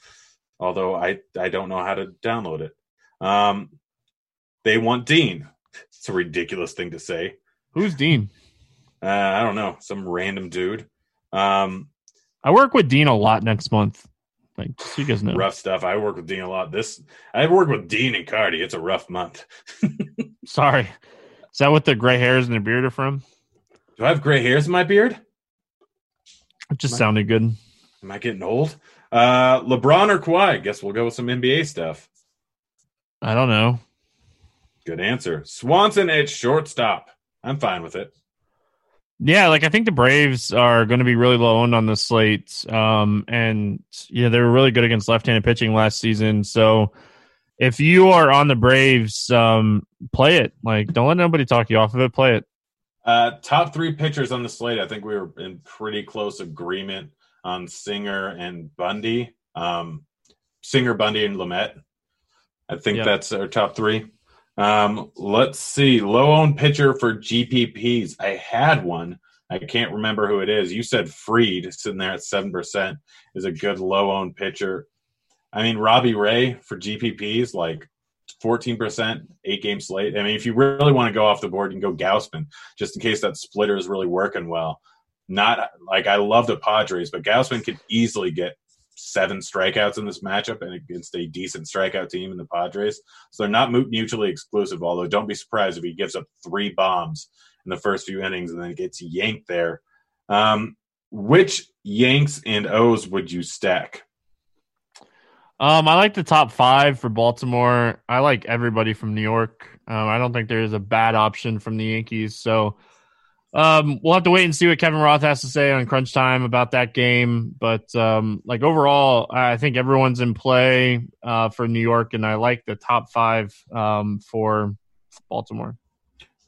[0.61, 2.77] Although I I don't know how to download it.
[3.21, 3.71] Um
[4.65, 5.49] they want Dean.
[5.89, 7.37] It's a ridiculous thing to say.
[7.75, 8.29] Who's Dean?
[9.03, 10.87] Uh, I don't know, some random dude.
[11.33, 11.89] Um,
[12.45, 14.07] I work with Dean a lot next month.
[14.59, 15.35] Like, so you guys know.
[15.35, 15.83] Rough stuff.
[15.83, 16.71] I work with Dean a lot.
[16.71, 18.63] This I work with Dean and Carty.
[18.63, 19.45] It's a rough month.
[20.47, 20.83] Sorry.
[21.53, 23.23] Is that what the gray hairs and the beard are from?
[23.97, 25.19] Do I have gray hairs in my beard?
[26.71, 27.43] It just My- sounded good.
[28.03, 28.77] Am I getting old?
[29.11, 30.63] Uh LeBron or Kawhi?
[30.63, 32.09] Guess we'll go with some NBA stuff.
[33.21, 33.79] I don't know.
[34.85, 35.43] Good answer.
[35.45, 37.09] Swanson at shortstop.
[37.45, 38.13] I'm fine with it.
[39.25, 41.95] Yeah, like I think the Braves are going to be really low owned on the
[41.95, 42.67] slate.
[42.69, 46.43] Um, and yeah, they were really good against left-handed pitching last season.
[46.43, 46.93] So
[47.57, 50.55] if you are on the Braves, um, play it.
[50.65, 52.13] Like, don't let nobody talk you off of it.
[52.13, 52.45] Play it.
[53.05, 54.81] Uh, top three pitchers on the slate.
[54.81, 57.11] I think we were in pretty close agreement
[57.45, 59.37] on Singer and Bundy.
[59.55, 60.05] Um,
[60.63, 61.81] Singer, Bundy, and Lamet.
[62.69, 64.07] I think that's our top three.
[64.57, 66.01] Um, let's see.
[66.01, 68.17] Low owned pitcher for GPPs.
[68.21, 69.19] I had one.
[69.51, 70.73] I can't remember who it is.
[70.73, 72.99] You said Fried, sitting there at seven percent,
[73.35, 74.87] is a good low owned pitcher.
[75.53, 77.87] I mean, Robbie Ray for GPPs, like
[78.41, 80.17] fourteen percent, eight game slate.
[80.17, 82.47] I mean, if you really want to go off the board, you can go Gausman,
[82.79, 84.81] just in case that splitter is really working well.
[85.29, 88.55] Not like I love the Padres, but Gausman could easily get
[88.97, 93.01] seven strikeouts in this matchup and against a decent strikeout team in the Padres.
[93.31, 97.29] So they're not mutually exclusive, although don't be surprised if he gives up three bombs
[97.65, 99.81] in the first few innings and then gets yanked there.
[100.29, 100.77] Um,
[101.11, 104.05] which Yanks and O's would you stack?
[105.61, 108.03] Um, I like the top five for Baltimore.
[108.09, 109.69] I like everybody from New York.
[109.87, 112.37] Um, I don't think there is a bad option from the Yankees.
[112.37, 112.77] So
[113.55, 116.13] um, we'll have to wait and see what Kevin Roth has to say on Crunch
[116.13, 117.55] Time about that game.
[117.59, 122.35] But um, like overall, I think everyone's in play uh, for New York, and I
[122.35, 124.75] like the top five um, for
[125.29, 125.77] Baltimore.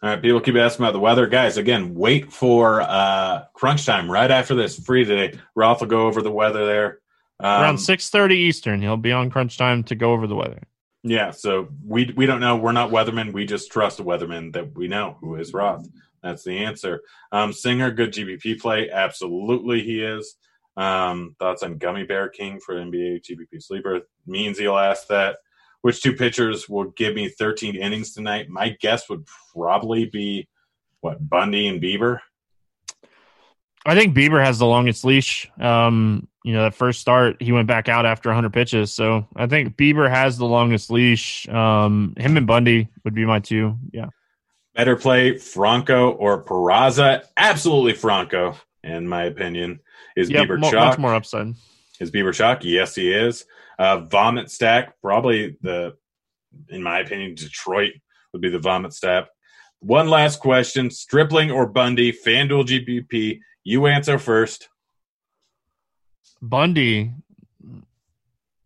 [0.02, 1.26] All right, people keep asking about the weather.
[1.26, 4.78] Guys, again, wait for uh, crunch time right after this.
[4.78, 5.38] Free today.
[5.54, 6.98] Roth will go over the weather there.
[7.40, 10.62] Um, Around six thirty Eastern, he'll be on Crunch Time to go over the weather.
[11.02, 12.56] Yeah, so we we don't know.
[12.56, 13.32] We're not weathermen.
[13.32, 15.86] We just trust a weatherman that we know who is Roth.
[16.24, 17.02] That's the answer.
[17.32, 18.90] Um, Singer, good GPP play.
[18.90, 20.36] Absolutely, he is.
[20.74, 24.00] Um, thoughts on Gummy Bear King for NBA GPP sleeper?
[24.26, 25.36] Means he'll ask that.
[25.82, 28.48] Which two pitchers will give me 13 innings tonight?
[28.48, 30.48] My guess would probably be
[31.02, 32.20] what Bundy and Bieber.
[33.84, 35.50] I think Bieber has the longest leash.
[35.60, 38.94] Um, you know, that first start, he went back out after 100 pitches.
[38.94, 41.46] So I think Bieber has the longest leash.
[41.50, 43.76] Um, him and Bundy would be my two.
[43.92, 44.06] Yeah.
[44.74, 47.24] Better play Franco or Peraza?
[47.36, 49.80] Absolutely Franco, in my opinion.
[50.16, 50.90] Is Yeah, Bieber mo- chalk?
[50.90, 51.54] much more upside.
[52.00, 52.64] Is Bieber chalk?
[52.64, 53.44] Yes, he is.
[53.78, 55.96] Uh, vomit stack, probably the,
[56.68, 57.92] in my opinion, Detroit
[58.32, 59.26] would be the vomit stack.
[59.80, 62.12] One last question: Stripling or Bundy?
[62.12, 63.40] FanDuel GPP.
[63.64, 64.68] You answer first.
[66.42, 67.12] Bundy.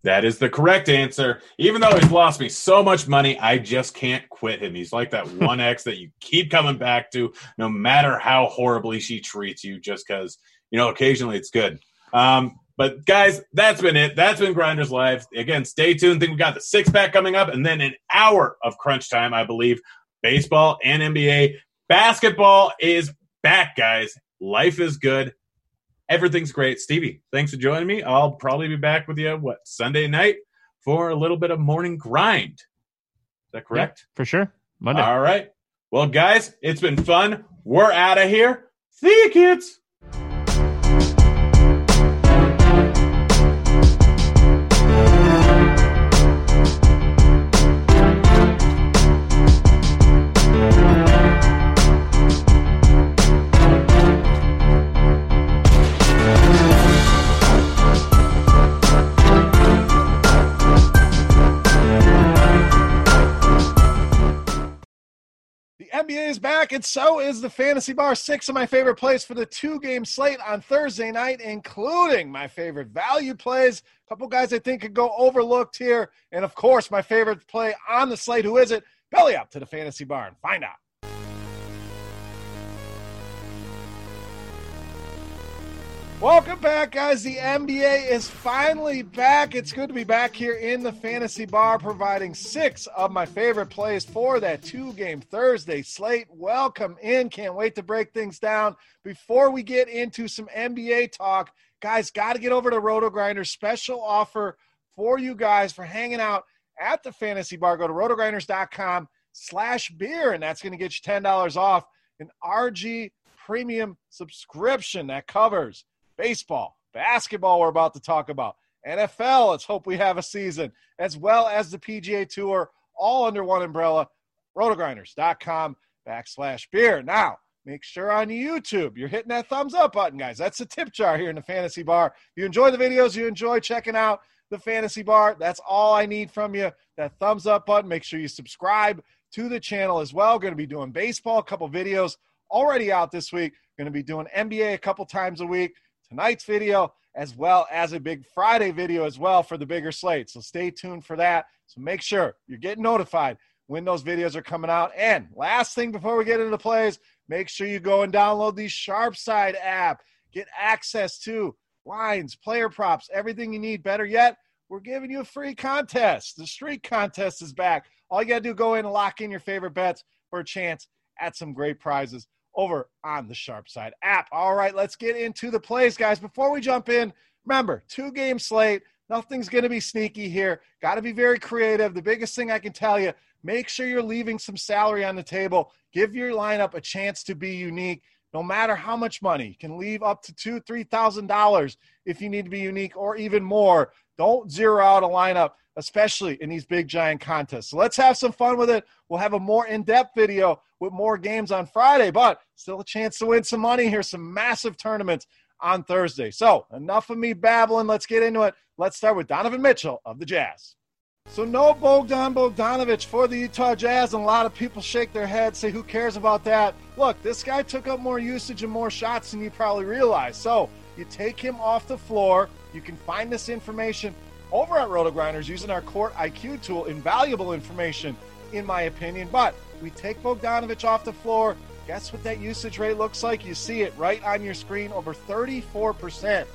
[0.05, 1.41] That is the correct answer.
[1.59, 4.75] Even though he's lost me so much money, I just can't quit him.
[4.75, 9.01] He's like that one ex that you keep coming back to, no matter how horribly
[9.01, 10.39] she treats you, just because,
[10.71, 11.81] you know, occasionally it's good.
[12.13, 14.15] Um, but guys, that's been it.
[14.15, 15.27] That's been Grinders Live.
[15.35, 16.21] Again, stay tuned.
[16.21, 19.35] think we got the six pack coming up, and then an hour of crunch time,
[19.35, 19.81] I believe.
[20.23, 21.55] Baseball and NBA.
[21.89, 24.15] Basketball is back, guys.
[24.41, 25.35] Life is good.
[26.09, 26.81] Everything's great.
[26.81, 28.03] Stevie, thanks for joining me.
[28.03, 30.37] I'll probably be back with you, what, Sunday night
[30.81, 32.55] for a little bit of morning grind.
[32.55, 34.07] Is that correct?
[34.15, 34.53] For sure.
[34.81, 35.03] Monday.
[35.03, 35.51] All right.
[35.91, 37.45] Well, guys, it's been fun.
[37.65, 38.71] We're out of here.
[38.91, 39.81] See you, kids.
[66.09, 68.15] NBA is back, and so is the Fantasy Bar.
[68.15, 72.49] Six of my favorite plays for the two game slate on Thursday night, including my
[72.49, 73.83] favorite value plays.
[74.07, 76.11] A couple guys I think could go overlooked here.
[76.33, 78.47] And of course, my favorite play on the slate.
[78.47, 78.85] Who is it?
[79.11, 80.77] Belly up to the Fantasy Bar and find out.
[86.21, 87.23] Welcome back, guys.
[87.23, 89.55] The NBA is finally back.
[89.55, 93.71] It's good to be back here in the Fantasy Bar, providing six of my favorite
[93.71, 96.27] plays for that two game Thursday slate.
[96.29, 97.29] Welcome in.
[97.29, 98.75] Can't wait to break things down.
[99.05, 103.45] Before we get into some NBA talk, guys, got to get over to Roto Grinder.
[103.45, 104.59] Special offer
[104.97, 106.43] for you guys for hanging out
[106.81, 107.77] at the Fantasy Bar.
[107.77, 111.85] Go to rotogrinders.com slash beer, and that's going to get you $10 off
[112.19, 113.13] an RG
[113.47, 115.85] premium subscription that covers
[116.19, 118.57] baseball, basketball, we're about to talk about,
[118.87, 119.51] NFL.
[119.51, 123.63] Let's hope we have a season, as well as the PGA Tour, all under one
[123.63, 124.09] umbrella.
[124.57, 127.01] Rotogrinders.com backslash beer.
[127.03, 130.37] Now, make sure on YouTube you're hitting that thumbs up button, guys.
[130.37, 132.13] That's the tip jar here in the fantasy bar.
[132.17, 135.37] If you enjoy the videos, you enjoy checking out the fantasy bar.
[135.39, 136.73] That's all I need from you.
[136.97, 137.89] That thumbs up button.
[137.89, 139.03] Make sure you subscribe
[139.35, 140.39] to the channel as well.
[140.39, 142.17] Going to be doing baseball, a couple videos
[142.51, 143.53] already out this week.
[143.77, 145.75] Going to be doing NBA a couple times a week.
[146.09, 150.31] Tonight's video, as well as a big Friday video as well for the bigger slate.
[150.31, 151.47] So stay tuned for that.
[151.67, 153.37] So make sure you're getting notified
[153.67, 154.93] when those videos are coming out.
[154.97, 156.99] And last thing before we get into the plays,
[157.29, 160.01] make sure you go and download the Sharpside app.
[160.33, 161.55] Get access to
[161.85, 163.83] lines, player props, everything you need.
[163.83, 164.39] Better yet,
[164.69, 166.37] we're giving you a free contest.
[166.37, 167.87] The streak contest is back.
[168.11, 170.45] All you got to do go in and lock in your favorite bets for a
[170.45, 170.87] chance
[171.21, 172.27] at some great prizes
[172.59, 174.29] over on the Sharp Side app.
[174.33, 176.19] All right, let's get into the plays, guys.
[176.19, 177.13] Before we jump in,
[177.47, 178.83] remember, two game slate.
[179.09, 180.61] Nothing's going to be sneaky here.
[180.83, 181.95] Got to be very creative.
[181.95, 185.23] The biggest thing I can tell you, make sure you're leaving some salary on the
[185.23, 185.73] table.
[185.95, 188.03] Give your lineup a chance to be unique
[188.35, 189.49] no matter how much money.
[189.49, 192.97] You can leave up to two, three thousand dollars if you need to be unique,
[192.97, 193.93] or even more.
[194.19, 197.71] Don't zero out a lineup, especially in these big giant contests.
[197.71, 198.85] So let's have some fun with it.
[199.09, 203.19] We'll have a more in-depth video with more games on Friday, but still a chance
[203.19, 205.27] to win some money here, some massive tournaments
[205.61, 206.31] on Thursday.
[206.31, 207.87] So enough of me babbling.
[207.87, 208.55] Let's get into it.
[208.77, 210.75] Let's start with Donovan Mitchell of the Jazz.
[211.31, 215.27] So no Bogdan Bogdanovich for the Utah Jazz, and a lot of people shake their
[215.27, 218.89] heads, say, "Who cares about that?" Look, this guy took up more usage and more
[218.89, 220.37] shots than you probably realize.
[220.37, 222.49] So you take him off the floor.
[222.75, 224.15] You can find this information
[224.51, 226.87] over at RotoGrinders using our Court IQ tool.
[226.87, 228.17] Invaluable information,
[228.53, 229.29] in my opinion.
[229.31, 231.57] But we take Bogdanovich off the floor.
[231.87, 233.47] Guess what that usage rate looks like?
[233.47, 236.47] You see it right on your screen, over 34%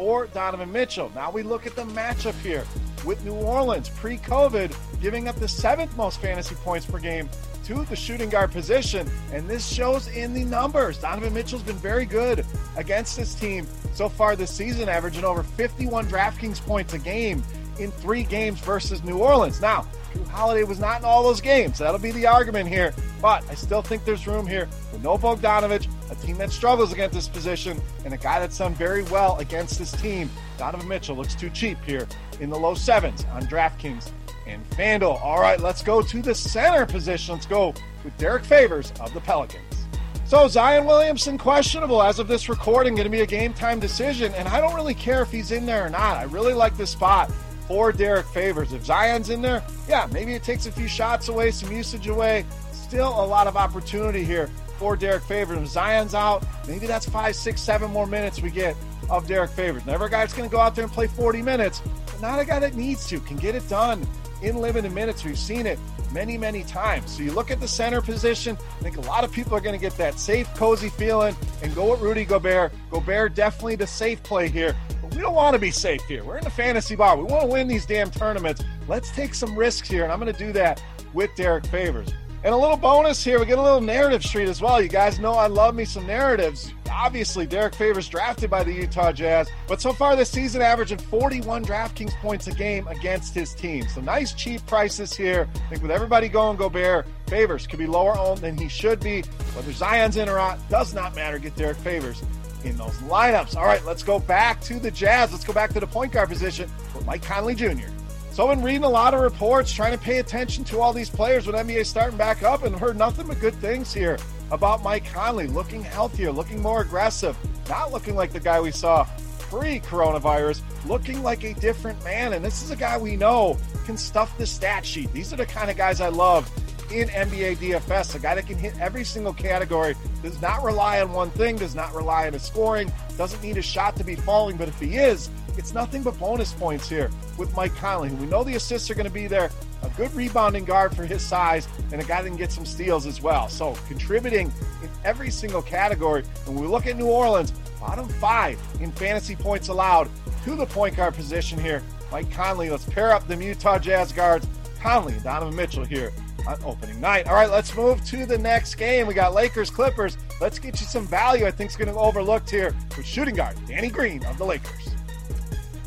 [0.00, 1.12] for Donovan Mitchell.
[1.14, 2.64] Now we look at the matchup here
[3.04, 7.28] with New Orleans pre COVID, giving up the seventh most fantasy points per game
[7.66, 9.06] to the shooting guard position.
[9.30, 10.96] And this shows in the numbers.
[10.96, 12.46] Donovan Mitchell's been very good
[12.78, 17.42] against this team so far this season, averaging over 51 DraftKings points a game
[17.80, 19.60] in three games versus New Orleans.
[19.60, 21.78] Now, Jrue Holiday was not in all those games.
[21.78, 22.94] That'll be the argument here.
[23.20, 27.14] But I still think there's room here with no Bogdanovich, a team that struggles against
[27.14, 30.30] this position, and a guy that's done very well against this team.
[30.58, 32.06] Donovan Mitchell looks too cheap here
[32.40, 34.10] in the low sevens on DraftKings
[34.46, 35.20] and FanDuel.
[35.22, 37.34] All right, let's go to the center position.
[37.34, 37.74] Let's go
[38.04, 39.64] with Derek Favors of the Pelicans.
[40.24, 44.32] So Zion Williamson questionable as of this recording, going to be a game time decision,
[44.34, 46.16] and I don't really care if he's in there or not.
[46.16, 47.30] I really like this spot
[47.70, 48.72] for Derek Favors.
[48.72, 52.44] If Zion's in there, yeah, maybe it takes a few shots away, some usage away.
[52.72, 55.56] Still a lot of opportunity here for Derek Favors.
[55.56, 58.74] If Zion's out, maybe that's five, six, seven more minutes we get
[59.08, 59.86] of Derek Favors.
[59.86, 62.40] Never a guy that's going to go out there and play 40 minutes, but not
[62.40, 64.04] a guy that needs to, can get it done
[64.42, 65.24] in limited minutes.
[65.24, 65.78] We've seen it
[66.12, 67.16] many, many times.
[67.16, 69.74] So you look at the center position, I think a lot of people are going
[69.74, 72.72] to get that safe, cozy feeling and go with Rudy Gobert.
[72.90, 74.76] Gobert definitely the safe play here.
[75.02, 76.24] But we don't want to be safe here.
[76.24, 77.16] We're in the fantasy bar.
[77.16, 78.62] We want to win these damn tournaments.
[78.88, 80.82] Let's take some risks here, and I'm going to do that
[81.12, 82.08] with Derek Favors.
[82.42, 84.80] And a little bonus here, we get a little narrative street as well.
[84.80, 86.72] You guys know I love me some narratives.
[86.90, 91.64] Obviously, Derek Favors drafted by the Utah Jazz, but so far this season averaging 41
[91.64, 93.86] DraftKings points a game against his team.
[93.88, 95.48] So nice cheap prices here.
[95.54, 99.20] I think with everybody going Gobert, Favors could be lower owned than he should be.
[99.54, 101.38] Whether Zion's in or not does not matter.
[101.38, 102.22] Get Derek Favors
[102.64, 103.54] in those lineups.
[103.54, 105.30] All right, let's go back to the Jazz.
[105.30, 107.88] Let's go back to the point guard position with Mike Conley Jr.
[108.32, 111.10] So I've been reading a lot of reports, trying to pay attention to all these
[111.10, 114.18] players with NBA starting back up, and heard nothing but good things here
[114.52, 117.36] about Mike Conley looking healthier, looking more aggressive,
[117.68, 119.04] not looking like the guy we saw
[119.38, 122.32] pre-coronavirus, looking like a different man.
[122.34, 125.12] And this is a guy we know can stuff the stat sheet.
[125.12, 126.48] These are the kind of guys I love
[126.92, 128.14] in NBA DFS.
[128.14, 131.74] A guy that can hit every single category, does not rely on one thing, does
[131.74, 134.96] not rely on his scoring, doesn't need a shot to be falling, but if he
[134.96, 138.10] is, it's nothing but bonus points here with Mike Conley.
[138.10, 139.50] We know the assists are going to be there.
[139.82, 143.06] A good rebounding guard for his size, and a guy that can get some steals
[143.06, 143.48] as well.
[143.48, 146.24] So contributing in every single category.
[146.46, 150.08] And when we look at New Orleans, bottom five in fantasy points allowed
[150.44, 151.82] to the point guard position here.
[152.12, 154.46] Mike Conley, let's pair up the Utah Jazz guards.
[154.80, 156.12] Conley and Donovan Mitchell here
[156.46, 157.26] on opening night.
[157.26, 159.06] All right, let's move to the next game.
[159.06, 160.16] We got Lakers Clippers.
[160.40, 161.46] Let's get you some value.
[161.46, 164.44] I think is going to be overlooked here with shooting guard Danny Green of the
[164.44, 164.90] Lakers.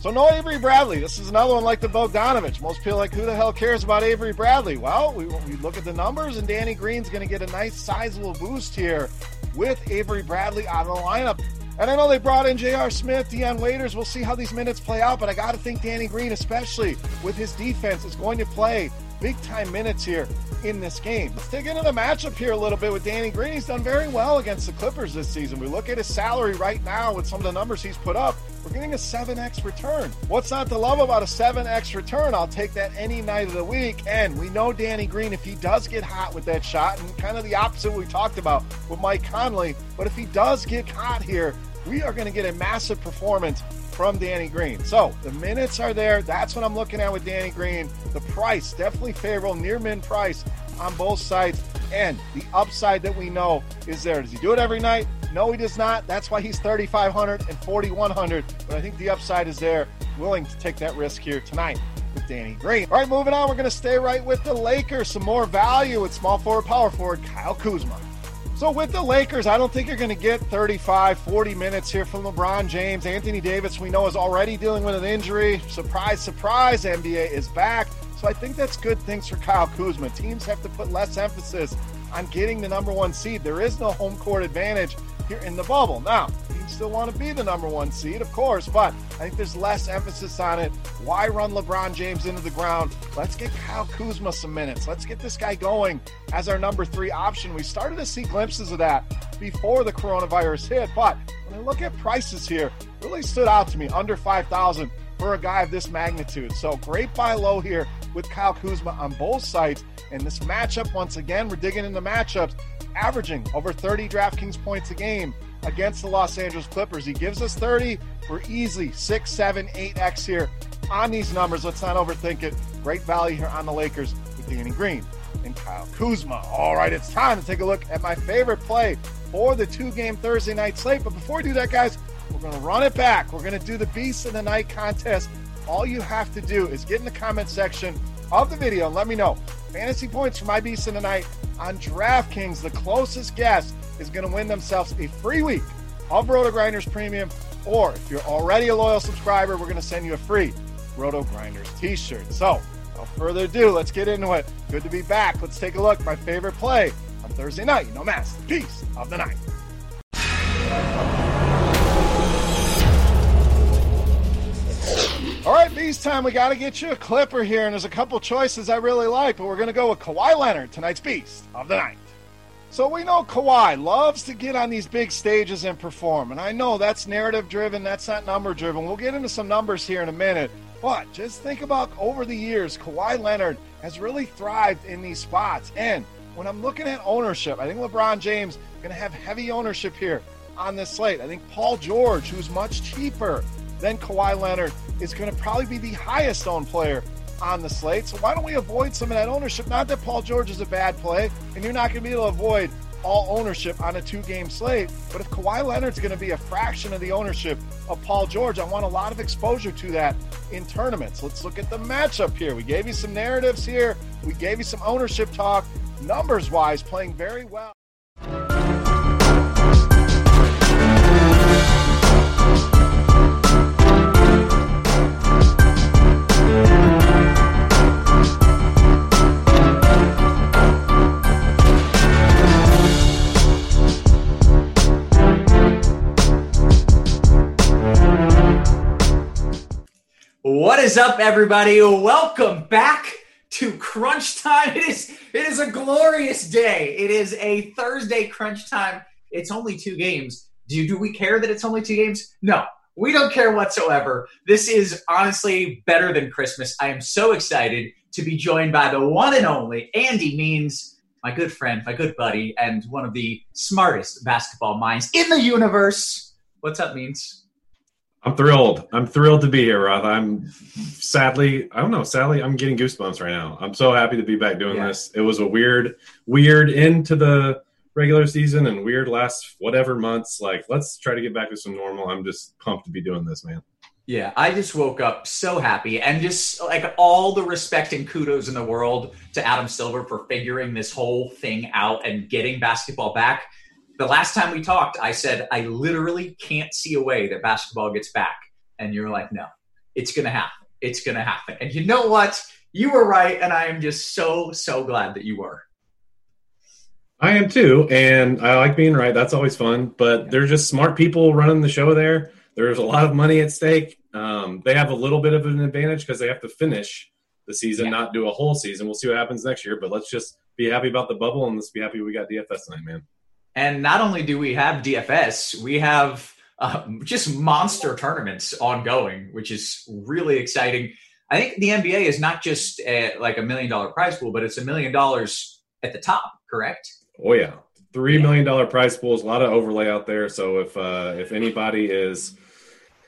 [0.03, 0.99] So no Avery Bradley.
[0.99, 2.61] This is another one like the Bogdanovich.
[2.61, 4.75] Most people like, who the hell cares about Avery Bradley?
[4.75, 7.73] Well, we, we look at the numbers, and Danny Green's going to get a nice
[7.73, 9.09] sizable boost here
[9.55, 11.41] with Avery Bradley out of the lineup.
[11.79, 12.89] And I know they brought in J.R.
[12.89, 13.95] Smith, Dion Waiters.
[13.95, 16.97] We'll see how these minutes play out, but I got to think Danny Green, especially
[17.23, 18.91] with his defense, is going to play
[19.23, 20.27] big time minutes here
[20.65, 21.31] in this game.
[21.33, 23.53] Let's dig into the matchup here a little bit with Danny Green.
[23.53, 25.59] He's done very well against the Clippers this season.
[25.59, 28.35] We look at his salary right now with some of the numbers he's put up.
[28.65, 30.11] We're getting a 7x return.
[30.27, 32.35] What's not to love about a 7x return?
[32.35, 34.03] I'll take that any night of the week.
[34.07, 37.37] And we know Danny Green, if he does get hot with that shot, and kind
[37.37, 41.23] of the opposite we talked about with Mike Conley, but if he does get hot
[41.23, 41.55] here,
[41.87, 43.63] we are going to get a massive performance
[43.93, 44.83] from Danny Green.
[44.83, 46.21] So the minutes are there.
[46.21, 47.89] That's what I'm looking at with Danny Green.
[48.13, 50.43] The price definitely favorable, near min price
[50.79, 51.61] on both sides.
[51.93, 54.21] And the upside that we know is there.
[54.21, 55.07] Does he do it every night?
[55.31, 56.07] No, he does not.
[56.07, 58.45] That's why he's 3,500 and 4,100.
[58.67, 59.87] But I think the upside is there.
[60.17, 61.79] Willing to take that risk here tonight
[62.15, 62.85] with Danny Green.
[62.85, 63.47] All right, moving on.
[63.47, 65.09] We're going to stay right with the Lakers.
[65.09, 67.99] Some more value with small forward, power forward, Kyle Kuzma.
[68.63, 72.05] So with the Lakers, I don't think you're going to get 35, 40 minutes here
[72.05, 73.05] from LeBron James.
[73.05, 75.61] Anthony Davis, we know, is already dealing with an injury.
[75.67, 77.89] Surprise, surprise, NBA is back.
[78.15, 80.11] So I think that's good things for Kyle Kuzma.
[80.11, 81.75] Teams have to put less emphasis
[82.13, 83.43] on getting the number one seed.
[83.43, 84.95] There is no home court advantage
[85.27, 85.99] here in the bubble.
[85.99, 86.29] Now,
[86.63, 89.55] you still want to be the number one seed, of course, but I think there's
[89.55, 90.71] less emphasis on it.
[91.03, 92.95] Why run LeBron James into the ground?
[93.15, 94.87] Let's get Kyle Kuzma some minutes.
[94.87, 95.99] Let's get this guy going
[96.31, 97.53] as our number three option.
[97.53, 99.03] We started to see glimpses of that
[99.39, 103.77] before the coronavirus hit, but when I look at prices here, really stood out to
[103.77, 104.89] me under 5,000
[105.19, 106.53] for a guy of this magnitude.
[106.53, 109.83] So great buy low here with Kyle Kuzma on both sides.
[110.11, 112.55] And this matchup, once again, we're digging into matchups
[112.95, 115.33] averaging over 30 DraftKings points a game
[115.65, 117.05] against the Los Angeles Clippers.
[117.05, 117.97] He gives us 30.
[118.29, 120.49] We're easily 6, 7, 8x here
[120.89, 121.65] on these numbers.
[121.65, 122.53] Let's not overthink it.
[122.83, 125.05] Great value here on the Lakers with Danny Green
[125.43, 126.41] and Kyle Kuzma.
[126.51, 128.97] All right, it's time to take a look at my favorite play
[129.31, 131.03] for the two game Thursday night slate.
[131.03, 131.97] But before we do that, guys,
[132.31, 133.33] we're going to run it back.
[133.33, 135.29] We're going to do the Beast of the Night contest.
[135.67, 137.99] All you have to do is get in the comment section
[138.33, 139.35] of the video and let me know
[139.71, 141.27] fantasy points for my Beast of the Night
[141.59, 142.61] on DraftKings.
[142.61, 145.61] The closest guess is going to win themselves a free week
[146.09, 147.29] of RotoGrinders Premium.
[147.65, 150.51] Or if you're already a loyal subscriber, we're going to send you a free
[150.97, 152.31] RotoGrinders t shirt.
[152.33, 152.59] So,
[152.91, 154.45] without further ado, let's get into it.
[154.69, 155.41] Good to be back.
[155.41, 156.03] Let's take a look.
[156.03, 156.91] My favorite play
[157.23, 157.93] on Thursday night.
[157.93, 159.37] Know, Mass, Beast of the Night.
[165.45, 166.23] All right, Beast time.
[166.23, 169.07] We got to get you a clipper here, and there's a couple choices I really
[169.07, 171.97] like, but we're going to go with Kawhi Leonard, tonight's Beast of the Night.
[172.69, 176.53] So we know Kawhi loves to get on these big stages and perform, and I
[176.53, 178.85] know that's narrative driven, that's not number driven.
[178.85, 180.49] We'll get into some numbers here in a minute,
[180.81, 185.73] but just think about over the years, Kawhi Leonard has really thrived in these spots.
[185.75, 189.93] And when I'm looking at ownership, I think LeBron James going to have heavy ownership
[189.93, 190.21] here
[190.57, 191.19] on this slate.
[191.19, 193.43] I think Paul George, who's much cheaper
[193.83, 194.71] than Kawhi Leonard,
[195.01, 197.03] is going to probably be the highest owned player
[197.41, 198.07] on the slate.
[198.07, 199.67] So why don't we avoid some of that ownership?
[199.67, 202.23] Not that Paul George is a bad play, and you're not going to be able
[202.23, 202.69] to avoid
[203.03, 204.89] all ownership on a two game slate.
[205.11, 207.59] But if Kawhi Leonard's going to be a fraction of the ownership
[207.89, 210.15] of Paul George, I want a lot of exposure to that
[210.53, 211.21] in tournaments.
[211.21, 212.55] Let's look at the matchup here.
[212.55, 215.65] We gave you some narratives here, we gave you some ownership talk.
[216.01, 217.73] Numbers wise, playing very well.
[240.45, 241.81] What is up, everybody?
[241.81, 243.15] Welcome back
[243.51, 244.75] to Crunch Time.
[244.75, 246.97] It is it is a glorious day.
[246.97, 249.03] It is a Thursday Crunch Time.
[249.31, 250.49] It's only two games.
[250.67, 252.35] Do do we care that it's only two games?
[252.41, 252.65] No,
[252.97, 254.27] we don't care whatsoever.
[254.45, 256.75] This is honestly better than Christmas.
[256.81, 261.31] I am so excited to be joined by the one and only Andy Means, my
[261.31, 266.33] good friend, my good buddy, and one of the smartest basketball minds in the universe.
[266.59, 267.42] What's up, Means?
[268.25, 268.87] I'm thrilled.
[268.93, 270.05] I'm thrilled to be here, Roth.
[270.05, 273.57] I'm sadly, I don't know, sadly, I'm getting goosebumps right now.
[273.59, 274.87] I'm so happy to be back doing yeah.
[274.87, 275.11] this.
[275.13, 275.95] It was a weird,
[276.25, 277.61] weird into the
[277.95, 280.39] regular season and weird last whatever months.
[280.39, 282.09] Like, let's try to get back to some normal.
[282.09, 283.61] I'm just pumped to be doing this, man.
[284.05, 288.49] Yeah, I just woke up so happy and just like all the respect and kudos
[288.49, 293.13] in the world to Adam Silver for figuring this whole thing out and getting basketball
[293.13, 293.43] back
[293.97, 297.93] the last time we talked, I said, I literally can't see a way that basketball
[297.93, 298.37] gets back.
[298.79, 299.45] And you're like, no,
[299.95, 300.67] it's going to happen.
[300.81, 301.57] It's going to happen.
[301.61, 302.43] And you know what?
[302.71, 303.39] You were right.
[303.41, 305.61] And I am just so, so glad that you were.
[307.19, 309.13] I am too, and I like being right.
[309.13, 309.93] That's always fun.
[309.97, 312.31] But they're just smart people running the show there.
[312.55, 313.97] There's a lot of money at stake.
[314.13, 317.09] Um, they have a little bit of an advantage because they have to finish
[317.47, 317.91] the season, Yeah.
[317.91, 318.87] not do a whole season.
[318.87, 319.77] We'll see what happens next year.
[319.79, 322.65] But let's just be happy about the bubble and let's be happy we got DFS
[322.65, 323.03] tonight, man.
[323.55, 329.51] And not only do we have DFS, we have uh, just monster tournaments ongoing, which
[329.51, 330.93] is really exciting.
[331.29, 334.43] I think the NBA is not just a, like a million dollar prize pool, but
[334.43, 336.89] it's a million dollars at the top, correct?
[337.23, 337.53] Oh yeah,
[337.91, 340.29] three million dollar prize pools, a lot of overlay out there.
[340.29, 342.35] So if uh, if anybody is,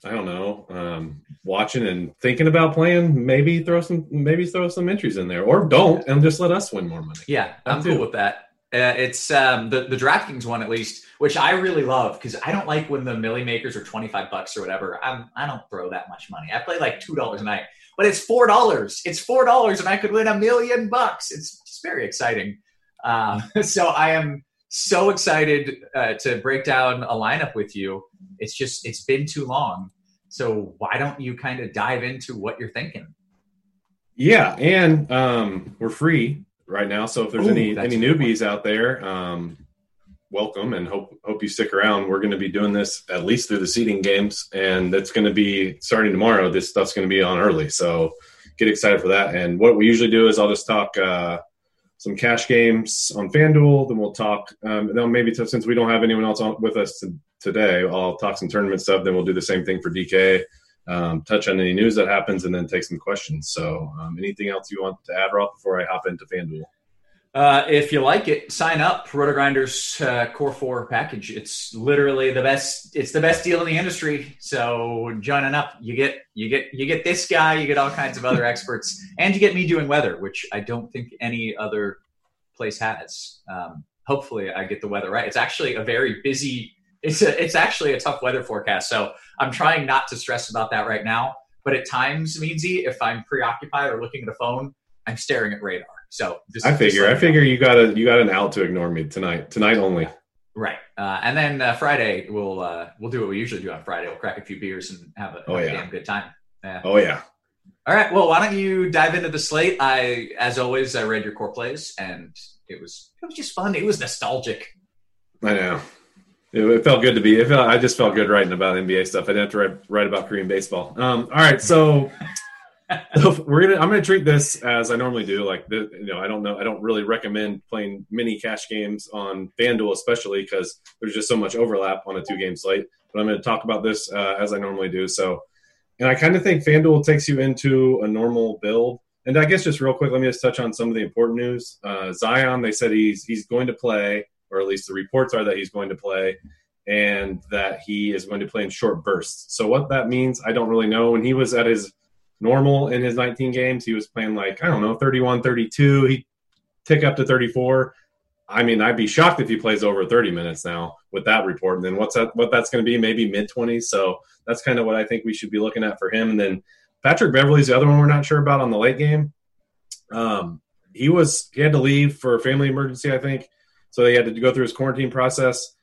[0.03, 4.89] I don't know, um, watching and thinking about playing, maybe throw some maybe throw some
[4.89, 7.19] entries in there, or don't, and just let us win more money.
[7.27, 8.44] Yeah, I'm cool with that.
[8.75, 12.51] Uh, it's um, the the DraftKings one at least, which I really love because I
[12.51, 15.01] don't like when the milli makers are 25 bucks or whatever.
[15.01, 16.49] I'm I don't throw that much money.
[16.53, 17.63] I play like two dollars a night,
[17.95, 19.01] but it's four dollars.
[19.05, 21.31] It's four dollars, and I could win a million bucks.
[21.31, 22.57] It's just very exciting.
[23.05, 28.03] Um, so I am so excited uh, to break down a lineup with you.
[28.39, 29.91] It's just it's been too long.
[30.27, 33.07] So why don't you kind of dive into what you're thinking?
[34.17, 37.05] Yeah, and um, we're free right now.
[37.05, 39.57] So if there's Ooh, any any newbies out there, um,
[40.31, 42.07] welcome and hope hope you stick around.
[42.07, 45.25] We're going to be doing this at least through the seeding games, and that's going
[45.25, 46.51] to be starting tomorrow.
[46.51, 48.13] This stuff's going to be on early, so
[48.57, 49.35] get excited for that.
[49.35, 51.39] And what we usually do is I'll just talk uh,
[51.97, 54.53] some cash games on FanDuel, then we'll talk.
[54.63, 57.81] Um, then maybe to, since we don't have anyone else on, with us to, today,
[57.87, 59.03] I'll talk some tournament stuff.
[59.03, 60.43] Then we'll do the same thing for DK.
[60.87, 63.49] Um, touch on any news that happens, and then take some questions.
[63.49, 66.63] So, um, anything else you want to add, Roth, before I hop into FanDuel?
[67.35, 69.09] Uh, if you like it, sign up.
[69.09, 71.31] RotoGrinders uh, Core Four package.
[71.31, 72.95] It's literally the best.
[72.95, 74.37] It's the best deal in the industry.
[74.39, 77.55] So joining up, you get you get you get this guy.
[77.55, 80.61] You get all kinds of other experts, and you get me doing weather, which I
[80.61, 81.97] don't think any other
[82.55, 83.39] place has.
[83.51, 85.27] Um, hopefully, I get the weather right.
[85.27, 86.71] It's actually a very busy.
[87.05, 88.89] It's a, it's actually a tough weather forecast.
[88.89, 91.35] So I'm trying not to stress about that right now.
[91.63, 94.73] But at times, Meansy, if I'm preoccupied or looking at a phone,
[95.07, 95.87] I'm staring at radar.
[96.09, 97.07] So just, I figure.
[97.07, 99.51] I figure you got a you got an out to ignore me tonight.
[99.51, 100.07] Tonight only.
[100.55, 103.83] Right, uh, and then uh, Friday we'll uh, we'll do what we usually do on
[103.83, 104.07] Friday.
[104.07, 105.73] We'll crack a few beers and have a, Oh, have a yeah.
[105.81, 106.31] damn good time.
[106.63, 106.81] Yeah.
[106.83, 107.21] Oh yeah.
[107.87, 108.13] All right.
[108.13, 109.77] Well, why don't you dive into the slate?
[109.79, 112.33] I, as always, I read your core plays, and
[112.67, 113.75] it was it was just fun.
[113.75, 114.67] It was nostalgic.
[115.43, 115.81] I know.
[116.55, 117.39] It, felt good to be.
[117.39, 119.25] It felt, I just felt good writing about NBA stuff.
[119.25, 120.93] I didn't have to write, write about Korean baseball.
[120.95, 122.09] Um, all right, so
[123.21, 123.75] so we're gonna.
[123.75, 125.43] I'm gonna treat this as I normally do.
[125.43, 126.57] Like the, you know, I don't know.
[126.57, 131.35] I don't really recommend playing mini cash games on FanDuel, especially because there's just so
[131.35, 132.85] much overlap on a two game slate.
[133.13, 135.07] But I'm going to talk about this uh, as I normally do.
[135.07, 135.41] So,
[135.99, 138.99] and I kind of think FanDuel takes you into a normal build.
[139.25, 141.39] And I guess just real quick, let me just touch on some of the important
[141.39, 141.79] news.
[141.83, 145.43] Uh, Zion, they said he's he's going to play, or at least the reports are
[145.43, 146.37] that he's going to play,
[146.87, 149.55] and that he is going to play in short bursts.
[149.55, 151.11] So what that means, I don't really know.
[151.11, 151.93] When he was at his
[152.39, 156.05] normal in his 19 games, he was playing like I don't know, 31, 32.
[156.05, 156.27] He
[156.85, 157.93] tick up to 34.
[158.47, 161.77] I mean, I'd be shocked if he plays over 30 minutes now with that report.
[161.77, 162.35] And then what's that?
[162.35, 162.97] What that's going to be?
[162.97, 163.83] Maybe mid 20s.
[163.83, 166.29] So that's kind of what I think we should be looking at for him.
[166.29, 166.63] And then
[167.03, 169.33] Patrick Beverley's the other one we're not sure about on the late game.
[170.11, 170.61] Um,
[170.93, 173.49] he was he had to leave for a family emergency, I think.
[173.95, 175.73] So he had to go through his quarantine process.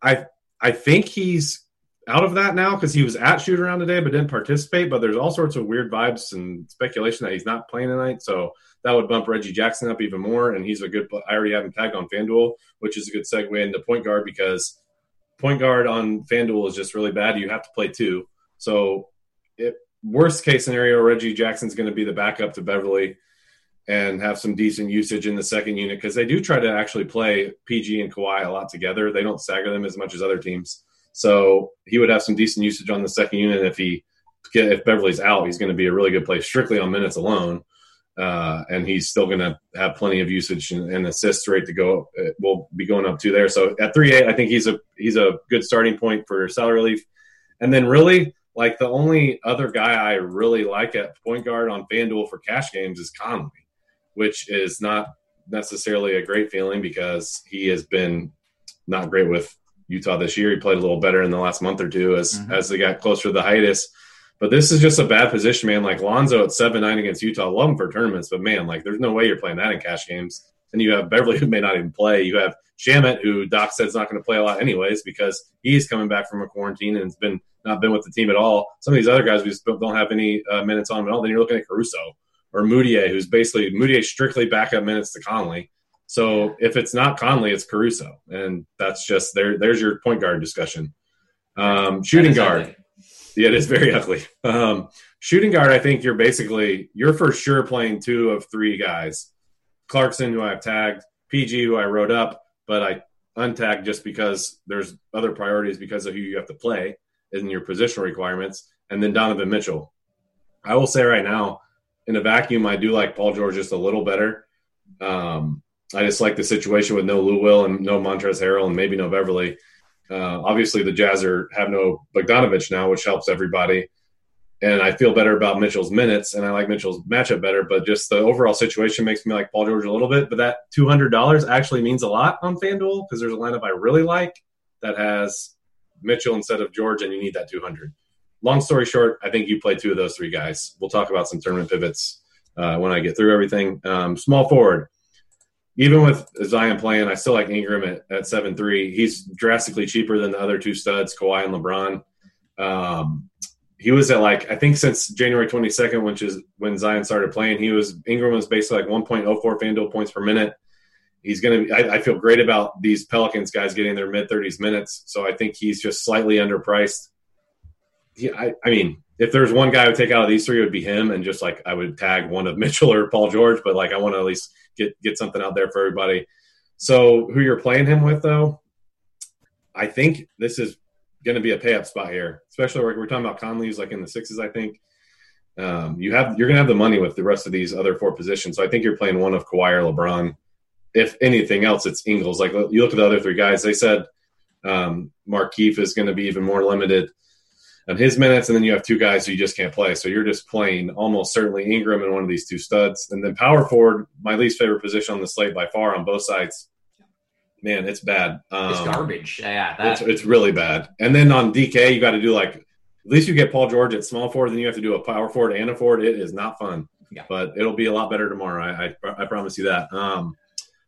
[0.00, 0.26] I
[0.60, 1.66] I think he's
[2.06, 4.88] out of that now because he was at shoot around today but didn't participate.
[4.88, 8.22] But there's all sorts of weird vibes and speculation that he's not playing tonight.
[8.22, 8.52] So
[8.84, 10.52] that would bump Reggie Jackson up even more.
[10.52, 11.08] And he's a good.
[11.28, 14.24] I already have him tagged on FanDuel, which is a good segue into point guard
[14.24, 14.80] because
[15.40, 17.36] point guard on FanDuel is just really bad.
[17.36, 18.28] You have to play two.
[18.58, 19.08] So
[19.58, 19.74] it,
[20.04, 23.16] worst case scenario, Reggie Jackson's going to be the backup to Beverley
[23.88, 27.04] and have some decent usage in the second unit because they do try to actually
[27.04, 29.12] play PG and Kawhi a lot together.
[29.12, 30.84] They don't stagger them as much as other teams.
[31.12, 33.64] So he would have some decent usage on the second unit.
[33.64, 34.04] If he
[34.54, 37.62] if Beverley's out, he's going to be a really good play strictly on minutes alone.
[38.18, 41.72] Uh, and he's still going to have plenty of usage and, and assists rate to
[41.72, 42.08] go.
[42.14, 43.48] It will be going up to there.
[43.48, 46.74] So at three eight, I think he's a he's a good starting point for salary
[46.74, 47.04] relief.
[47.60, 51.86] And then really, like the only other guy I really like at point guard on
[51.90, 53.50] FanDuel for cash games is Conley,
[54.20, 55.08] which is not
[55.48, 58.30] necessarily a great feeling because he has been
[58.86, 59.56] not great with
[59.88, 60.50] Utah this year.
[60.50, 62.52] He played a little better in the last month or two as Mhm.
[62.52, 63.88] as they got closer to the hiatus.
[64.38, 65.82] But this is just a bad position, man.
[65.82, 69.00] Like Lonzo at seven nine against Utah, love him for tournaments, but man, like there's
[69.00, 70.46] no way you're playing that in cash games.
[70.72, 72.22] And you have Beverley who may not even play.
[72.22, 75.36] You have Shamet who Doc said is not going to play a lot anyways because
[75.62, 78.36] he's coming back from a quarantine and has been not been with the team at
[78.36, 78.66] all.
[78.80, 81.12] Some of these other guys we just don't have any uh, minutes on them at
[81.14, 81.20] all.
[81.22, 81.98] Then you're looking at Caruso
[82.52, 85.70] or Mudiay, who's basically Mudiay strictly backup minutes to Conley.
[86.06, 89.58] So if it's not Conley, it's Caruso, and that's just there.
[89.58, 90.92] There's your point guard discussion.
[91.56, 92.74] Um, shooting guard,
[93.36, 94.22] yeah, it is very ugly.
[94.42, 94.88] Um,
[95.20, 99.30] shooting guard, I think you're basically you're for sure playing two of three guys.
[99.88, 103.02] Clarkson, who I've tagged, PG, who I wrote up, but I
[103.38, 106.96] untagged just because there's other priorities because of who you have to play
[107.32, 109.92] in your positional requirements, and then Donovan Mitchell.
[110.64, 111.60] I will say right now,
[112.06, 114.46] in a vacuum, I do like Paul George just a little better.
[115.00, 115.62] Um,
[115.94, 118.96] I just like the situation with no Lou Will and no Montrezl Harrell and maybe
[118.96, 119.58] no Beverley.
[120.10, 123.88] Uh, obviously, the Jazz are, have no Bogdanovic now, which helps everybody.
[124.62, 127.62] And I feel better about Mitchell's minutes, and I like Mitchell's matchup better.
[127.62, 130.28] But just the overall situation makes me like Paul George a little bit.
[130.28, 133.62] But that two hundred dollars actually means a lot on FanDuel because there's a lineup
[133.62, 134.34] I really like
[134.82, 135.54] that has
[136.02, 137.94] Mitchell instead of George, and you need that two hundred.
[138.42, 140.76] Long story short, I think you play two of those three guys.
[140.80, 142.22] We'll talk about some tournament pivots
[142.56, 143.80] uh, when I get through everything.
[143.84, 144.88] Um, small forward,
[145.76, 148.94] even with Zion playing, I still like Ingram at, at seven three.
[148.94, 152.02] He's drastically cheaper than the other two studs, Kawhi and LeBron.
[152.58, 153.30] Um,
[153.78, 157.58] he was at like I think since January 22nd, which is when Zion started playing,
[157.58, 160.54] he was Ingram was basically like 1.04 FanDuel points per minute.
[161.22, 161.70] He's to.
[161.70, 165.02] I, I feel great about these Pelicans guys getting their mid 30s minutes.
[165.06, 167.08] So I think he's just slightly underpriced.
[168.20, 170.58] He, I, I mean, if there's one guy I would take out of these three,
[170.58, 173.30] it would be him, and just like I would tag one of Mitchell or Paul
[173.30, 173.60] George.
[173.64, 176.26] But like I want to at least get get something out there for everybody.
[176.76, 178.60] So who you're playing him with though?
[179.74, 180.76] I think this is
[181.24, 183.92] going to be a pay up spot here, especially we're, we're talking about Conley's like
[183.92, 184.38] in the sixes.
[184.38, 184.80] I think
[185.58, 187.96] um, you have you're going to have the money with the rest of these other
[187.96, 188.56] four positions.
[188.56, 190.34] So I think you're playing one of Kawhi or LeBron.
[190.94, 192.40] If anything else, it's Ingles.
[192.40, 194.06] Like you look at the other three guys, they said
[194.64, 197.10] um, Markieff is going to be even more limited
[197.90, 199.94] on his minutes, and then you have two guys who you just can't play.
[199.94, 203.34] So you're just playing almost certainly Ingram and one of these two studs, and then
[203.34, 206.68] power forward, my least favorite position on the slate by far on both sides.
[207.62, 208.40] Man, it's bad.
[208.50, 209.38] Um, it's garbage.
[209.42, 209.92] Yeah, that.
[209.92, 210.88] it's, it's really bad.
[210.98, 212.64] And then on DK, you got to do like at
[213.10, 215.28] least you get Paul George at small forward, then you have to do a power
[215.28, 216.02] forward and a forward.
[216.04, 217.24] It is not fun, Yeah.
[217.28, 218.62] but it'll be a lot better tomorrow.
[218.62, 219.92] I, I, I promise you that.
[219.92, 220.36] Um,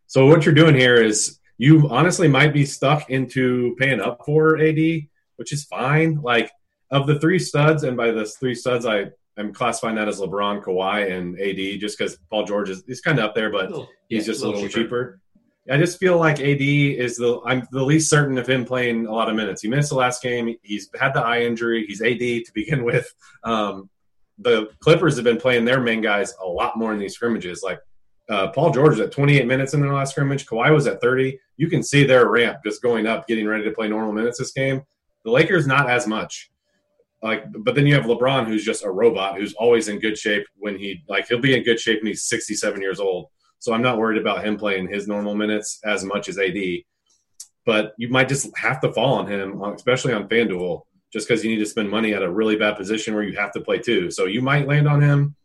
[0.06, 4.58] so what you're doing here is you honestly might be stuck into paying up for
[4.58, 4.76] AD,
[5.36, 6.20] which is fine.
[6.22, 6.50] Like
[6.92, 9.06] of the three studs, and by the three studs, I
[9.38, 13.18] am classifying that as LeBron, Kawhi, and AD, just because Paul George is he's kind
[13.18, 15.18] of up there, but Little- he's yeah, just a little cheaper.
[15.70, 19.12] I just feel like AD is the I'm the least certain of him playing a
[19.12, 19.62] lot of minutes.
[19.62, 20.54] He missed the last game.
[20.62, 21.86] He's had the eye injury.
[21.86, 23.12] He's AD to begin with.
[23.44, 23.88] Um,
[24.38, 27.62] the Clippers have been playing their main guys a lot more in these scrimmages.
[27.62, 27.78] Like
[28.28, 30.46] uh, Paul George was at 28 minutes in their last scrimmage.
[30.46, 31.38] Kawhi was at 30.
[31.58, 34.52] You can see their ramp just going up, getting ready to play normal minutes this
[34.52, 34.82] game.
[35.24, 36.50] The Lakers not as much.
[37.22, 40.44] Like, but then you have LeBron, who's just a robot, who's always in good shape
[40.56, 43.26] when he like he'll be in good shape when he's 67 years old.
[43.60, 46.58] So I'm not worried about him playing his normal minutes as much as AD.
[47.64, 50.82] But you might just have to fall on him, especially on FanDuel,
[51.12, 53.52] just because you need to spend money at a really bad position where you have
[53.52, 54.10] to play two.
[54.10, 55.36] So you might land on him.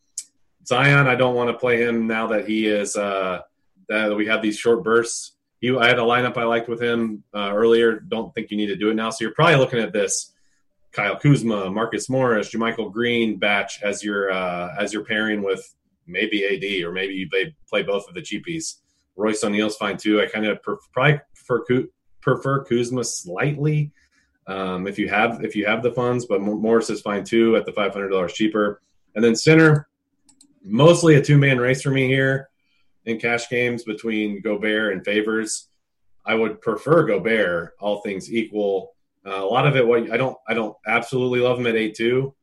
[0.65, 3.41] Zion, I don't want to play him now that he is uh,
[3.87, 5.35] that we have these short bursts.
[5.61, 7.99] he, I had a lineup I liked with him uh, earlier.
[7.99, 9.11] Don't think you need to do it now.
[9.11, 10.33] So you're probably looking at this
[10.97, 15.75] Kyle Kuzma, Marcus Morris, JaMychal Green batch as your uh, as your pairing with
[16.07, 17.29] maybe AD or maybe you
[17.69, 18.77] play, both of the cheapies.
[19.15, 20.19] Royce O'Neal's fine too.
[20.19, 20.59] I kind of
[20.91, 21.83] probably prefer,
[22.19, 23.91] prefer Kuzma slightly
[24.47, 27.67] um, if you have if you have the funds, but Morris is fine too at
[27.67, 28.81] the five hundred dollars cheaper.
[29.13, 29.87] And then center,
[30.63, 32.49] mostly a two man race for me here
[33.05, 35.67] in cash games between Gobert and Favors.
[36.25, 38.95] I would prefer Gobert, all things equal.
[39.27, 41.95] Uh, a lot of it, what I don't, I don't absolutely love him at eight
[41.95, 42.33] two.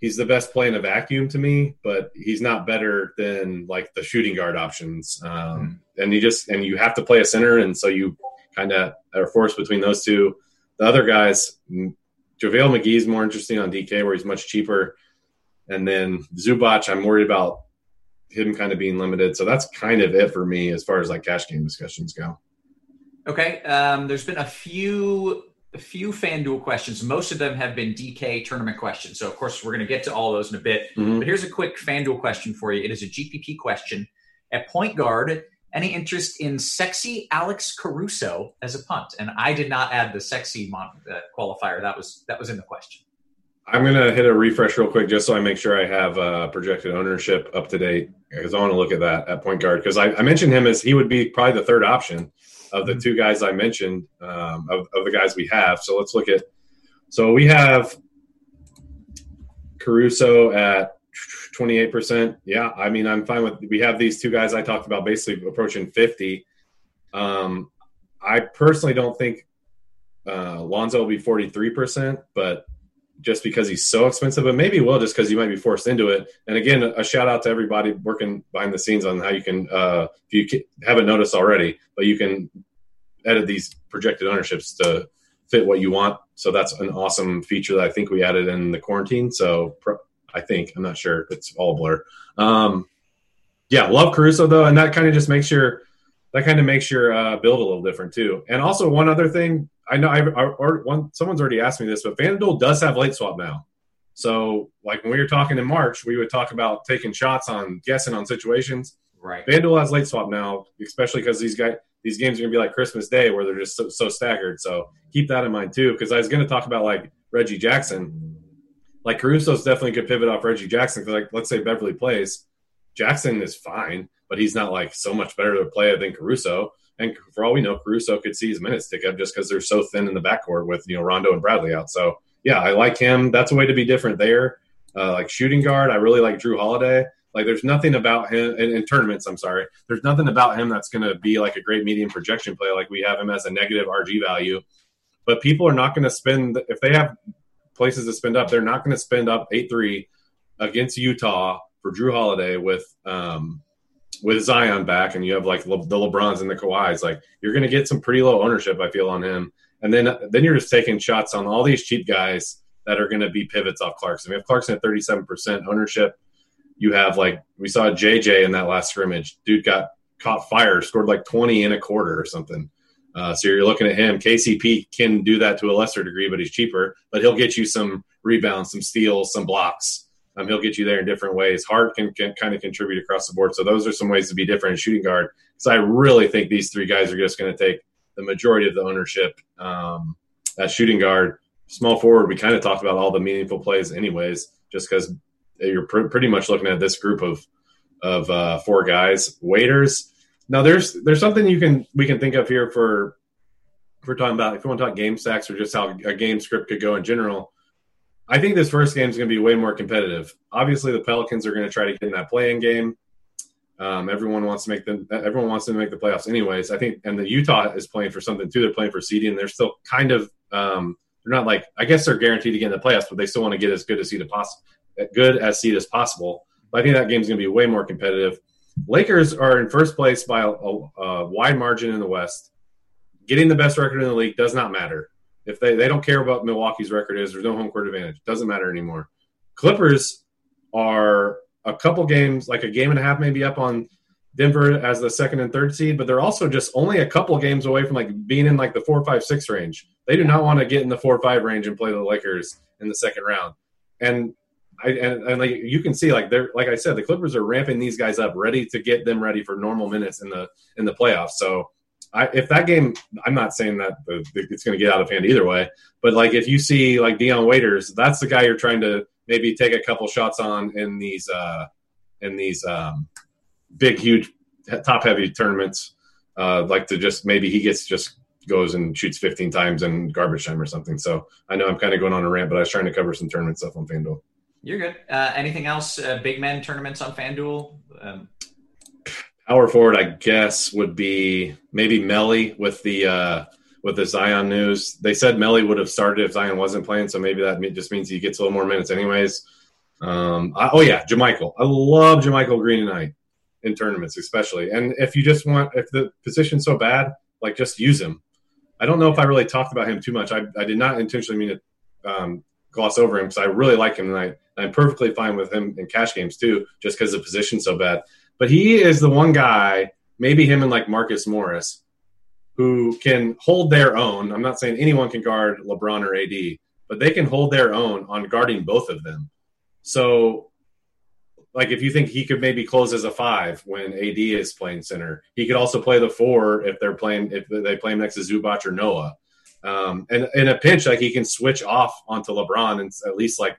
[0.00, 3.94] He's the best play in a vacuum to me, but he's not better than like
[3.94, 5.22] the shooting guard options.
[5.24, 8.16] Um, and you just and you have to play a center, and so you
[8.54, 10.36] kind of are forced between those two.
[10.78, 11.92] The other guys, JaVale
[12.42, 14.96] McGee's more interesting on DK, where he's much cheaper,
[15.68, 17.60] and then Zubac, I'm worried about
[18.28, 19.36] him kind of being limited.
[19.36, 22.38] So that's kind of it for me as far as like cash game discussions go.
[23.26, 23.62] Okay.
[23.62, 25.44] Um, there's been a few
[25.74, 27.02] a few FanDuel questions.
[27.02, 29.18] Most of them have been DK tournament questions.
[29.18, 30.90] So of course we're going to get to all those in a bit.
[30.96, 31.18] Mhm.
[31.18, 32.82] But here's a quick FanDuel question for you.
[32.82, 34.06] It is a GPP question.
[34.52, 39.14] At point guard, any interest in sexy Alex Caruso as a punt?
[39.18, 41.80] And I did not add the sexy mon- uh, qualifier.
[41.82, 43.04] That was that was in the question.
[43.66, 46.46] I'm gonna hit a refresh real quick just so I make sure I have uh,
[46.48, 49.80] projected ownership up to date because I want to look at that at point guard
[49.82, 52.30] because I, I mentioned him as he would be probably the third option
[52.74, 55.78] of the two guys I mentioned um, of, of the guys we have.
[55.78, 56.42] So let's look at.
[57.08, 57.96] So we have
[59.78, 60.96] Caruso at
[61.56, 62.36] 28%.
[62.44, 63.60] Yeah, I mean I'm fine with.
[63.70, 66.44] We have these two guys I talked about basically approaching 50.
[67.12, 67.70] Um,
[68.20, 69.46] I personally don't think
[70.26, 72.66] uh, Lonzo will be 43%, but
[73.24, 76.08] just because he's so expensive, but maybe will just because you might be forced into
[76.08, 76.30] it.
[76.46, 79.68] And again, a shout out to everybody working behind the scenes on how you can,
[79.70, 82.50] uh, if you haven't noticed already, but you can
[83.24, 85.08] edit these projected ownerships to
[85.48, 86.18] fit what you want.
[86.34, 89.30] So that's an awesome feature that I think we added in the quarantine.
[89.30, 89.76] So
[90.34, 91.26] I think I'm not sure.
[91.30, 92.04] It's all blur.
[92.36, 92.86] Um,
[93.70, 95.82] yeah, love Caruso though, and that kind of just makes your
[96.34, 98.42] that kind of makes your uh, build a little different too.
[98.48, 102.02] And also one other thing, I know I, or one someone's already asked me this,
[102.02, 103.66] but FanDuel does have late swap now.
[104.14, 107.80] So like when we were talking in March, we would talk about taking shots on
[107.86, 108.96] guessing on situations.
[109.20, 109.46] Right.
[109.46, 112.74] FanDuel has late swap now, especially because these guys these games are gonna be like
[112.74, 114.60] Christmas Day where they're just so, so staggered.
[114.60, 118.36] So keep that in mind too, because I was gonna talk about like Reggie Jackson.
[119.04, 122.44] Like Caruso's definitely could pivot off Reggie Jackson because like let's say Beverley plays,
[122.96, 126.72] Jackson is fine, but he's not like so much better to play than Caruso.
[126.98, 129.60] And for all we know, Caruso could see his minutes tick up just because they're
[129.60, 131.88] so thin in the backcourt with you know Rondo and Bradley out.
[131.88, 133.30] So yeah, I like him.
[133.30, 134.58] That's a way to be different there.
[134.96, 137.04] Uh, like shooting guard, I really like Jrue Holiday.
[137.32, 139.28] Like there's nothing about him in, in tournaments.
[139.28, 142.56] I'm sorry, there's nothing about him that's going to be like a great medium projection
[142.56, 142.74] player.
[142.74, 144.62] Like we have him as a negative RG value,
[145.26, 147.14] but people are not going to spend if they have
[147.76, 148.50] places to spend up.
[148.50, 150.08] They're not going to spend up eight three
[150.58, 153.62] against Utah for Jrue Holiday with um,
[154.22, 157.02] with Zion back, and you have like Le- the LeBrons and the Kawhis.
[157.02, 159.52] Like you're going to get some pretty low ownership, I feel, on him.
[159.82, 163.20] And then then you're just taking shots on all these cheap guys that are going
[163.20, 164.30] to be pivots off Clarkson.
[164.30, 166.18] We have Clarkson at 37% ownership.
[166.76, 169.38] You have like we saw JJ in that last scrimmage.
[169.44, 172.70] Dude got caught fire, scored like 20 in a quarter or something.
[173.14, 174.18] Uh, so you're looking at him.
[174.18, 176.96] KCP can do that to a lesser degree, but he's cheaper.
[177.12, 180.03] But he'll get you some rebounds, some steals, some blocks.
[180.36, 181.64] Um, he'll get you there in different ways.
[181.64, 183.54] Hart can, can kind of contribute across the board.
[183.54, 185.28] So those are some ways to be different in shooting guard.
[185.58, 187.80] So I really think these three guys are just going to take
[188.16, 190.16] the majority of the ownership um,
[190.58, 191.38] at shooting guard.
[191.66, 195.14] Small forward, we kind of talked about all the meaningful plays, anyways, just because
[195.58, 197.44] you're pr- pretty much looking at this group of
[198.02, 199.38] of uh, four guys.
[199.40, 200.12] Waiters.
[200.48, 203.16] Now there's there's something you can we can think of here for
[204.02, 206.14] if we're talking about if you want to talk game stacks or just how a
[206.14, 207.53] game script could go in general.
[208.28, 210.34] I think this first game is going to be way more competitive.
[210.50, 212.96] Obviously, the Pelicans are going to try to get in that playing game.
[213.78, 215.06] Um, everyone wants to make them.
[215.10, 216.70] Everyone wants to make the playoffs, anyways.
[216.70, 218.62] I think, and the Utah is playing for something too.
[218.62, 219.36] They're playing for seeding.
[219.36, 220.30] They're still kind of.
[220.52, 221.66] Um, they're not like.
[221.76, 223.70] I guess they're guaranteed to get in the playoffs, but they still want to get
[223.70, 224.62] as good as seed as possible.
[225.14, 226.46] Good as seed as possible.
[226.70, 228.38] But I think that game is going to be way more competitive.
[228.86, 232.52] Lakers are in first place by a, a, a wide margin in the West.
[233.26, 235.10] Getting the best record in the league does not matter.
[235.46, 238.20] If they, they don't care about Milwaukee's record is, there's no home court advantage.
[238.24, 239.08] Doesn't matter anymore.
[239.54, 240.24] Clippers
[240.72, 243.88] are a couple games, like a game and a half, maybe up on
[244.36, 247.66] Denver as the second and third seed, but they're also just only a couple games
[247.66, 249.86] away from like being in like the four, five, six range.
[250.06, 252.60] They do not want to get in the four, five range and play the Lakers
[252.80, 253.54] in the second round.
[254.00, 254.34] And
[254.82, 257.44] I and, and like you can see, like they're like I said, the Clippers are
[257.44, 260.84] ramping these guys up, ready to get them ready for normal minutes in the in
[260.84, 261.32] the playoffs.
[261.36, 261.70] So
[262.12, 262.94] I, if that game,
[263.24, 265.70] I'm not saying that it's going to get out of hand either way,
[266.02, 269.54] but like if you see like Dion Waiters, that's the guy you're trying to maybe
[269.54, 271.66] take a couple shots on in these uh,
[272.20, 273.08] in these um,
[273.76, 274.30] big, huge,
[274.84, 275.94] top heavy tournaments.
[276.36, 278.16] Uh, like to just maybe he gets just
[278.48, 280.98] goes and shoots 15 times in garbage time or something.
[280.98, 282.92] So I know I'm kind of going on a rant, but I was trying to
[282.92, 284.20] cover some tournament stuff on FanDuel.
[284.62, 284.96] You're good.
[285.10, 285.98] Uh, anything else?
[285.98, 287.76] Uh, big men tournaments on FanDuel?
[288.00, 288.28] Um,
[289.46, 293.44] Power forward, I guess, would be maybe Melli with the uh,
[293.82, 294.94] with the Zion news.
[294.94, 298.08] They said Melli would have started if Zion wasn't playing, so maybe that just means
[298.08, 299.46] he gets a little more minutes, anyways.
[300.00, 301.52] Um, I, oh yeah, JaMychal.
[301.58, 303.14] I love JaMychal Green tonight
[303.62, 304.70] in tournaments, especially.
[304.70, 307.12] And if you just want, if the position's so bad,
[307.42, 308.22] like just use him.
[308.80, 310.32] I don't know if I really talked about him too much.
[310.32, 311.60] I, I did not intentionally mean
[312.04, 314.36] to um, gloss over him because I really like him tonight.
[314.56, 318.02] I'm perfectly fine with him in cash games too, just because the position's so bad.
[318.38, 321.82] But he is the one guy, maybe him and like Marcus Morris,
[322.56, 324.32] who can hold their own.
[324.32, 326.58] I'm not saying anyone can guard LeBron or AD,
[326.88, 329.30] but they can hold their own on guarding both of them.
[329.82, 330.50] So,
[331.52, 334.82] like, if you think he could maybe close as a five when AD is playing
[334.82, 338.14] center, he could also play the four if they're playing if they play him next
[338.14, 339.14] to Zubac or Noah.
[339.62, 343.40] Um, and in a pinch, like he can switch off onto LeBron and at least
[343.40, 343.56] like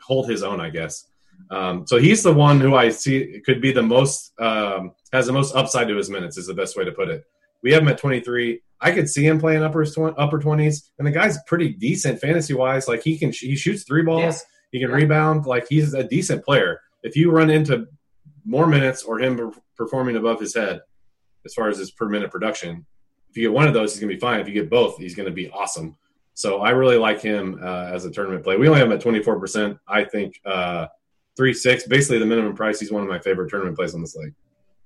[0.00, 1.07] hold his own, I guess.
[1.50, 5.32] Um, so he's the one who I see could be the most um, has the
[5.32, 7.24] most upside to his minutes is the best way to put it.
[7.62, 8.60] We have him at 23.
[8.80, 9.84] I could see him playing upper
[10.18, 12.86] upper 20s, and the guy's pretty decent fantasy wise.
[12.86, 14.40] Like he can he shoots three balls, yeah.
[14.72, 14.96] he can yeah.
[14.96, 15.46] rebound.
[15.46, 16.80] Like he's a decent player.
[17.02, 17.86] If you run into
[18.44, 20.80] more minutes or him performing above his head,
[21.44, 22.86] as far as his per minute production.
[23.30, 24.40] If you get one of those, he's going to be fine.
[24.40, 25.96] If you get both, he's going to be awesome.
[26.34, 28.56] So I really like him uh, as a tournament play.
[28.56, 29.78] We only have him at 24%.
[29.88, 30.86] I think uh,
[31.38, 32.80] 3 6, basically the minimum price.
[32.80, 34.34] He's one of my favorite tournament plays on this league.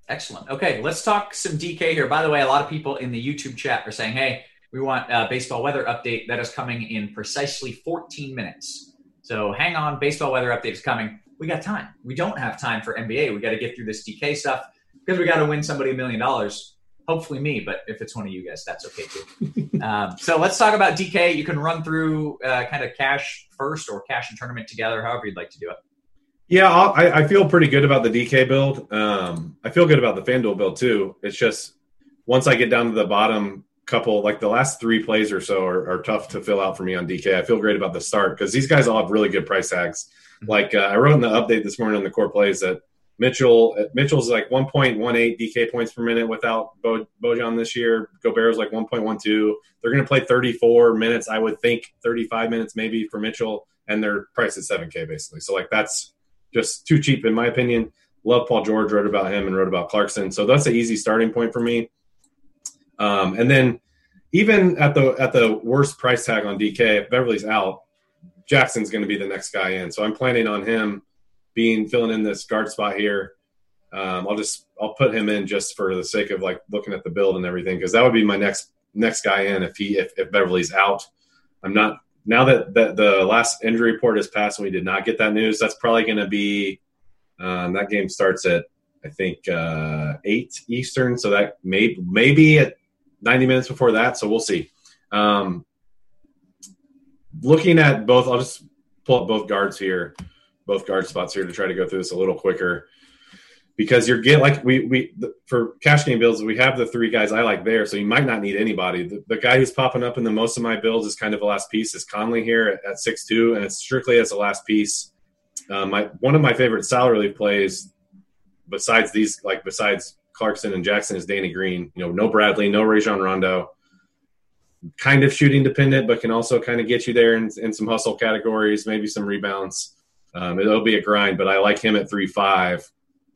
[0.08, 0.50] Excellent.
[0.50, 2.06] Okay, let's talk some DK here.
[2.06, 4.80] By the way, a lot of people in the YouTube chat are saying, hey, we
[4.80, 8.92] want a baseball weather update that is coming in precisely 14 minutes.
[9.22, 11.20] So hang on, baseball weather update is coming.
[11.38, 11.88] We got time.
[12.04, 13.34] We don't have time for NBA.
[13.34, 14.66] We got to get through this DK stuff
[15.04, 16.76] because we got to win somebody a million dollars.
[17.08, 19.78] Hopefully me, but if it's one of you guys, that's okay too.
[19.82, 21.34] um, so let's talk about DK.
[21.34, 25.26] You can run through uh, kind of cash first or cash and tournament together, however
[25.26, 25.76] you'd like to do it.
[26.52, 28.92] Yeah, I, I feel pretty good about the DK build.
[28.92, 31.16] Um, I feel good about the FanDuel build too.
[31.22, 31.72] It's just
[32.26, 35.64] once I get down to the bottom couple, like the last three plays or so,
[35.64, 37.36] are, are tough to fill out for me on DK.
[37.36, 40.10] I feel great about the start because these guys all have really good price tags.
[40.42, 40.50] Mm-hmm.
[40.50, 42.82] Like uh, I wrote in the update this morning on the core plays that
[43.18, 48.10] Mitchell Mitchell's like 1.18 DK points per minute without Bo, Bojan this year.
[48.22, 49.54] Gobert's like 1.12.
[49.80, 51.28] They're going to play 34 minutes.
[51.30, 55.40] I would think 35 minutes maybe for Mitchell, and their price is 7K basically.
[55.40, 56.12] So like that's
[56.52, 57.92] just too cheap in my opinion.
[58.24, 61.30] Love Paul George wrote about him and wrote about Clarkson, so that's an easy starting
[61.30, 61.90] point for me.
[62.98, 63.80] Um, and then
[64.32, 67.82] even at the at the worst price tag on DK, if Beverley's out,
[68.46, 69.90] Jackson's going to be the next guy in.
[69.90, 71.02] So I'm planning on him
[71.54, 73.32] being filling in this guard spot here.
[73.92, 77.04] Um, I'll just I'll put him in just for the sake of like looking at
[77.04, 79.98] the build and everything because that would be my next next guy in if he
[79.98, 81.04] if, if Beverley's out.
[81.62, 85.04] I'm not now that, that the last injury report has passed and we did not
[85.04, 85.58] get that news.
[85.58, 86.80] That's probably going to be
[87.40, 88.66] um, that game starts at
[89.04, 92.76] I think uh, eight Eastern, so that may maybe at
[93.20, 94.16] 90 minutes before that.
[94.16, 94.70] So we'll see.
[95.10, 95.66] Um,
[97.40, 98.64] looking at both, I'll just
[99.04, 100.14] pull up both guards here,
[100.66, 102.88] both guard spots here to try to go through this a little quicker
[103.76, 105.14] because you're get like we we
[105.46, 108.26] for cash game builds we have the three guys I like there, so you might
[108.26, 109.08] not need anybody.
[109.08, 111.40] The, the guy who's popping up in the most of my builds is kind of
[111.40, 114.66] the last piece is Conley here at, six two, and it's strictly as a last
[114.66, 115.12] piece.
[115.70, 117.92] Um, my one of my favorite salary league plays,
[118.68, 121.90] besides these like besides Clarkson and Jackson is Danny Green.
[121.94, 123.70] You know, no Bradley, no Rajon Rondo.
[124.98, 127.86] Kind of shooting dependent, but can also kind of get you there in, in some
[127.86, 129.96] hustle categories, maybe some rebounds.
[130.34, 132.90] Um, it'll be a grind, but I like him at three five.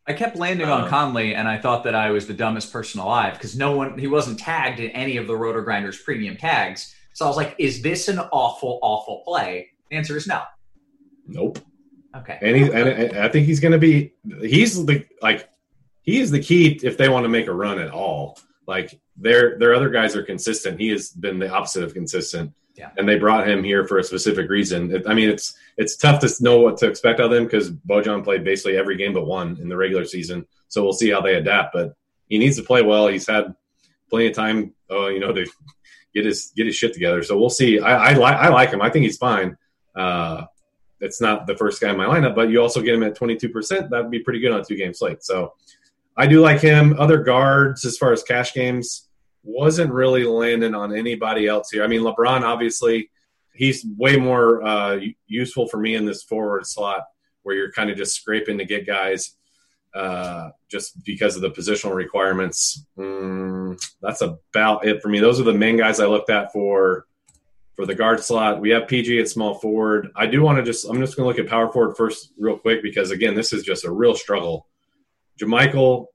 [0.09, 3.01] I kept landing on uh, Conley, and I thought that I was the dumbest person
[3.01, 6.95] alive because no one he wasn't tagged in any of the RotoGrinders premium tags.
[7.13, 10.43] So I was like, "Is this an awful, awful play?" The answer is no.
[11.27, 11.59] Nope.
[12.15, 12.39] Okay.
[12.41, 14.13] And he and I think he's going to be.
[14.41, 15.49] He's the like
[16.03, 18.39] he is the key if they want to make a run at all.
[18.67, 20.81] Like their their other guys are consistent.
[20.81, 22.53] He has been the opposite of consistent.
[22.77, 22.91] Yeah.
[22.99, 25.03] And they brought him here for a specific reason.
[25.07, 28.23] I mean, it's it's tough to know what to expect out of them because Bojan
[28.23, 30.47] played basically every game but one in the regular season.
[30.69, 31.73] So we'll see how they adapt.
[31.73, 31.97] But
[32.29, 33.09] he needs to play well.
[33.09, 33.55] He's had
[34.11, 35.47] plenty of time, uh, you know, to
[36.15, 37.23] get his get his shit together.
[37.23, 37.81] So we'll see.
[37.81, 38.83] I, I like I like him.
[38.83, 39.57] I think he's fine.
[39.95, 40.45] Uh,
[41.01, 43.37] it's not the first guy in my lineup, but you also get him at twenty
[43.37, 43.91] two percent.
[43.91, 45.25] That'd be pretty good on a two game slate.
[45.25, 45.55] So
[46.17, 46.97] I do like him.
[46.99, 49.06] Other guards, as far as cash games,
[49.47, 51.85] wasn't really landing on anybody else here.
[51.85, 53.11] I mean, LeBron, obviously,
[53.55, 57.05] he's way more uh, useful for me in this forward slot
[57.43, 59.37] where you're kind of just scraping to get guys
[59.95, 62.85] uh, just because of the positional requirements.
[62.99, 65.21] Mm, that's about it for me.
[65.21, 67.07] Those are the main guys I looked at for
[67.77, 68.61] for the guard slot.
[68.61, 70.09] We have PG at small forward.
[70.17, 72.59] I do want to just I'm just going to look at power forward first, real
[72.59, 74.67] quick, because again, this is just a real struggle
[75.41, 76.07] JaMychal,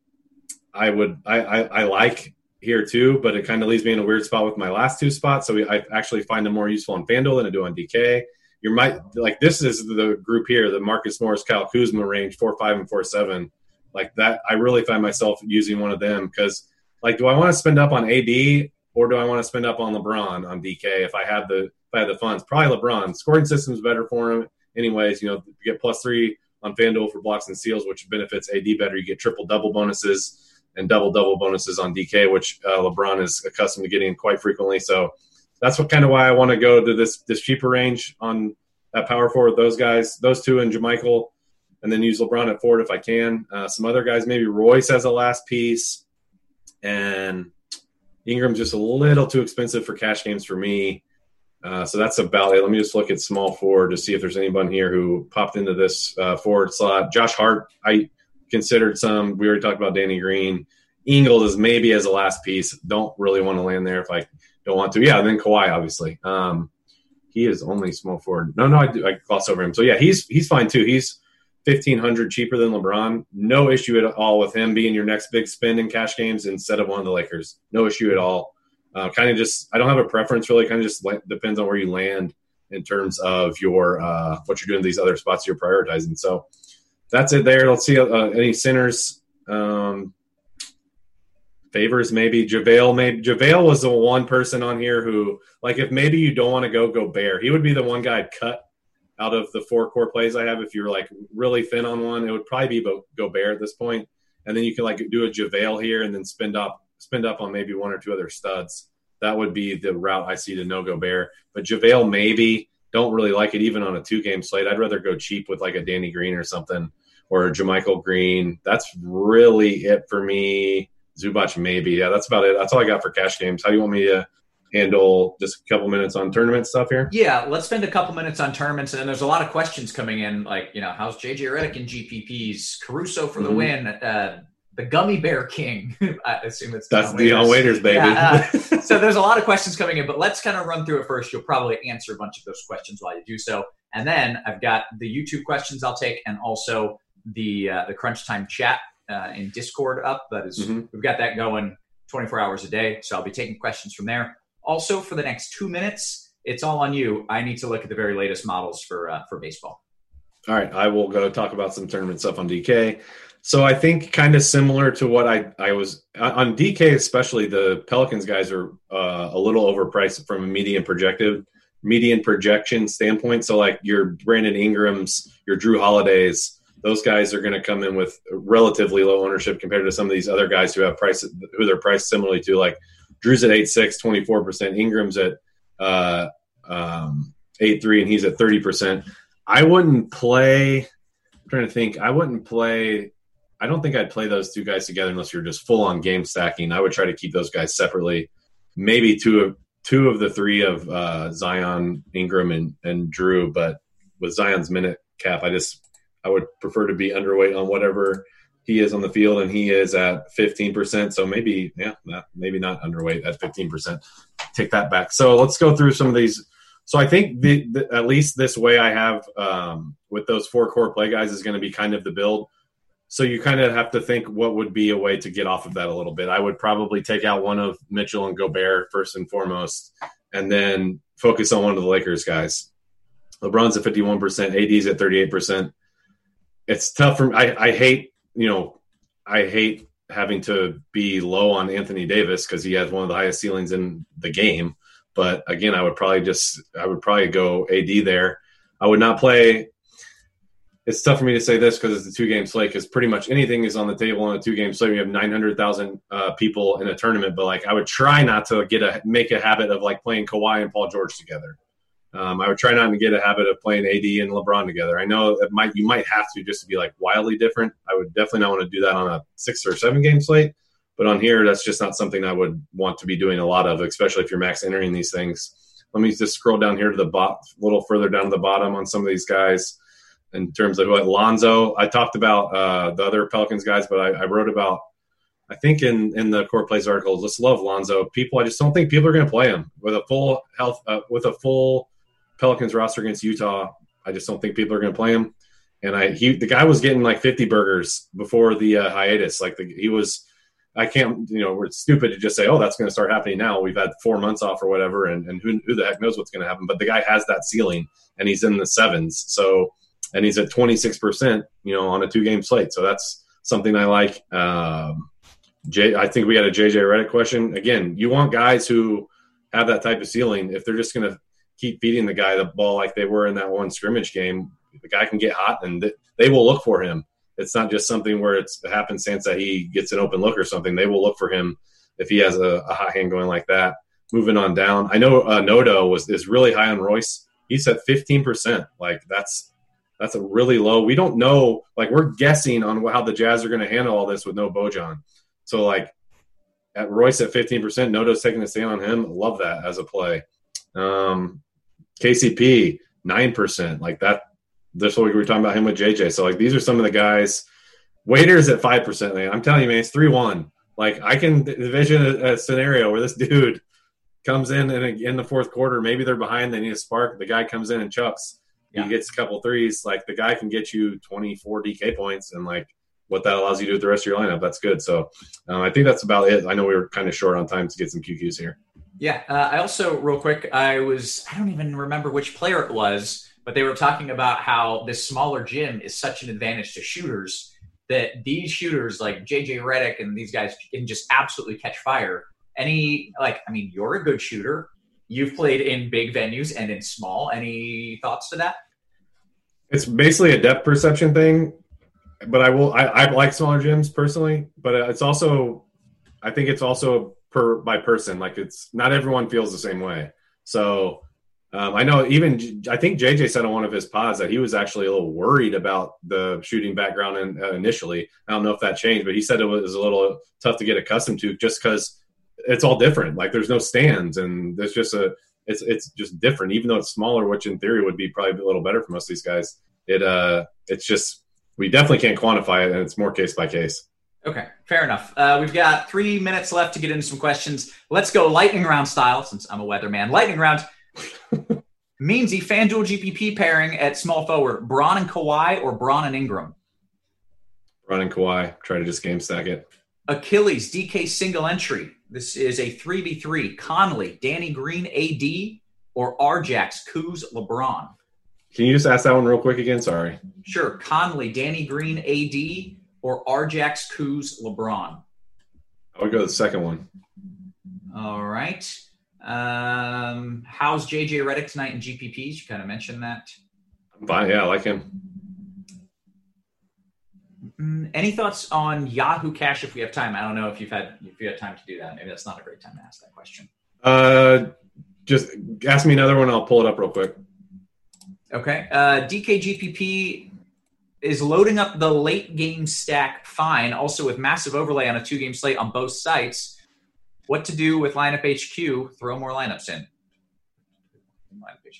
[0.73, 3.99] I would I, I, I like here too, but it kind of leaves me in
[3.99, 5.47] a weird spot with my last two spots.
[5.47, 8.21] So we, I actually find them more useful on FanDuel than I do on DK.
[8.61, 12.55] You might like this is the group here, the Marcus Morris, Kyle Kuzma range, four
[12.57, 13.51] five and four seven.
[13.93, 16.69] Like that, I really find myself using one of them because,
[17.03, 19.65] like, do I want to spend up on AD or do I want to spend
[19.65, 22.43] up on LeBron on DK if I have the if I have the funds?
[22.43, 23.15] Probably LeBron.
[23.15, 24.47] Scoring system's better for him,
[24.77, 25.23] anyways.
[25.23, 28.67] You know, you get plus three on FanDuel for blocks and steals, which benefits AD
[28.77, 28.95] better.
[28.95, 33.43] You get triple double bonuses and double double bonuses on DK, which uh, LeBron is
[33.45, 34.79] accustomed to getting quite frequently.
[34.79, 35.11] So
[35.61, 38.55] that's what kind of why I want to go to this this cheaper range on
[38.93, 39.55] that power forward.
[39.55, 41.29] Those guys, those two, and JaMychal,
[41.83, 43.45] and then use LeBron at forward if I can.
[43.51, 46.05] Uh, some other guys, maybe Royce as a last piece,
[46.83, 47.51] and
[48.25, 51.03] Ingram's just a little too expensive for cash games for me.
[51.63, 52.61] Uh, so that's about it.
[52.61, 55.57] Let me just look at small forward to see if there's anyone here who popped
[55.57, 57.13] into this uh, forward slot.
[57.13, 58.09] Josh Hart, I
[58.51, 59.37] considered some.
[59.37, 60.67] We already talked about Danny Green.
[61.05, 62.77] Ingles is maybe as a last piece.
[62.79, 64.27] Don't really want to land there if I
[64.65, 65.01] don't want to.
[65.01, 66.19] Yeah, and then Kawhi, obviously.
[66.23, 66.69] Um,
[67.29, 68.53] he is only small forward.
[68.55, 69.73] No, no, I, do, I gloss over him.
[69.73, 70.83] So yeah, he's he's fine too.
[70.83, 71.19] He's
[71.65, 73.25] fifteen hundred cheaper than LeBron.
[73.33, 76.79] No issue at all with him being your next big spin in cash games instead
[76.79, 77.57] of one of the Lakers.
[77.71, 78.53] No issue at all.
[78.93, 80.67] Uh, kind of just I don't have a preference really.
[80.67, 82.33] Kind of just depends on where you land
[82.71, 86.17] in terms of your uh, what you're doing these other spots you're prioritizing.
[86.17, 86.45] So
[87.11, 87.69] that's it there.
[87.69, 89.21] Let's see uh, any sinners.
[89.47, 90.13] Um,
[91.71, 92.45] Favors maybe?
[92.45, 96.51] JaVale maybe JaVale was the one person on here who like if maybe you don't
[96.51, 97.43] want to go Gobert.
[97.43, 98.65] He would be the one guy I'd cut
[99.19, 100.61] out of the four core plays I have.
[100.61, 104.07] If you're like really thin on one it would probably be Gobert at this point.
[104.45, 107.39] And then you can like do a JaVale here and then spend up spend up
[107.39, 108.89] on maybe one or two other studs.
[109.21, 111.29] That would be the route I see to no Gobert.
[111.53, 112.69] But JaVale maybe.
[112.91, 114.67] Don't really like it even on a two game slate.
[114.67, 116.91] I'd rather go cheap with like a Danny Green or something
[117.31, 121.91] or a JaMychal Green that's really it for me Zubac maybe.
[121.91, 122.57] Yeah, that's about it.
[122.57, 123.63] That's all I got for cash games.
[123.63, 124.27] How do you want me to
[124.73, 127.09] handle just a couple minutes on tournament stuff here?
[127.11, 128.93] Yeah, let's spend a couple minutes on tournaments.
[128.93, 131.85] And there's a lot of questions coming in, like, you know, how's JJ Redick in
[131.85, 132.81] GPPs?
[132.85, 133.57] Caruso for the mm-hmm.
[133.57, 133.87] win.
[133.87, 134.43] Uh,
[134.75, 135.97] the Gummy Bear King.
[136.25, 137.97] I assume it's that's Dion Waiters, baby.
[137.97, 140.85] Yeah, uh, so there's a lot of questions coming in, but let's kind of run
[140.85, 141.33] through it first.
[141.33, 144.61] You'll probably answer a bunch of those questions while you do so, and then I've
[144.61, 148.79] got the YouTube questions I'll take, and also the uh, the Crunch Time chat
[149.09, 150.27] uh, in Discord up.
[150.31, 150.81] That is, mm-hmm.
[150.91, 151.75] we've got that going
[152.09, 152.99] 24 hours a day.
[153.01, 154.37] So I'll be taking questions from there.
[154.63, 157.25] Also, for the next two minutes, it's all on you.
[157.29, 159.83] I need to look at the very latest models for uh, for baseball.
[160.47, 163.01] All right, I will go talk about some tournament stuff on DK.
[163.43, 167.83] So I think kind of similar to what I I was on DK, especially the
[167.87, 171.45] Pelicans guys are uh, a little overpriced from a median projected
[171.83, 173.45] median projection standpoint.
[173.45, 177.95] So like your Brandon Ingrams, your Jrue Holidays, those guys are going to come in
[177.95, 181.65] with relatively low ownership compared to some of these other guys who have price who
[181.65, 182.57] they're priced similarly to.
[182.57, 182.77] Like
[183.23, 184.77] Jrue's at 8.6, 24 percent.
[184.77, 185.33] Ingram's at
[185.79, 186.27] uh,
[186.67, 189.05] um, 8.3, and he's at 30 percent.
[189.45, 190.79] I wouldn't play.
[190.79, 191.97] I'm trying to think.
[191.99, 193.11] I wouldn't play.
[193.59, 196.25] I don't think I'd play those two guys together unless you're just full on game
[196.25, 196.71] stacking.
[196.71, 198.29] I would try to keep those guys separately.
[198.75, 203.77] Maybe two of two of the three of uh, Zion, Ingram, and, and Jrue, but
[204.19, 205.81] with Zion's minute cap, I just
[206.23, 208.25] I would prefer to be underweight on whatever
[208.63, 211.13] he is on the field, and he is at 15%.
[211.13, 214.01] So maybe, yeah, not, maybe not underweight at 15%.
[214.53, 215.11] Take that back.
[215.11, 216.45] So let's go through some of these.
[216.85, 220.69] So I think the, the, at least this way I have um, with those four
[220.71, 222.47] core play guys is going to be kind of the build.
[223.07, 225.65] So you kind of have to think what would be a way to get off
[225.65, 226.29] of that a little bit.
[226.29, 229.91] I would probably take out one of Mitchell and Gobert first and foremost,
[230.33, 232.71] and then focus on one of the Lakers guys.
[233.43, 235.73] LeBron's at 51%, AD's at 38%
[236.67, 238.79] it's tough for I, I hate you know
[239.25, 243.15] I hate having to be low on Anthony Davis because he has one of the
[243.15, 244.75] highest ceilings in the game.
[245.13, 248.39] But again, I would probably just I would probably go AD there.
[248.79, 249.69] I would not play.
[250.87, 252.69] It's tough for me to say this because it's a two game slate.
[252.69, 254.91] Because pretty much anything is on the table on a two game slate.
[254.91, 258.23] We have nine hundred thousand uh, people in a tournament, but like I would try
[258.23, 261.57] not to get a make a habit of like playing Kawhi and Paul George together.
[262.13, 264.99] Um, I would try not to get a habit of playing AD and LeBron together.
[264.99, 267.73] I know it might you might have to just to be like wildly different.
[267.89, 270.53] I would definitely not want to do that on a six or seven game slate,
[270.97, 273.65] but on here that's just not something I would want to be doing a lot
[273.65, 275.83] of, especially if you're max entering these things.
[275.93, 278.37] Let me just scroll down here to the bot, a little further down to the
[278.37, 279.77] bottom on some of these guys.
[280.33, 284.21] In terms of what Lonzo, I talked about uh, the other Pelicans guys, but I,
[284.21, 284.79] I wrote about
[285.49, 288.05] I think in in the core plays article, just love Lonzo.
[288.13, 290.81] People, I just don't think people are going to play him with a full health,
[290.87, 291.89] uh, with a full
[292.41, 293.71] Pelicans roster against Utah.
[294.05, 295.33] I just don't think people are going to play him.
[295.83, 299.39] And I he the guy was getting like 50 burgers before the uh, hiatus.
[299.39, 300.25] Like the, he was,
[300.75, 303.37] I can't you know we're stupid to just say oh that's going to start happening
[303.37, 303.59] now.
[303.59, 306.29] We've had four months off or whatever, and, and who who the heck knows what's
[306.29, 306.67] going to happen.
[306.67, 307.87] But the guy has that ceiling,
[308.19, 309.23] and he's in the sevens.
[309.27, 309.73] So
[310.13, 312.73] and he's at 26 percent, you know, on a two game slate.
[312.73, 314.21] So that's something I like.
[314.31, 315.09] Um,
[315.69, 317.55] Jay, I think we had a JJ Redick question.
[317.55, 319.07] Again, you want guys who
[319.53, 320.53] have that type of ceiling.
[320.53, 321.19] If they're just going to
[321.61, 324.51] keep feeding the guy the ball like they were in that one scrimmage game,
[324.81, 327.05] the guy can get hot and they will look for him.
[327.37, 330.75] It's not just something where it's happenstance that he gets an open look or something.
[330.75, 331.57] They will look for him
[331.99, 333.75] if he has a, a hot hand going like that.
[334.11, 337.27] Moving on down, I know uh, Nodo was is really high on Royce.
[337.47, 338.65] He's at fifteen percent.
[338.77, 339.53] Like that's
[340.01, 340.83] that's a really low.
[340.83, 341.61] We don't know.
[341.77, 344.51] Like we're guessing on how the Jazz are going to handle all this with no
[344.51, 345.01] Bojan.
[345.45, 345.93] So like
[346.75, 349.09] at Royce at fifteen percent, Nodo's taking a stand on him.
[349.09, 350.23] Love that as a play.
[350.75, 351.41] Um,
[352.01, 354.23] KCP nine percent, like that.
[354.73, 356.13] This what we were talking about him with JJ.
[356.13, 357.45] So like these are some of the guys.
[358.05, 359.31] Waiters at five percent, man.
[359.31, 360.51] I'm telling you, man, it's three one.
[360.77, 363.61] Like I can envision a, a, scenario where this dude
[364.25, 367.19] comes in and in the fourth quarter, maybe they're behind, they need a spark.
[367.19, 368.39] The guy comes in and chucks
[368.71, 368.83] Yeah.
[368.83, 369.83] he gets a couple threes.
[369.85, 372.67] Like the guy can get you 24 DK points, and like
[373.09, 374.81] what that allows you to do with the rest of your lineup, that's good.
[374.81, 375.09] So
[375.49, 376.45] um, I think that's about it.
[376.45, 378.57] I know we were kind of short on time to get some QQs here.
[379.01, 379.23] Yeah.
[379.27, 383.27] Uh, I also, real quick, I was, I don't even remember which player it was,
[383.43, 387.51] but they were talking about how this smaller gym is such an advantage to shooters
[387.89, 392.25] that these shooters like JJ Redick and these guys can just absolutely catch fire.
[392.55, 394.69] Any, like, I mean, you're a good shooter.
[395.07, 397.31] You've played in big venues and in small.
[397.33, 398.53] Any thoughts to that?
[399.71, 401.53] It's basically a depth perception thing,
[402.27, 402.71] but I will.
[402.73, 405.65] I, I like smaller gyms personally, but it's also,
[406.21, 408.19] I think it's also per by person.
[408.19, 410.11] Like it's not everyone feels the same way.
[410.43, 411.01] So
[411.53, 414.37] um, I know even I think JJ said on one of his pods that he
[414.37, 418.07] was actually a little worried about the shooting background in, uh, initially.
[418.27, 420.65] I don't know if that changed, but he said it was a little tough to
[420.65, 421.97] get accustomed to just because
[422.47, 423.17] it's all different.
[423.17, 425.13] Like there's no stands and there's just a
[425.47, 426.53] it's it's just different.
[426.53, 429.05] Even though it's smaller, which in theory would be probably a little better for most
[429.05, 429.57] of these guys.
[429.87, 431.23] It uh it's just
[431.57, 433.89] we definitely can't quantify it, and it's more case by case.
[434.25, 435.13] Okay, fair enough.
[435.17, 437.71] Uh, we've got three minutes left to get into some questions.
[437.89, 440.11] Let's go lightning round style, since I'm a weatherman.
[440.11, 440.59] Lightning round.
[442.01, 446.55] Meansy FanDuel GPP pairing at small forward: Braun and Kawhi or Braun and Ingram.
[447.87, 449.67] Braun and Kawhi, try to just game stack it.
[450.07, 451.91] Achilles DK single entry.
[452.09, 453.55] This is a three v three.
[453.55, 455.59] Conley, Danny Green, AD
[455.95, 457.89] or Rjax, Kuz, LeBron.
[458.53, 459.81] Can you just ask that one real quick again?
[459.81, 460.19] Sorry.
[460.43, 465.01] Sure, Conley, Danny Green, AD or Rjax, Kuz, LeBron.
[465.95, 466.87] I would go to the second one.
[467.95, 468.63] All right.
[469.23, 472.41] Um, how's JJ Redick tonight in GPPs?
[472.41, 473.29] You kind of mentioned that.
[474.07, 475.01] Yeah, I like him.
[477.93, 480.15] Any thoughts on Yahoo Cash if we have time?
[480.15, 481.95] I don't know if you've had if you had time to do that.
[481.95, 483.47] Maybe that's not a great time to ask that question.
[483.83, 484.45] Uh,
[485.05, 485.29] just
[485.67, 486.29] ask me another one.
[486.29, 487.15] I'll pull it up real quick.
[488.33, 488.67] Okay.
[488.71, 490.30] Uh, DKGPP
[491.01, 495.17] is loading up the late game stack fine, also with massive overlay on a two
[495.17, 496.57] game slate on both sites.
[497.27, 498.97] What to do with lineup HQ?
[498.97, 499.87] Throw more lineups in.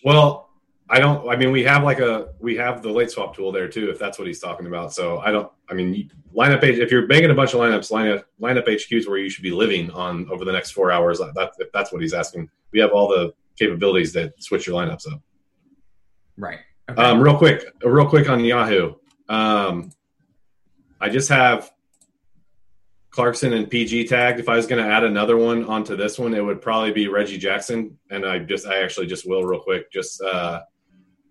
[0.03, 0.49] Well,
[0.89, 1.27] I don't.
[1.29, 3.99] I mean, we have like a we have the late swap tool there too, if
[3.99, 4.93] that's what he's talking about.
[4.93, 5.51] So I don't.
[5.69, 6.79] I mean, lineup H.
[6.79, 9.51] If you're making a bunch of lineups, lineup lineup HQ is where you should be
[9.51, 11.19] living on over the next four hours.
[11.19, 15.11] That if that's what he's asking, we have all the capabilities that switch your lineups
[15.11, 15.21] up.
[16.37, 16.59] right.
[16.89, 17.01] Okay.
[17.01, 18.95] Um, real quick, real quick on Yahoo.
[19.31, 19.91] Um,
[20.99, 21.71] I just have
[23.11, 24.39] Clarkson and PG tagged.
[24.41, 27.07] If I was going to add another one onto this one, it would probably be
[27.07, 30.61] Reggie Jackson, and I just I actually just will real quick just uh,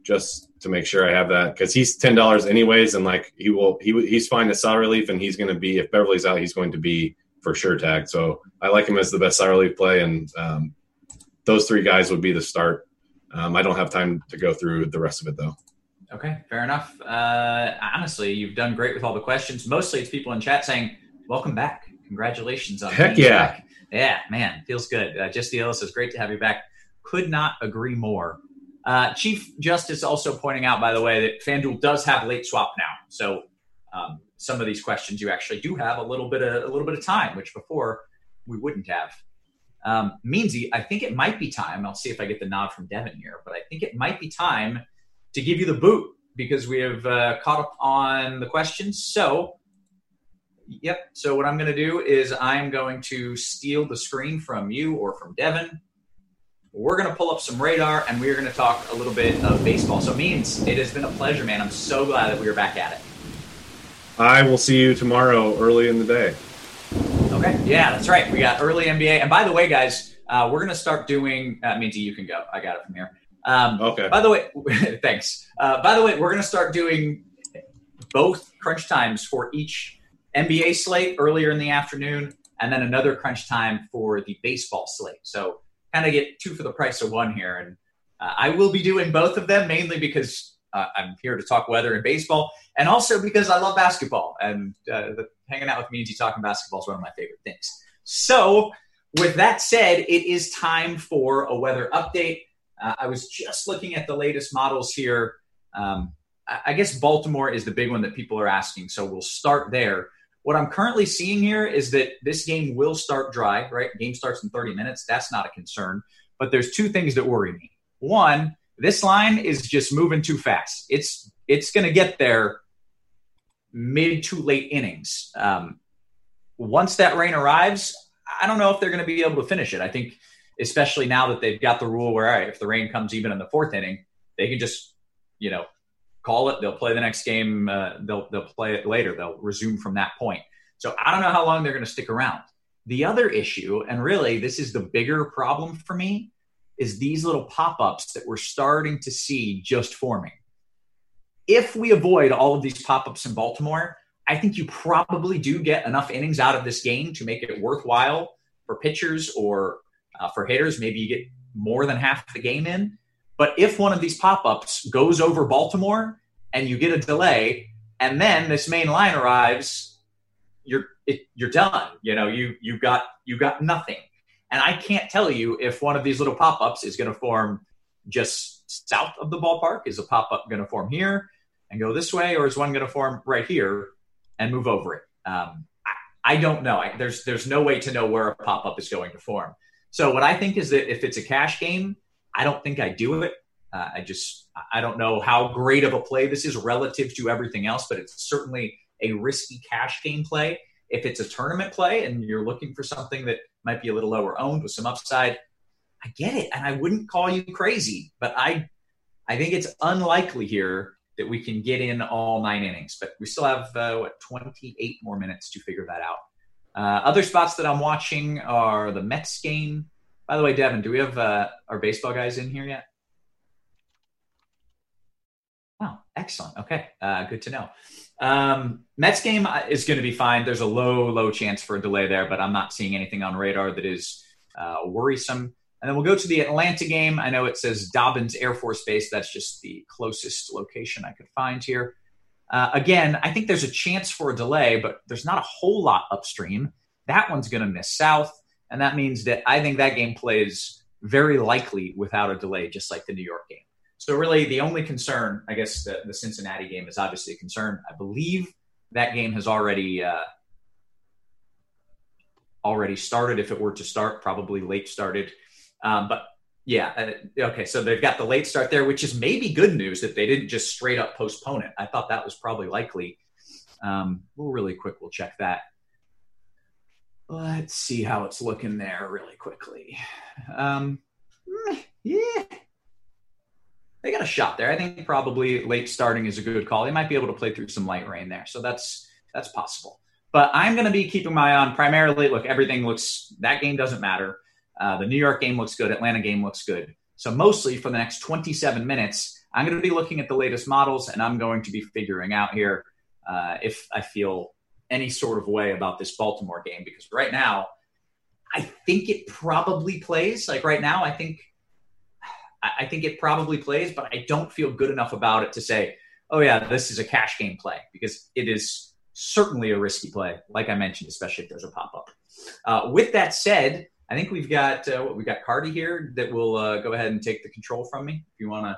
[0.03, 3.51] just to make sure I have that because he's ten dollars anyways, and like he
[3.51, 6.41] will he he's fine as salary relief, and he's going to be if Beverley's out,
[6.41, 8.09] he's going to be for sure tagged.
[8.09, 10.75] So I like him as the best salary relief play, and um,
[11.45, 12.89] those three guys would be the start.
[13.35, 15.55] Um, I don't have time to go through the rest of it though.
[16.13, 17.01] Okay, fair enough.
[17.01, 19.67] Uh, honestly, you've done great with all the questions.
[19.69, 20.97] Mostly, it's people in chat saying,
[21.29, 23.29] "Welcome back, congratulations on Heck yeah.
[23.29, 26.65] back." yeah, man, feels good." Uh, Just the Ellis says, "Great to have you back."
[27.05, 28.41] Could not agree more.
[28.85, 32.73] Uh, Chief Justice also pointing out, by the way, that FanDuel does have late swap
[32.77, 33.43] now, so
[33.93, 36.87] um, some of these questions you actually do have a little bit of a little
[36.87, 38.01] bit of time, which before
[38.47, 39.15] we wouldn't have.
[39.85, 41.87] Um, Meansy, I think it might be time.
[41.87, 44.19] I'll see if I get the nod from Devin here, but I think it might
[44.19, 44.81] be time
[45.35, 49.05] to give you the boot because we have uh, caught up on the questions.
[49.05, 49.57] So,
[50.67, 51.09] yep.
[51.13, 54.95] So what I'm going to do is I'm going to steal the screen from you
[54.95, 55.81] or from Devin.
[56.73, 59.43] We're going to pull up some radar and we're going to talk a little bit
[59.45, 60.01] of baseball.
[60.01, 61.61] So, means it has been a pleasure, man.
[61.61, 63.01] I'm so glad that we are back at it.
[64.19, 66.37] I will see you tomorrow early in the day.
[67.33, 67.59] Okay.
[67.65, 68.31] Yeah, that's right.
[68.31, 69.21] We got early NBA.
[69.21, 71.59] And by the way, guys, uh, we're going to start doing.
[71.63, 72.45] Uh, Minty, you can go.
[72.53, 73.11] I got it from here.
[73.45, 74.09] Um, Okay.
[74.09, 75.49] By the way, thanks.
[75.59, 77.25] Uh, by the way, we're going to start doing
[78.13, 79.99] both crunch times for each
[80.37, 85.21] NBA slate earlier in the afternoon, and then another crunch time for the baseball slate.
[85.23, 85.61] So
[85.93, 87.57] kind of get two for the price of one here.
[87.57, 87.77] And
[88.21, 91.69] uh, I will be doing both of them mainly because uh, I'm here to talk
[91.69, 94.37] weather and baseball, and also because I love basketball.
[94.41, 97.11] And uh, the, hanging out with me and you talking basketball is one of my
[97.17, 97.69] favorite things.
[98.05, 98.71] So,
[99.19, 102.43] with that said, it is time for a weather update.
[102.83, 105.35] Uh, I was just looking at the latest models here.
[105.75, 106.13] Um,
[106.67, 110.09] I guess Baltimore is the big one that people are asking, so we'll start there.
[110.43, 113.91] What I'm currently seeing here is that this game will start dry, right?
[113.99, 115.05] Game starts in 30 minutes.
[115.07, 116.03] That's not a concern.
[116.39, 117.71] But there's two things that worry me.
[117.99, 120.87] One, this line is just moving too fast.
[120.89, 122.61] It's it's going to get there
[123.73, 125.31] mid to late innings.
[125.37, 125.81] Um,
[126.57, 127.95] once that rain arrives,
[128.41, 129.81] I don't know if they're going to be able to finish it.
[129.81, 130.15] I think,
[130.61, 133.33] especially now that they've got the rule where, all right, if the rain comes even
[133.33, 134.05] in the fourth inning,
[134.37, 134.91] they can just
[135.41, 135.65] you know,
[136.23, 136.61] call it.
[136.61, 137.69] They'll play the next game.
[137.69, 139.17] Uh, they'll they'll play it later.
[139.17, 140.43] They'll resume from that point.
[140.79, 142.41] So I don't know how long they're going to stick around.
[142.87, 146.33] The other issue, and really this is the bigger problem for me,
[146.79, 150.33] is these little pop ups that we're starting to see just forming.
[151.47, 153.97] If we avoid all of these pop ups in Baltimore,
[154.29, 157.61] I think you probably do get enough innings out of this game to make it
[157.61, 158.35] worthwhile
[158.67, 159.79] for pitchers or
[160.21, 160.79] uh, for hitters.
[160.79, 162.99] Maybe you get more than half the game in.
[163.37, 166.21] But if one of these pop ups goes over Baltimore
[166.53, 169.99] and you get a delay, and then this main line arrives,
[170.65, 171.89] you're it, you're done.
[172.03, 173.97] You know, you you got you got nothing.
[174.51, 177.19] And I can't tell you if one of these little pop ups is going to
[177.19, 177.65] form
[178.09, 179.83] just south of the ballpark.
[179.87, 181.31] Is a pop up going to form here
[181.71, 183.89] and go this way, or is one going to form right here
[184.39, 185.03] and move over it?
[185.25, 186.79] Um, I, I, don't know.
[186.79, 189.55] I, there's there's no way to know where a pop up is going to form.
[189.91, 191.97] So what I think is that if it's a cash game,
[192.35, 193.35] I don't think I do it.
[193.73, 197.31] Uh, I just I don't know how great of a play this is relative to
[197.31, 200.59] everything else, but it's certainly a risky cash game play.
[200.89, 204.11] If it's a tournament play and you're looking for something that might be a little
[204.11, 205.39] lower owned with some upside,
[206.05, 208.69] I get it, and I wouldn't call you crazy, but I
[209.29, 212.97] I think it's unlikely here that we can get in all nine innings.
[213.01, 216.17] But we still have uh, what 28 more minutes to figure that out.
[216.75, 219.87] Uh, other spots that I'm watching are the Mets game.
[220.27, 222.85] By the way, Devin, do we have uh, our baseball guys in here yet?
[225.81, 226.59] Wow, excellent.
[226.59, 227.69] Okay, uh, good to know.
[228.21, 230.45] Um, Mets game is going to be fine.
[230.45, 233.35] There's a low, low chance for a delay there, but I'm not seeing anything on
[233.35, 234.23] radar that is
[234.57, 235.55] uh, worrisome.
[235.83, 237.19] And then we'll go to the Atlanta game.
[237.19, 239.09] I know it says Dobbins Air Force Base.
[239.11, 241.95] That's just the closest location I could find here.
[242.51, 245.83] Uh, again, I think there's a chance for a delay, but there's not a whole
[245.83, 246.73] lot upstream.
[247.07, 248.33] That one's going to miss south.
[248.71, 252.91] And that means that I think that game plays very likely without a delay, just
[252.91, 253.59] like the New York game.
[253.99, 257.83] So, really, the only concern, I guess, the, the Cincinnati game is obviously a concern.
[257.89, 258.53] I believe
[258.93, 260.25] that game has already uh,
[262.65, 263.39] already started.
[263.39, 265.33] If it were to start, probably late started.
[265.85, 266.25] Um, but
[266.65, 267.13] yeah.
[267.39, 267.65] Uh, okay.
[267.65, 270.49] So they've got the late start there, which is maybe good news that they didn't
[270.49, 271.73] just straight up postpone it.
[271.79, 273.19] I thought that was probably likely.
[273.83, 274.97] Um, we'll really quick.
[275.01, 275.63] We'll check that.
[277.29, 279.97] Let's see how it's looking there really quickly.
[280.55, 280.99] Um,
[282.03, 282.45] yeah.
[284.03, 284.71] They got a shot there.
[284.71, 286.85] I think probably late starting is a good call.
[286.85, 288.47] They might be able to play through some light rain there.
[288.47, 290.01] So that's that's possible.
[290.33, 292.29] But I'm going to be keeping my eye on primarily.
[292.29, 293.33] Look, everything looks.
[293.41, 294.39] That game doesn't matter.
[294.81, 295.91] Uh, the New York game looks good.
[295.91, 296.95] Atlanta game looks good.
[297.17, 300.67] So mostly for the next 27 minutes, I'm going to be looking at the latest
[300.67, 302.85] models, and I'm going to be figuring out here
[303.29, 304.55] uh, if I feel
[304.89, 307.69] any sort of way about this Baltimore game because right now,
[308.55, 310.49] I think it probably plays.
[310.49, 311.41] Like right now, I think
[312.63, 315.97] I think it probably plays, but I don't feel good enough about it to say,
[316.31, 320.37] oh yeah, this is a cash game play because it is certainly a risky play,
[320.49, 322.11] like I mentioned, especially if there's a pop up.
[322.65, 326.33] Uh, with that said, I think we've got uh, what we've got Carty here that
[326.33, 328.25] will uh, go ahead and take the control from me.
[328.35, 328.77] If you want to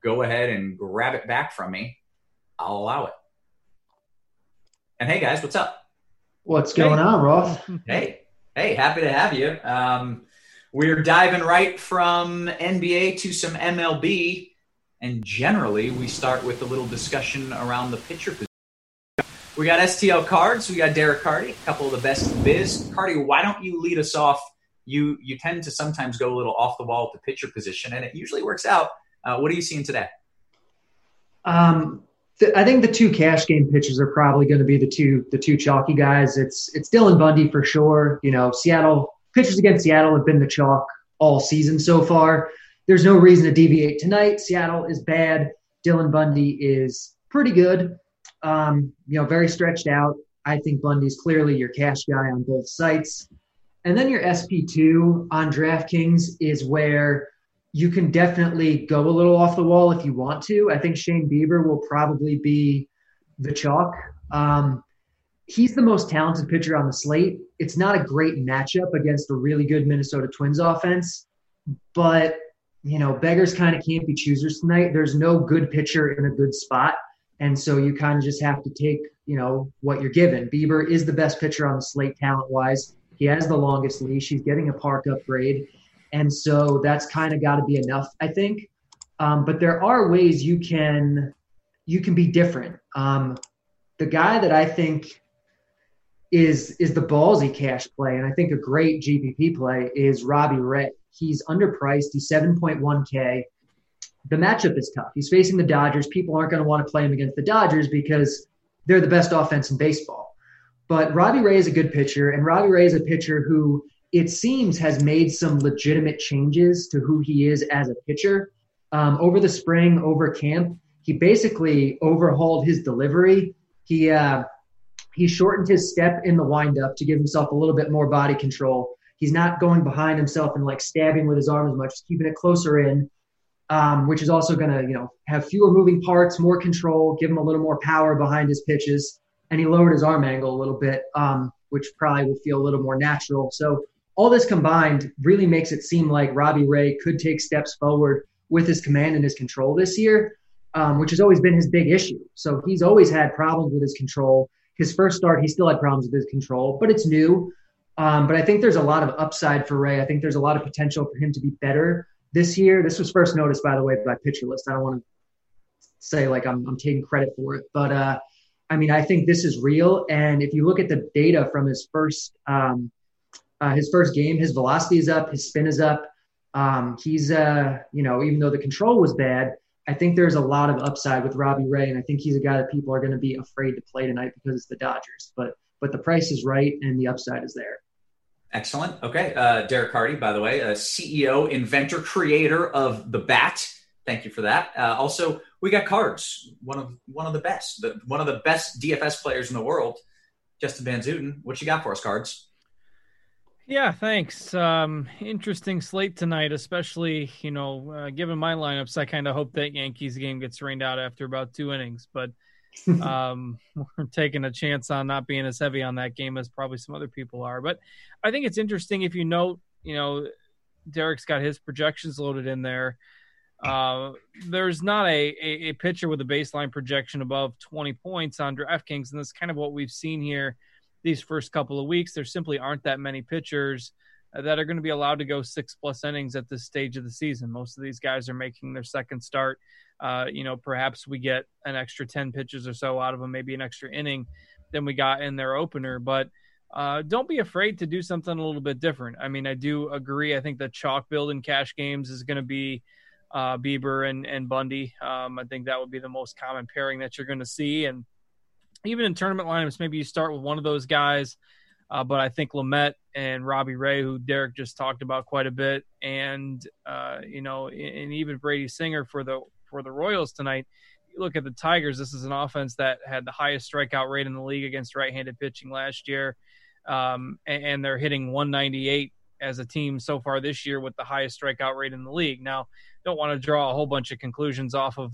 [0.00, 1.98] go ahead and grab it back from me,
[2.56, 3.12] I'll allow it.
[5.00, 5.82] And hey guys, what's up?
[6.44, 7.58] What's going on, Ross?
[7.86, 8.20] Hey,
[8.54, 9.58] hey, happy to have you.
[9.64, 10.22] Um,
[10.72, 14.52] we're diving right from NBA to some MLB,
[15.00, 18.46] and generally we start with a little discussion around the pitcher position.
[19.56, 20.70] We got STL cards.
[20.70, 22.88] We got Derek Carty, a couple of the best in biz.
[22.94, 24.40] Carty, why don't you lead us off
[24.90, 27.92] you you tend to sometimes go a little off the wall at the pitcher position,
[27.92, 28.90] and it usually works out.
[29.24, 30.06] Uh, what are you seeing today?
[31.44, 32.02] Um,
[32.38, 35.24] th- I think the two cash game pitchers are probably going to be the two
[35.30, 36.36] the two chalky guys.
[36.36, 38.20] It's it's Dylan Bundy for sure.
[38.22, 40.86] You know, Seattle pitchers against Seattle have been the chalk
[41.18, 42.50] all season so far.
[42.86, 44.40] There's no reason to deviate tonight.
[44.40, 45.52] Seattle is bad.
[45.86, 47.96] Dylan Bundy is pretty good.
[48.42, 50.16] Um, you know, very stretched out.
[50.44, 53.28] I think Bundy's clearly your cash guy on both sites.
[53.84, 57.28] And then your SP2 on DraftKings is where
[57.72, 60.70] you can definitely go a little off the wall if you want to.
[60.70, 62.88] I think Shane Bieber will probably be
[63.38, 63.94] the chalk.
[64.32, 64.82] Um,
[65.46, 67.38] he's the most talented pitcher on the slate.
[67.58, 71.26] It's not a great matchup against a really good Minnesota Twins offense,
[71.94, 72.38] but
[72.82, 74.92] you know, beggars kind of can't be choosers tonight.
[74.92, 76.94] There's no good pitcher in a good spot.
[77.38, 80.48] And so you kind of just have to take, you know, what you're given.
[80.52, 82.96] Bieber is the best pitcher on the slate talent wise.
[83.20, 84.30] He has the longest leash.
[84.30, 85.68] He's getting a park upgrade.
[86.12, 88.68] And so that's kind of got to be enough, I think.
[89.20, 91.32] Um, but there are ways you can
[91.84, 92.76] you can be different.
[92.96, 93.36] Um,
[93.98, 95.20] the guy that I think
[96.32, 100.56] is is the ballsy cash play, and I think a great GPP play is Robbie
[100.56, 100.90] Ray.
[101.10, 102.06] He's underpriced.
[102.12, 103.42] He's 7.1K.
[104.30, 105.10] the matchup is tough.
[105.14, 106.06] He's facing the Dodgers.
[106.06, 108.46] People aren't going to want to play him against the Dodgers because
[108.86, 110.29] they're the best offense in baseball.
[110.90, 114.28] But Robbie Ray is a good pitcher, and Robbie Ray is a pitcher who it
[114.28, 118.50] seems has made some legitimate changes to who he is as a pitcher.
[118.90, 123.54] Um, over the spring, over camp, he basically overhauled his delivery.
[123.84, 124.42] He uh,
[125.14, 128.34] he shortened his step in the windup to give himself a little bit more body
[128.34, 128.96] control.
[129.14, 132.26] He's not going behind himself and like stabbing with his arm as much, just keeping
[132.26, 133.08] it closer in,
[133.68, 137.30] um, which is also going to you know have fewer moving parts, more control, give
[137.30, 139.19] him a little more power behind his pitches.
[139.50, 142.62] And he lowered his arm angle a little bit, um, which probably will feel a
[142.62, 143.50] little more natural.
[143.50, 143.84] So
[144.16, 148.66] all this combined really makes it seem like Robbie Ray could take steps forward with
[148.66, 150.38] his command and his control this year,
[150.74, 152.18] um, which has always been his big issue.
[152.34, 154.50] So he's always had problems with his control.
[154.76, 157.52] His first start, he still had problems with his control, but it's new.
[157.98, 160.00] Um, but I think there's a lot of upside for Ray.
[160.00, 162.82] I think there's a lot of potential for him to be better this year.
[162.82, 164.68] This was first noticed, by the way, by Pitcher List.
[164.68, 168.18] I don't want to say like I'm, I'm taking credit for it, but uh,
[168.70, 170.06] I mean, I think this is real.
[170.08, 172.90] And if you look at the data from his first um,
[173.60, 176.10] uh, his first game, his velocity is up, his spin is up.
[176.54, 179.52] Um, he's, uh, you know, even though the control was bad,
[179.86, 182.40] I think there's a lot of upside with Robbie Ray, and I think he's a
[182.40, 185.32] guy that people are going to be afraid to play tonight because it's the Dodgers.
[185.36, 187.78] But but the price is right and the upside is there.
[188.52, 189.02] Excellent.
[189.02, 193.66] Okay, uh, Derek Carty, by the way, CEO, inventor, creator of the bat.
[194.06, 194.70] Thank you for that.
[194.76, 196.52] Uh, also, we got cards.
[196.62, 199.62] One of one of the best, the, one of the best DFS players in the
[199.62, 199.98] world,
[200.60, 201.40] Justin Van Zuiden.
[201.42, 202.48] What you got for us, cards?
[203.66, 204.52] Yeah, thanks.
[204.52, 209.52] Um, interesting slate tonight, especially you know, uh, given my lineups, I kind of hope
[209.52, 212.30] that Yankees game gets rained out after about two innings, but
[213.02, 216.78] um, we're taking a chance on not being as heavy on that game as probably
[216.78, 217.60] some other people are.
[217.60, 217.78] But
[218.24, 220.26] I think it's interesting if you note, you know,
[220.90, 222.96] Derek's got his projections loaded in there.
[223.62, 224.12] Uh,
[224.48, 229.10] there's not a, a, a pitcher with a baseline projection above 20 points on DraftKings,
[229.10, 230.56] and that's kind of what we've seen here
[231.02, 232.14] these first couple of weeks.
[232.14, 233.92] There simply aren't that many pitchers
[234.34, 236.96] uh, that are going to be allowed to go six plus innings at this stage
[236.96, 237.50] of the season.
[237.50, 239.58] Most of these guys are making their second start.
[240.00, 243.30] Uh, you know, perhaps we get an extra 10 pitches or so out of them,
[243.30, 244.26] maybe an extra inning
[244.72, 245.98] than we got in their opener.
[245.98, 246.30] But
[246.72, 249.16] uh, don't be afraid to do something a little bit different.
[249.20, 250.36] I mean, I do agree.
[250.36, 252.82] I think the chalk build in cash games is going to be
[253.32, 254.94] uh, Bieber and, and Bundy.
[255.00, 257.86] Um, I think that would be the most common pairing that you're going to see.
[257.86, 258.04] And
[258.84, 261.36] even in tournament lineups, maybe you start with one of those guys.
[261.90, 265.50] Uh, but I think Lamet and Robbie Ray, who Derek just talked about quite a
[265.50, 270.66] bit, and uh, you know, and even Brady Singer for the for the Royals tonight.
[271.12, 271.98] You look at the Tigers.
[271.98, 275.40] This is an offense that had the highest strikeout rate in the league against right-handed
[275.40, 276.36] pitching last year,
[276.86, 281.02] um, and, and they're hitting 198 as a team so far this year with the
[281.04, 282.40] highest strikeout rate in the league.
[282.40, 282.68] Now,
[283.04, 285.12] don't want to draw a whole bunch of conclusions off of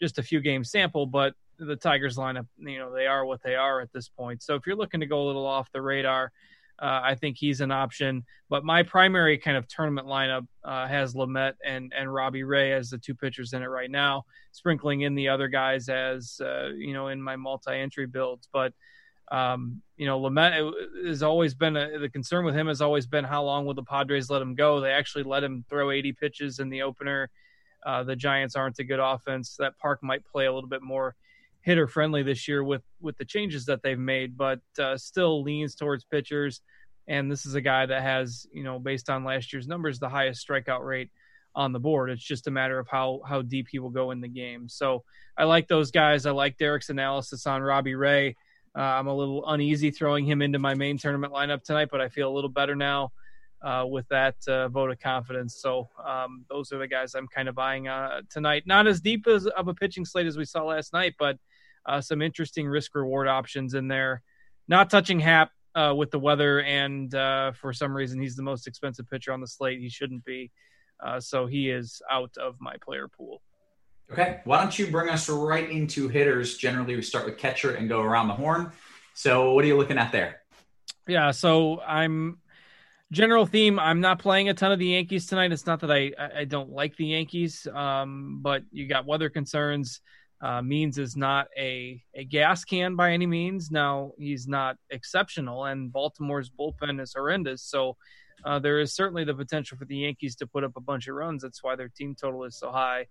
[0.00, 3.56] just a few game sample, but the Tigers lineup, you know, they are what they
[3.56, 4.42] are at this point.
[4.42, 6.32] So if you're looking to go a little off the radar,
[6.80, 8.24] uh, I think he's an option.
[8.48, 12.90] But my primary kind of tournament lineup uh, has Lamet and and Robbie Ray as
[12.90, 16.92] the two pitchers in it right now, sprinkling in the other guys as uh, you
[16.92, 18.48] know in my multi-entry builds.
[18.52, 18.72] But
[19.30, 20.72] um, you know, Lamet
[21.06, 23.82] has always been a, the concern with him has always been how long will the
[23.82, 24.80] Padres let him go?
[24.80, 27.30] They actually let him throw 80 pitches in the opener.
[27.84, 29.56] Uh, the Giants aren't a good offense.
[29.58, 31.14] That park might play a little bit more
[31.60, 35.74] hitter friendly this year with with the changes that they've made, but uh, still leans
[35.74, 36.62] towards pitchers.
[37.06, 40.08] And this is a guy that has, you know, based on last year's numbers, the
[40.08, 41.10] highest strikeout rate
[41.54, 42.10] on the board.
[42.10, 44.68] It's just a matter of how how deep he will go in the game.
[44.68, 45.04] So
[45.36, 46.26] I like those guys.
[46.26, 48.36] I like Derek's analysis on Robbie Ray.
[48.76, 52.08] Uh, I'm a little uneasy throwing him into my main tournament lineup tonight, but I
[52.08, 53.12] feel a little better now
[53.62, 55.56] uh, with that uh, vote of confidence.
[55.60, 58.64] So um, those are the guys I'm kind of eyeing uh, tonight.
[58.66, 61.38] Not as deep as of a pitching slate as we saw last night, but
[61.86, 64.22] uh, some interesting risk reward options in there.
[64.68, 67.10] Not touching Happ uh, with the weather, and
[67.56, 69.80] for some reason he's the most expensive pitcher on the slate.
[69.80, 70.50] He shouldn't be,
[71.20, 73.40] so he is out of my player pool.
[74.10, 76.56] Okay, why don't you bring us right into hitters?
[76.56, 78.72] Generally, we start with catcher and go around the horn.
[79.14, 80.40] So, what are you looking at there?
[81.06, 82.38] Yeah, so I'm
[83.10, 86.12] general theme i'm not playing a ton of the yankees tonight it's not that i
[86.36, 90.00] i don't like the yankees um, but you got weather concerns
[90.40, 95.64] uh, means is not a a gas can by any means now he's not exceptional
[95.64, 97.96] and baltimore's bullpen is horrendous so
[98.44, 101.14] uh, there is certainly the potential for the yankees to put up a bunch of
[101.14, 103.06] runs that's why their team total is so high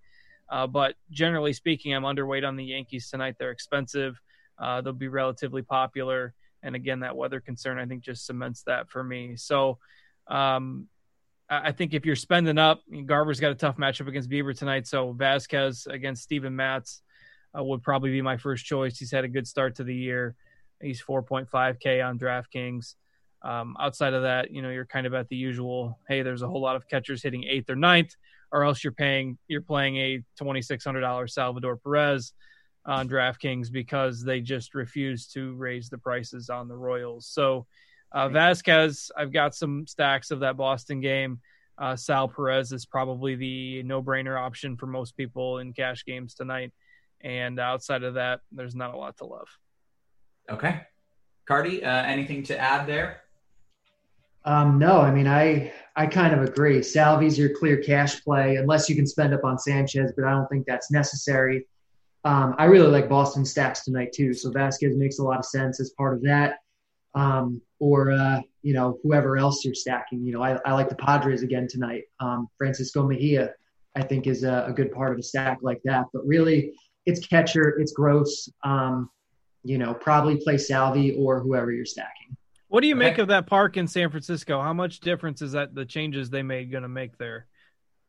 [0.50, 4.20] uh, but generally speaking i'm underweight on the yankees tonight they're expensive
[4.60, 6.34] uh, they'll be relatively popular
[6.64, 9.36] and again, that weather concern I think just cements that for me.
[9.38, 9.80] So,
[10.28, 10.88] um,
[11.50, 14.86] I think if you're spending up, Garver's got a tough matchup against Bieber tonight.
[14.86, 17.02] So Vazquez against Steven Matz
[17.58, 18.98] uh, would probably be my first choice.
[18.98, 20.36] He's had a good start to the year.
[20.82, 22.96] He's 4.5K on DraftKings.
[23.44, 25.98] Um, outside of that, you know, you're kind of at the usual.
[26.10, 28.18] Hey, there's a whole lot of catchers hitting eighth or ninth,
[28.52, 32.34] or else you're paying you're playing a twenty six hundred dollars Salvador Perez
[32.86, 37.28] on DraftKings because they just refuse to raise the prices on the Royals.
[37.28, 37.66] So
[38.14, 41.42] uh, Vazquez, I've got some stacks of that Boston game.
[41.78, 46.34] Uh, Sal Perez is probably the no brainer option for most people in cash games
[46.34, 46.72] tonight.
[47.22, 49.50] And outside of that, there's not a lot to love.
[50.50, 50.82] Okay.
[51.48, 53.22] Carty, uh, anything to add there?
[54.48, 56.82] Um, no, I mean, I I kind of agree.
[56.82, 60.48] Salvi's your clear cash play, unless you can spend up on Sanchez, but I don't
[60.48, 61.68] think that's necessary.
[62.24, 65.82] Um, I really like Boston stacks tonight too, so Vazquez makes a lot of sense
[65.82, 66.60] as part of that.
[67.14, 70.26] Um, or uh, you know whoever else you're stacking.
[70.26, 72.04] You know, I, I like the Padres again tonight.
[72.22, 73.52] Um, Francisco Mejia,
[73.98, 76.06] I think, is a, a, good part of a stack like that.
[76.14, 76.74] But really,
[77.06, 78.48] it's catcher, it's gross.
[78.64, 79.10] Um,
[79.66, 82.37] you know, probably play Salvi or whoever you're stacking.
[82.70, 84.62] What do you make of that park in San Francisco?
[84.62, 87.48] How much difference is that the changes they made going to make there?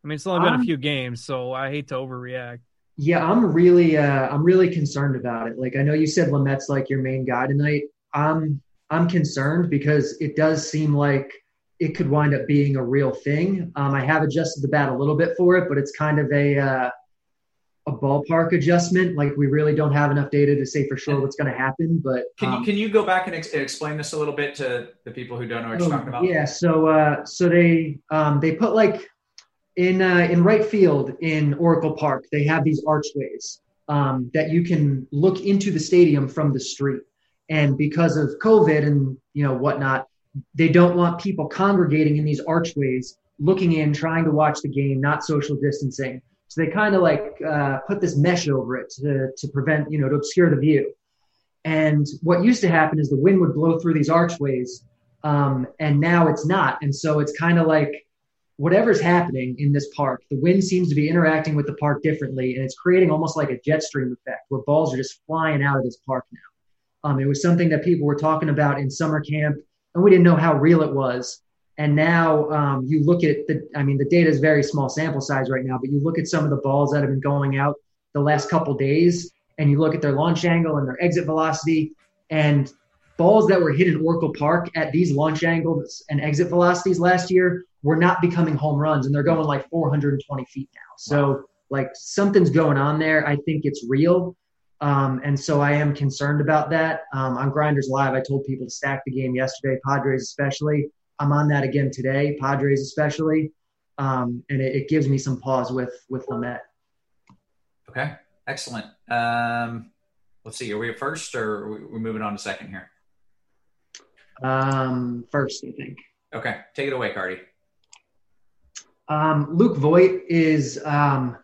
[0.02, 2.60] I mean, it's only been um, a few games, so I hate to overreact.
[2.96, 5.58] Yeah, I'm really, uh, I'm really concerned about it.
[5.58, 7.82] Like, I know you said Lamet's like your main guy tonight.
[8.12, 8.60] I'm,
[8.90, 11.32] I'm concerned because it does seem like
[11.78, 13.70] it could wind up being a real thing.
[13.76, 16.32] Um, I have adjusted the bat a little bit for it, but it's kind of
[16.32, 16.90] a, uh,
[17.88, 19.16] a ballpark adjustment.
[19.16, 22.00] Like we really don't have enough data to say for sure what's going to happen.
[22.02, 24.54] But can um, you can you go back and ex- explain this a little bit
[24.56, 26.24] to the people who don't know what you're oh, talking about?
[26.24, 26.44] Yeah.
[26.44, 29.08] So uh, so they um, they put like
[29.76, 34.62] in uh, in right field in Oracle Park they have these archways um, that you
[34.62, 37.02] can look into the stadium from the street.
[37.48, 40.06] And because of COVID and you know whatnot,
[40.54, 45.00] they don't want people congregating in these archways, looking in, trying to watch the game,
[45.00, 46.20] not social distancing.
[46.48, 50.00] So they kind of like uh, put this mesh over it to, to prevent, you
[50.00, 50.92] know, to obscure the view.
[51.64, 54.84] And what used to happen is the wind would blow through these archways,
[55.24, 56.78] um, and now it's not.
[56.80, 58.06] And so it's kind of like
[58.58, 62.56] whatever's happening in this park, the wind seems to be interacting with the park differently,
[62.56, 65.78] and it's creating almost like a jet stream effect where balls are just flying out
[65.78, 67.08] of this park now.
[67.08, 69.56] Um, it was something that people were talking about in summer camp,
[69.94, 71.40] and we didn't know how real it was.
[71.78, 75.20] And now um, you look at the, I mean, the data is very small sample
[75.20, 77.56] size right now, but you look at some of the balls that have been going
[77.56, 77.76] out
[78.14, 81.92] the last couple days, and you look at their launch angle and their exit velocity,
[82.30, 82.72] and
[83.16, 87.30] balls that were hit in Oracle Park at these launch angles and exit velocities last
[87.30, 90.80] year were not becoming home runs, and they're going like 420 feet now.
[90.96, 93.26] So, like, something's going on there.
[93.26, 94.36] I think it's real.
[94.80, 97.02] Um, and so I am concerned about that.
[97.12, 100.88] Um, on Grinders Live, I told people to stack the game yesterday, Padres especially.
[101.18, 103.52] I'm on that again today, Padres especially,
[103.98, 106.60] um, and it, it, gives me some pause with with Lamet.
[107.88, 108.14] Okay,
[108.46, 108.86] excellent.
[109.10, 109.90] Um,
[110.44, 112.90] let's see, are we at first or we're we moving on to second here?
[114.42, 115.98] Um, first, I think.
[116.34, 117.38] Okay, take it away, Carty.
[119.08, 121.36] Um, Luke Voit is um,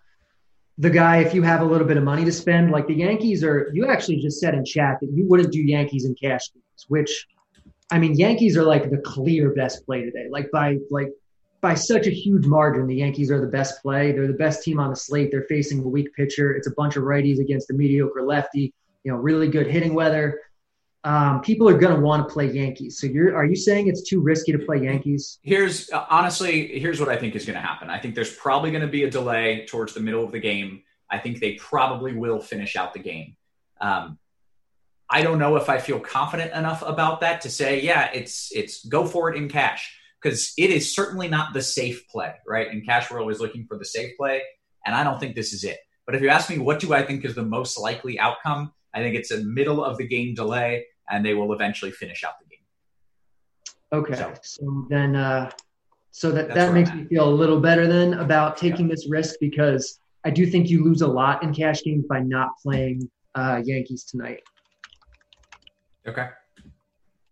[0.79, 1.19] the guy.
[1.19, 3.87] If you have a little bit of money to spend, like the Yankees are, you
[3.87, 7.27] actually just said in chat that you wouldn't do Yankees in cash games, which
[7.91, 10.29] I mean, Yankees are like the clear best play today.
[10.31, 11.11] Like by like
[11.61, 14.13] by such a huge margin, the Yankees are the best play.
[14.13, 15.31] They're the best team on the slate.
[15.31, 16.55] They're facing a weak pitcher.
[16.55, 18.73] It's a bunch of righties against a mediocre lefty.
[19.03, 20.41] You know, really good hitting weather.
[21.05, 22.99] Um, people are going to want to play Yankees.
[22.99, 25.39] So you're are you saying it's too risky to play Yankees?
[25.43, 27.91] Here's honestly, here's what I think is going to happen.
[27.91, 30.83] I think there's probably going to be a delay towards the middle of the game.
[31.11, 33.37] I think they probably will finish out the game.
[33.81, 34.19] Um,
[35.11, 38.85] I don't know if I feel confident enough about that to say, yeah, it's it's
[38.87, 42.73] go for it in cash because it is certainly not the safe play, right?
[42.73, 44.43] In cash, we're always looking for the safe play,
[44.87, 45.79] and I don't think this is it.
[46.07, 48.73] But if you ask me, what do I think is the most likely outcome?
[48.95, 52.35] I think it's a middle of the game delay, and they will eventually finish out
[52.41, 52.61] the game.
[53.93, 55.51] Okay, so, so then, uh,
[56.11, 58.95] so that that makes me feel a little better then about taking yeah.
[58.95, 62.51] this risk because I do think you lose a lot in cash games by not
[62.63, 64.43] playing uh, Yankees tonight.
[66.07, 66.29] Okay.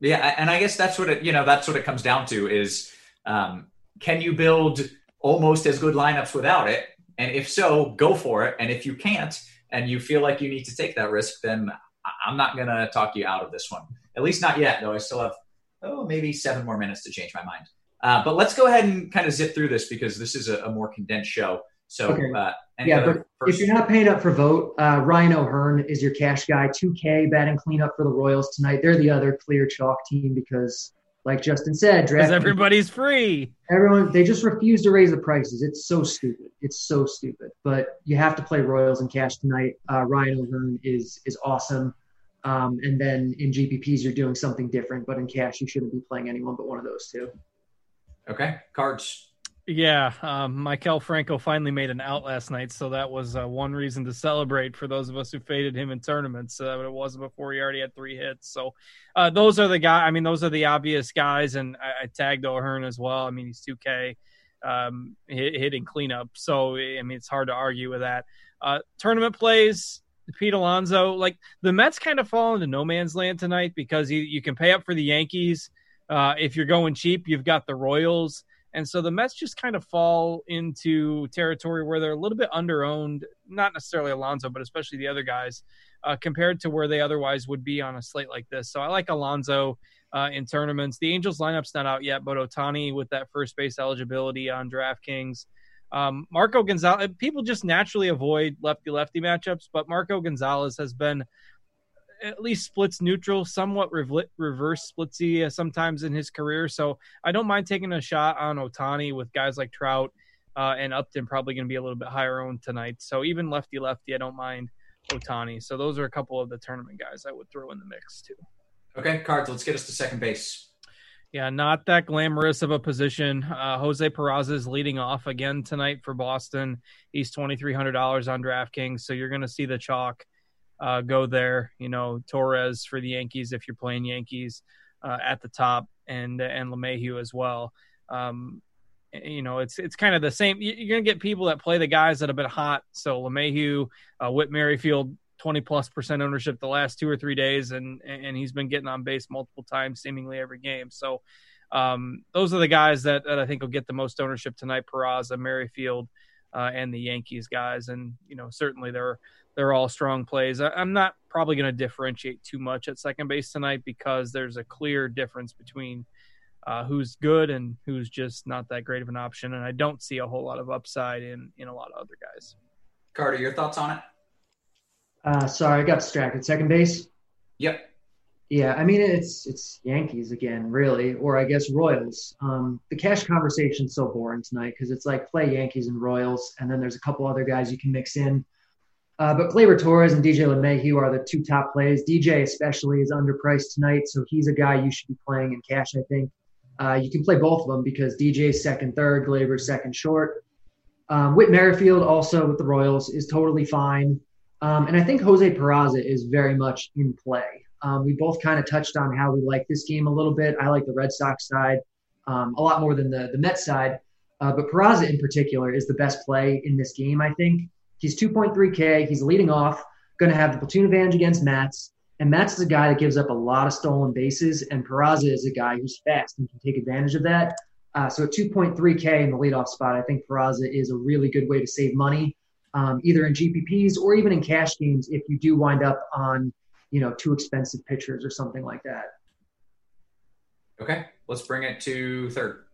[0.00, 2.48] Yeah, and I guess that's what it you know that's what it comes down to
[2.48, 2.90] is
[3.24, 3.68] um,
[4.00, 4.80] can you build
[5.20, 6.86] almost as good lineups without it?
[7.18, 8.56] And if so, go for it.
[8.58, 9.38] And if you can't,
[9.70, 11.70] and you feel like you need to take that risk, then
[12.26, 13.82] I'm not gonna talk you out of this one.
[14.16, 14.92] At least not yet, though.
[14.92, 15.34] I still have
[15.82, 17.66] oh maybe seven more minutes to change my mind.
[18.02, 20.64] Uh, but let's go ahead and kind of zip through this because this is a,
[20.64, 21.60] a more condensed show.
[21.86, 22.32] So okay.
[22.34, 22.52] uh,
[22.86, 23.54] yeah, but first...
[23.54, 26.68] if you're not paying up for Voit, uh, Ryan O'Hearn is your cash guy.
[26.68, 28.80] 2K batting cleanup for the Royals tonight.
[28.82, 30.92] They're the other clear chalk team because
[31.24, 33.52] like Justin said, Because draft everybody's free.
[33.70, 35.62] everyone they just refuse to raise the prices.
[35.62, 36.46] It's so stupid.
[36.60, 37.50] It's so stupid.
[37.62, 39.74] But you have to play Royals in cash tonight.
[39.90, 41.94] Uh, Ryan O'Hearn is is awesome.
[42.44, 46.00] Um, and then in GPPs you're doing something different, but in cash you shouldn't be
[46.00, 47.30] playing anyone but one of those two.
[48.28, 49.31] Okay, cards.
[49.64, 53.72] Yeah, um, Maikel Franco finally made an out last night, so that was uh, one
[53.72, 56.60] reason to celebrate for those of us who faded him in tournaments.
[56.60, 58.48] Uh, but it wasn't before he already had three hits.
[58.48, 58.74] So
[59.14, 60.04] uh, those are the guy.
[60.04, 63.24] I mean, those are the obvious guys, and I, I tagged O'Hearn as well.
[63.24, 64.16] I mean, he's two K
[64.64, 68.24] um, hit, hitting cleanup, so I mean, it's hard to argue with that.
[68.60, 70.00] Uh, tournament plays.
[70.38, 74.20] Pete Alonso, like the Mets, kind of fall into no man's land tonight because you,
[74.20, 75.70] you can pay up for the Yankees.
[76.08, 78.44] Uh, if you're going cheap, you've got the Royals.
[78.74, 82.50] And so the Mets just kind of fall into territory where they're a little bit
[82.52, 85.62] underowned, not necessarily Alonso, but especially the other guys,
[86.04, 88.70] uh, compared to where they otherwise would be on a slate like this.
[88.70, 89.78] So I like Alonso
[90.14, 90.98] uh, in tournaments.
[90.98, 95.46] The Angels lineup's not out yet, but Ohtani with that first base eligibility on DraftKings.
[95.92, 101.22] Um, Marco Gonzalez, people just naturally avoid lefty lefty matchups, but Marco Gonzalez has been
[102.22, 106.68] at least splits neutral, somewhat rev- reverse splitsy uh, sometimes in his career.
[106.68, 110.12] So I don't mind taking a shot on Ohtani with guys like Trout
[110.56, 112.96] uh, and Upton probably going to be a little bit higher owned tonight.
[112.98, 114.70] So even lefty lefty, I don't mind
[115.10, 115.62] Ohtani.
[115.62, 118.22] So those are a couple of the tournament guys I would throw in the mix
[118.22, 118.34] too.
[118.96, 119.48] Okay, cards.
[119.48, 120.68] Let's get us to second base.
[121.32, 123.42] Yeah, not that glamorous of a position.
[123.42, 126.82] Uh, Jose Peraza is leading off again tonight for Boston.
[127.10, 130.26] He's twenty three hundred dollars on DraftKings, so you're going to see the chalk
[130.82, 131.72] uh, go there.
[131.78, 134.62] You know, Torres for the Yankees if you're playing Yankees
[135.02, 137.72] uh, at the top, and and LeMahieu as well.
[138.08, 138.60] Um,
[139.12, 140.58] you know, it's it's kind of the same.
[140.60, 142.82] You're to get people that play the guys that have been hot.
[142.92, 143.86] So LeMahieu,
[144.24, 148.36] uh, Whit Merrifield, 20 plus percent ownership the last two or three days, and and
[148.36, 150.90] he's been getting on base multiple times, seemingly every game.
[150.90, 151.20] So
[151.70, 154.84] um, those are the guys that, that I think will get the most ownership tonight:
[154.92, 156.08] Peraza, Merrifield,
[156.52, 157.88] uh, and the Yankees guys.
[157.88, 159.18] And you know, certainly they're
[159.56, 160.60] they're all strong plays.
[160.60, 164.56] I, I'm not probably going to differentiate too much at second base tonight because there's
[164.56, 166.04] a clear difference between
[166.66, 169.54] uh, who's good and who's just not that great of an option.
[169.54, 172.14] And I don't see a whole lot of upside in in a lot of other
[172.20, 172.56] guys.
[173.14, 173.98] Carty, your thoughts on it?
[175.24, 176.44] Uh, sorry, I got distracted.
[176.44, 177.08] Second base.
[177.58, 177.88] Yep.
[178.50, 182.36] Yeah, I mean it's it's Yankees again, really, or I guess Royals.
[182.42, 186.70] Um, the cash conversation's so boring tonight because it's like play Yankees and Royals, and
[186.70, 188.44] then there's a couple other guys you can mix in.
[189.22, 192.02] Uh, but Gleyber Torres and DJ LeMahieu are the two top plays.
[192.02, 195.94] DJ especially is underpriced tonight, so he's a guy you should be playing in cash.
[195.94, 196.28] I think
[196.80, 200.44] uh, you can play both of them because DJ's second, third, Gleyber's second, short.
[201.08, 204.18] Um, Whit Merrifield also with the Royals is totally fine,
[204.60, 207.64] um, and I think Jose Peraza is very much in play.
[207.82, 210.56] Um, we both kind of touched on how we like this game a little bit.
[210.60, 211.78] I like the Red Sox side
[212.26, 214.00] um, a lot more than the the Mets side,
[214.40, 217.20] uh, but Peraza in particular is the best play in this game.
[217.20, 217.70] I think
[218.02, 219.08] he's 2.3K.
[219.08, 219.82] He's leading off,
[220.18, 221.92] going to have the platoon advantage against Matz.
[222.20, 225.32] And Matz is a guy that gives up a lot of stolen bases, and Peraza
[225.32, 227.54] is a guy who's fast and can take advantage of that.
[227.94, 231.48] Uh, so at 2.3K in the leadoff spot, I think Peraza is a really good
[231.48, 232.36] way to save money,
[232.74, 236.52] um, either in GPPs or even in cash games if you do wind up on,
[236.90, 239.04] you know, too expensive pitchers or something like that.
[240.80, 242.64] Okay, let's bring it to third.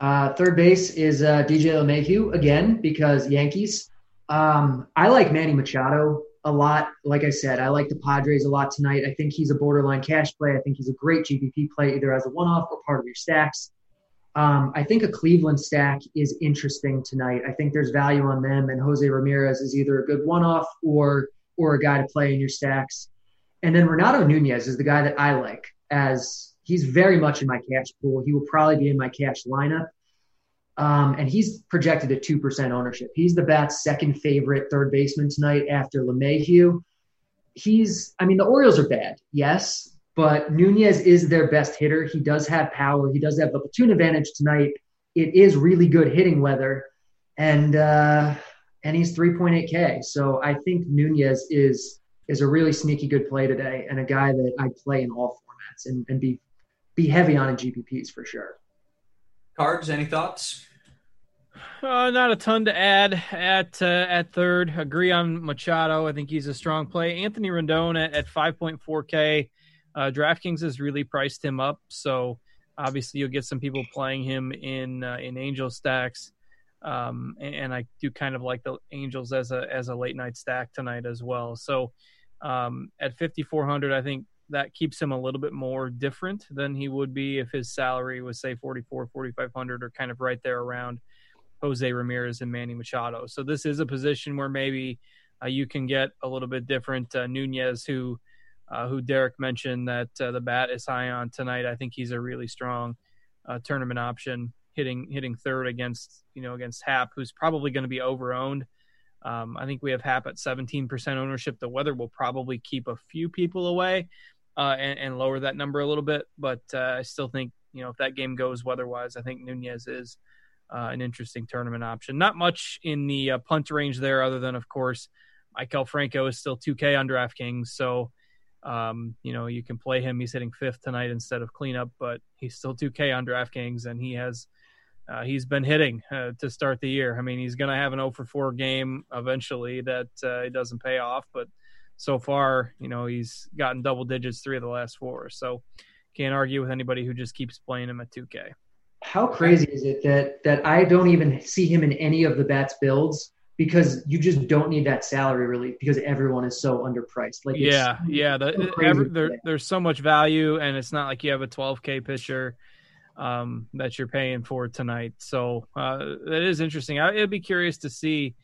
[0.00, 3.90] Uh, third base is uh, DJ LeMahieu again because Yankees.
[4.28, 6.88] Um, I like Manny Machado a lot.
[7.04, 9.04] Like I said, I like the Padres a lot tonight.
[9.06, 10.56] I think he's a borderline cash play.
[10.56, 13.14] I think he's a great GPP play, either as a one-off or part of your
[13.14, 13.70] stacks.
[14.36, 17.42] Um, I think a Cleveland stack is interesting tonight.
[17.46, 21.28] I think there's value on them, and Jose Ramirez is either a good one-off or
[21.56, 23.10] or a guy to play in your stacks.
[23.62, 27.48] And then Renato Nunez is the guy that I like as he's very much in
[27.48, 28.22] my cash pool.
[28.24, 29.86] He will probably be in my cash lineup.
[30.76, 33.10] Um, and he's projected at 2% ownership.
[33.14, 36.82] He's the bat's second favorite third baseman tonight after LeMahieu.
[37.54, 42.04] He's, I mean, the Orioles are bad, yes, but Nunez is their best hitter.
[42.04, 43.12] He does have power.
[43.12, 44.72] He does have the platoon advantage tonight.
[45.14, 46.86] It is really good hitting weather.
[47.36, 48.34] And, uh,
[48.82, 50.02] and he's 3.8K.
[50.02, 54.32] So I think Nunez is, is a really sneaky good play today and a guy
[54.32, 56.40] that I'd play in all formats and, and be,
[56.94, 58.58] be heavy on in GPPs for sure.
[59.56, 60.66] Cards, any thoughts?
[61.82, 64.72] Uh, not a ton to add at uh, at third.
[64.76, 66.06] Agree on Machado.
[66.06, 67.22] I think he's a strong play.
[67.24, 69.50] Anthony Rendon at, at 5.4K.
[69.94, 72.38] Uh, DraftKings has really priced him up, so
[72.78, 76.32] obviously you'll get some people playing him in uh, in Angel stacks.
[76.82, 80.16] Um, and, and, I do kind of like the Angels as a as a late
[80.16, 81.56] night stack tonight as well.
[81.56, 81.92] So
[82.42, 86.88] um, at 5400, I think that keeps him a little bit more different than he
[86.88, 91.00] would be if his salary was say 44 4500 or kind of right there around
[91.62, 93.26] Jose Ramirez and Manny Machado.
[93.26, 94.98] So this is a position where maybe
[95.42, 97.14] uh, you can get a little bit different.
[97.14, 98.18] Uh, Nunez, who
[98.68, 102.12] uh, who Derek mentioned that uh, the bat is high on tonight, I think he's
[102.12, 102.96] a really strong
[103.46, 107.88] uh, tournament option, hitting hitting third against you know against Happ who's probably going to
[107.88, 108.62] be overowned.
[109.22, 111.58] Um, I think we have Happ at 17% ownership.
[111.58, 114.08] The weather will probably keep a few people away
[114.56, 117.90] uh, and, and, lower that number a little bit, but I still think you know
[117.90, 120.16] if that game goes weather-wise, I think Nunez is
[120.70, 122.18] uh, an interesting tournament option.
[122.18, 125.08] Not much in the uh, punt range there, other than of course
[125.58, 128.10] Maikel Franco is still 2K on DraftKings, so
[128.62, 130.20] um, you know you can play him.
[130.20, 134.14] He's hitting fifth tonight instead of cleanup, but he's still 2K on DraftKings, and he
[134.14, 134.46] has
[135.08, 137.18] uh, he's been hitting uh, to start the year.
[137.18, 140.52] I mean, he's going to have an 0 for 4 game eventually that uh, it
[140.52, 141.48] doesn't pay off, but
[141.96, 145.28] so far, you know, he's gotten double digits three of the last four.
[145.30, 145.62] So
[146.16, 148.52] can't argue with anybody who just keeps playing him at 2K.
[149.02, 152.44] How crazy is it that that I don't even see him in any of the
[152.44, 157.44] bats builds because you just don't need that salary really because everyone is so underpriced.
[157.44, 161.22] Like yeah, yeah, the, so every, there, there's so much value, and it's not like
[161.22, 162.56] you have a 12k pitcher
[163.16, 165.12] um, that you're paying for tonight.
[165.18, 166.98] So uh, that is interesting.
[166.98, 168.34] I, would be curious to see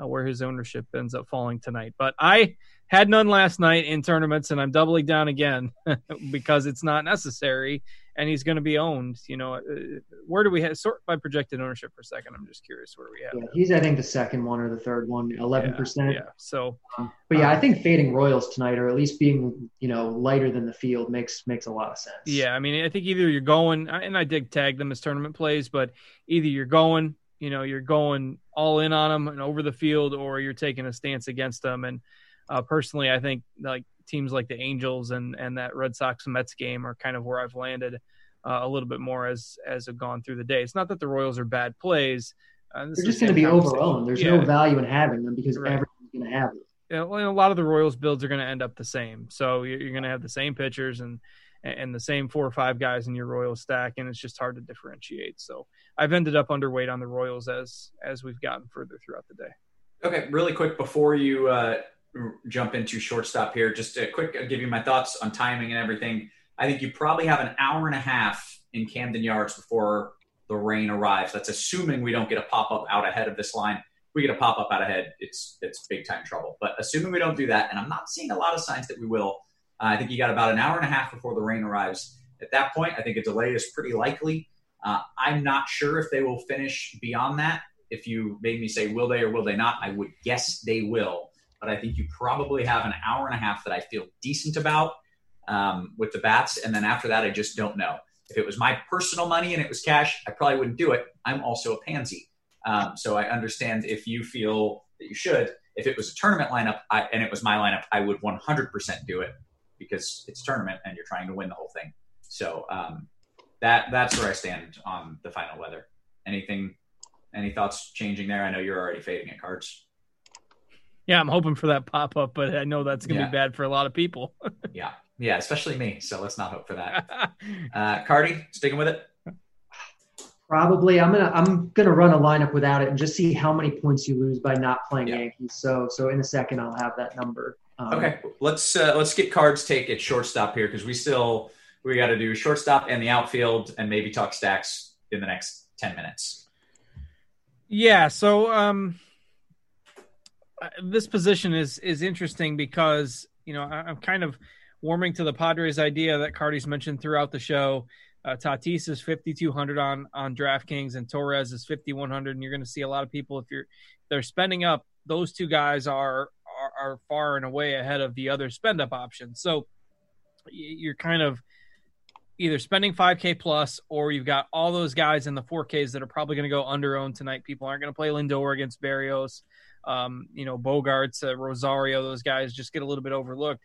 [0.00, 1.94] uh, where his ownership ends up falling tonight.
[1.98, 2.56] But I
[2.88, 5.72] had none last night in tournaments, and I'm doubling down again
[6.30, 7.82] because it's not necessary
[8.16, 9.20] and he's going to be owned.
[9.26, 9.60] You know, uh,
[10.26, 12.34] where do we have sort by projected ownership for a second?
[12.34, 13.32] I'm just curious where we have.
[13.34, 16.12] Yeah, he's I think the second one or the third one, eleven yeah, percent.
[16.12, 16.20] Yeah.
[16.36, 19.88] So, um, but yeah, um, I think fading Royals tonight, or at least being you
[19.88, 22.16] know lighter than the field, makes makes a lot of sense.
[22.26, 25.36] Yeah, I mean, I think either you're going, and I did tag them as tournament
[25.36, 25.92] plays, but
[26.26, 30.14] either you're going, you know, you're going all in on them and over the field,
[30.14, 31.84] or you're taking a stance against them.
[31.84, 32.00] And
[32.48, 36.54] uh, personally, I think like teams like the Angels and and that Red Sox Mets
[36.54, 37.94] game are kind of where I've landed
[38.44, 40.62] uh, a little bit more as as have gone through the day.
[40.62, 42.34] It's not that the Royals are bad plays.
[42.74, 44.06] Uh, They're just going to be overowned.
[44.06, 44.36] There's yeah.
[44.36, 45.72] no value in having them because right.
[45.72, 46.60] everyone's going to have them.
[46.90, 49.26] Yeah, well, a lot of the Royals builds are going to end up the same.
[49.28, 51.20] So you're, you're going to have the same pitchers and
[51.64, 54.54] and the same four or five guys in your Royal stack, and it's just hard
[54.54, 55.40] to differentiate.
[55.40, 55.66] So
[55.98, 59.50] I've ended up underweight on the Royals as as we've gotten further throughout the day.
[60.04, 61.78] Okay, really quick before you uh,
[62.48, 63.72] jump into shortstop here.
[63.72, 66.30] Just a quick, I'll give you my thoughts on timing and everything.
[66.58, 70.12] I think you probably have an hour and a half in Camden Yards before
[70.48, 71.32] the rain arrives.
[71.32, 73.76] That's assuming we don't get a pop up out ahead of this line.
[73.76, 76.56] If we get a pop up out ahead, it's it's big time trouble.
[76.60, 78.98] But assuming we don't do that, and I'm not seeing a lot of signs that
[78.98, 79.38] we will.
[79.80, 82.16] Uh, I think you got about an hour and a half before the rain arrives.
[82.40, 84.48] At that point, I think a delay is pretty likely.
[84.84, 87.62] Uh, I'm not sure if they will finish beyond that.
[87.90, 90.82] If you made me say will they or will they not, I would guess they
[90.82, 91.30] will
[91.60, 94.56] but I think you probably have an hour and a half that I feel decent
[94.56, 94.92] about
[95.48, 96.58] um, with the bats.
[96.58, 97.96] And then after that, I just don't know.
[98.28, 101.04] If it was my personal money and it was cash, I probably wouldn't do it.
[101.24, 102.28] I'm also a pansy.
[102.66, 105.54] Um, so I understand if you feel that you should.
[105.76, 109.06] If it was a tournament lineup I, and it was my lineup, I would 100%
[109.06, 109.30] do it
[109.78, 111.92] because it's tournament and you're trying to win the whole thing.
[112.22, 113.08] So um,
[113.60, 115.86] that that's where I stand on the final weather.
[116.26, 116.74] Anything,
[117.34, 118.42] any thoughts changing there?
[118.44, 119.85] I know you're already fading at cards.
[121.06, 123.30] Yeah, I'm hoping for that pop up, but I know that's going to yeah.
[123.30, 124.34] be bad for a lot of people.
[124.72, 126.00] yeah, yeah, especially me.
[126.00, 127.32] So let's not hope for that.
[127.74, 129.06] uh, Carty, sticking with it.
[130.48, 133.72] Probably, I'm gonna I'm gonna run a lineup without it and just see how many
[133.72, 135.18] points you lose by not playing yeah.
[135.18, 135.54] Yankees.
[135.54, 137.58] So so in a second I'll have that number.
[137.80, 141.50] Um, okay, let's uh, let's get cards take at shortstop here because we still
[141.82, 145.66] we got to do shortstop and the outfield and maybe talk stacks in the next
[145.78, 146.46] ten minutes.
[147.66, 148.06] Yeah.
[148.06, 149.00] So um,
[150.62, 154.38] uh, this position is is interesting because you know I, am kind of
[154.82, 157.86] warming to the Padres idea that Carty's mentioned throughout the show.
[158.24, 162.68] Uh, Tatis is 5200 on on DraftKings and Torres is 5100, and you're going to
[162.68, 163.66] see a lot of people if you're
[164.08, 164.86] they're spending up.
[165.04, 168.92] Those two guys are, are are far and away ahead of the other spend up
[168.92, 169.40] options.
[169.40, 169.66] So
[170.50, 171.40] you're kind of
[172.38, 176.06] either spending 5k plus or you've got all those guys in the 4ks that are
[176.06, 179.42] probably going to go under owned tonight people aren't going to play lindor against Berrios
[179.86, 183.64] um, you know, Bogaerts, uh, Rosario, those guys just get a little bit overlooked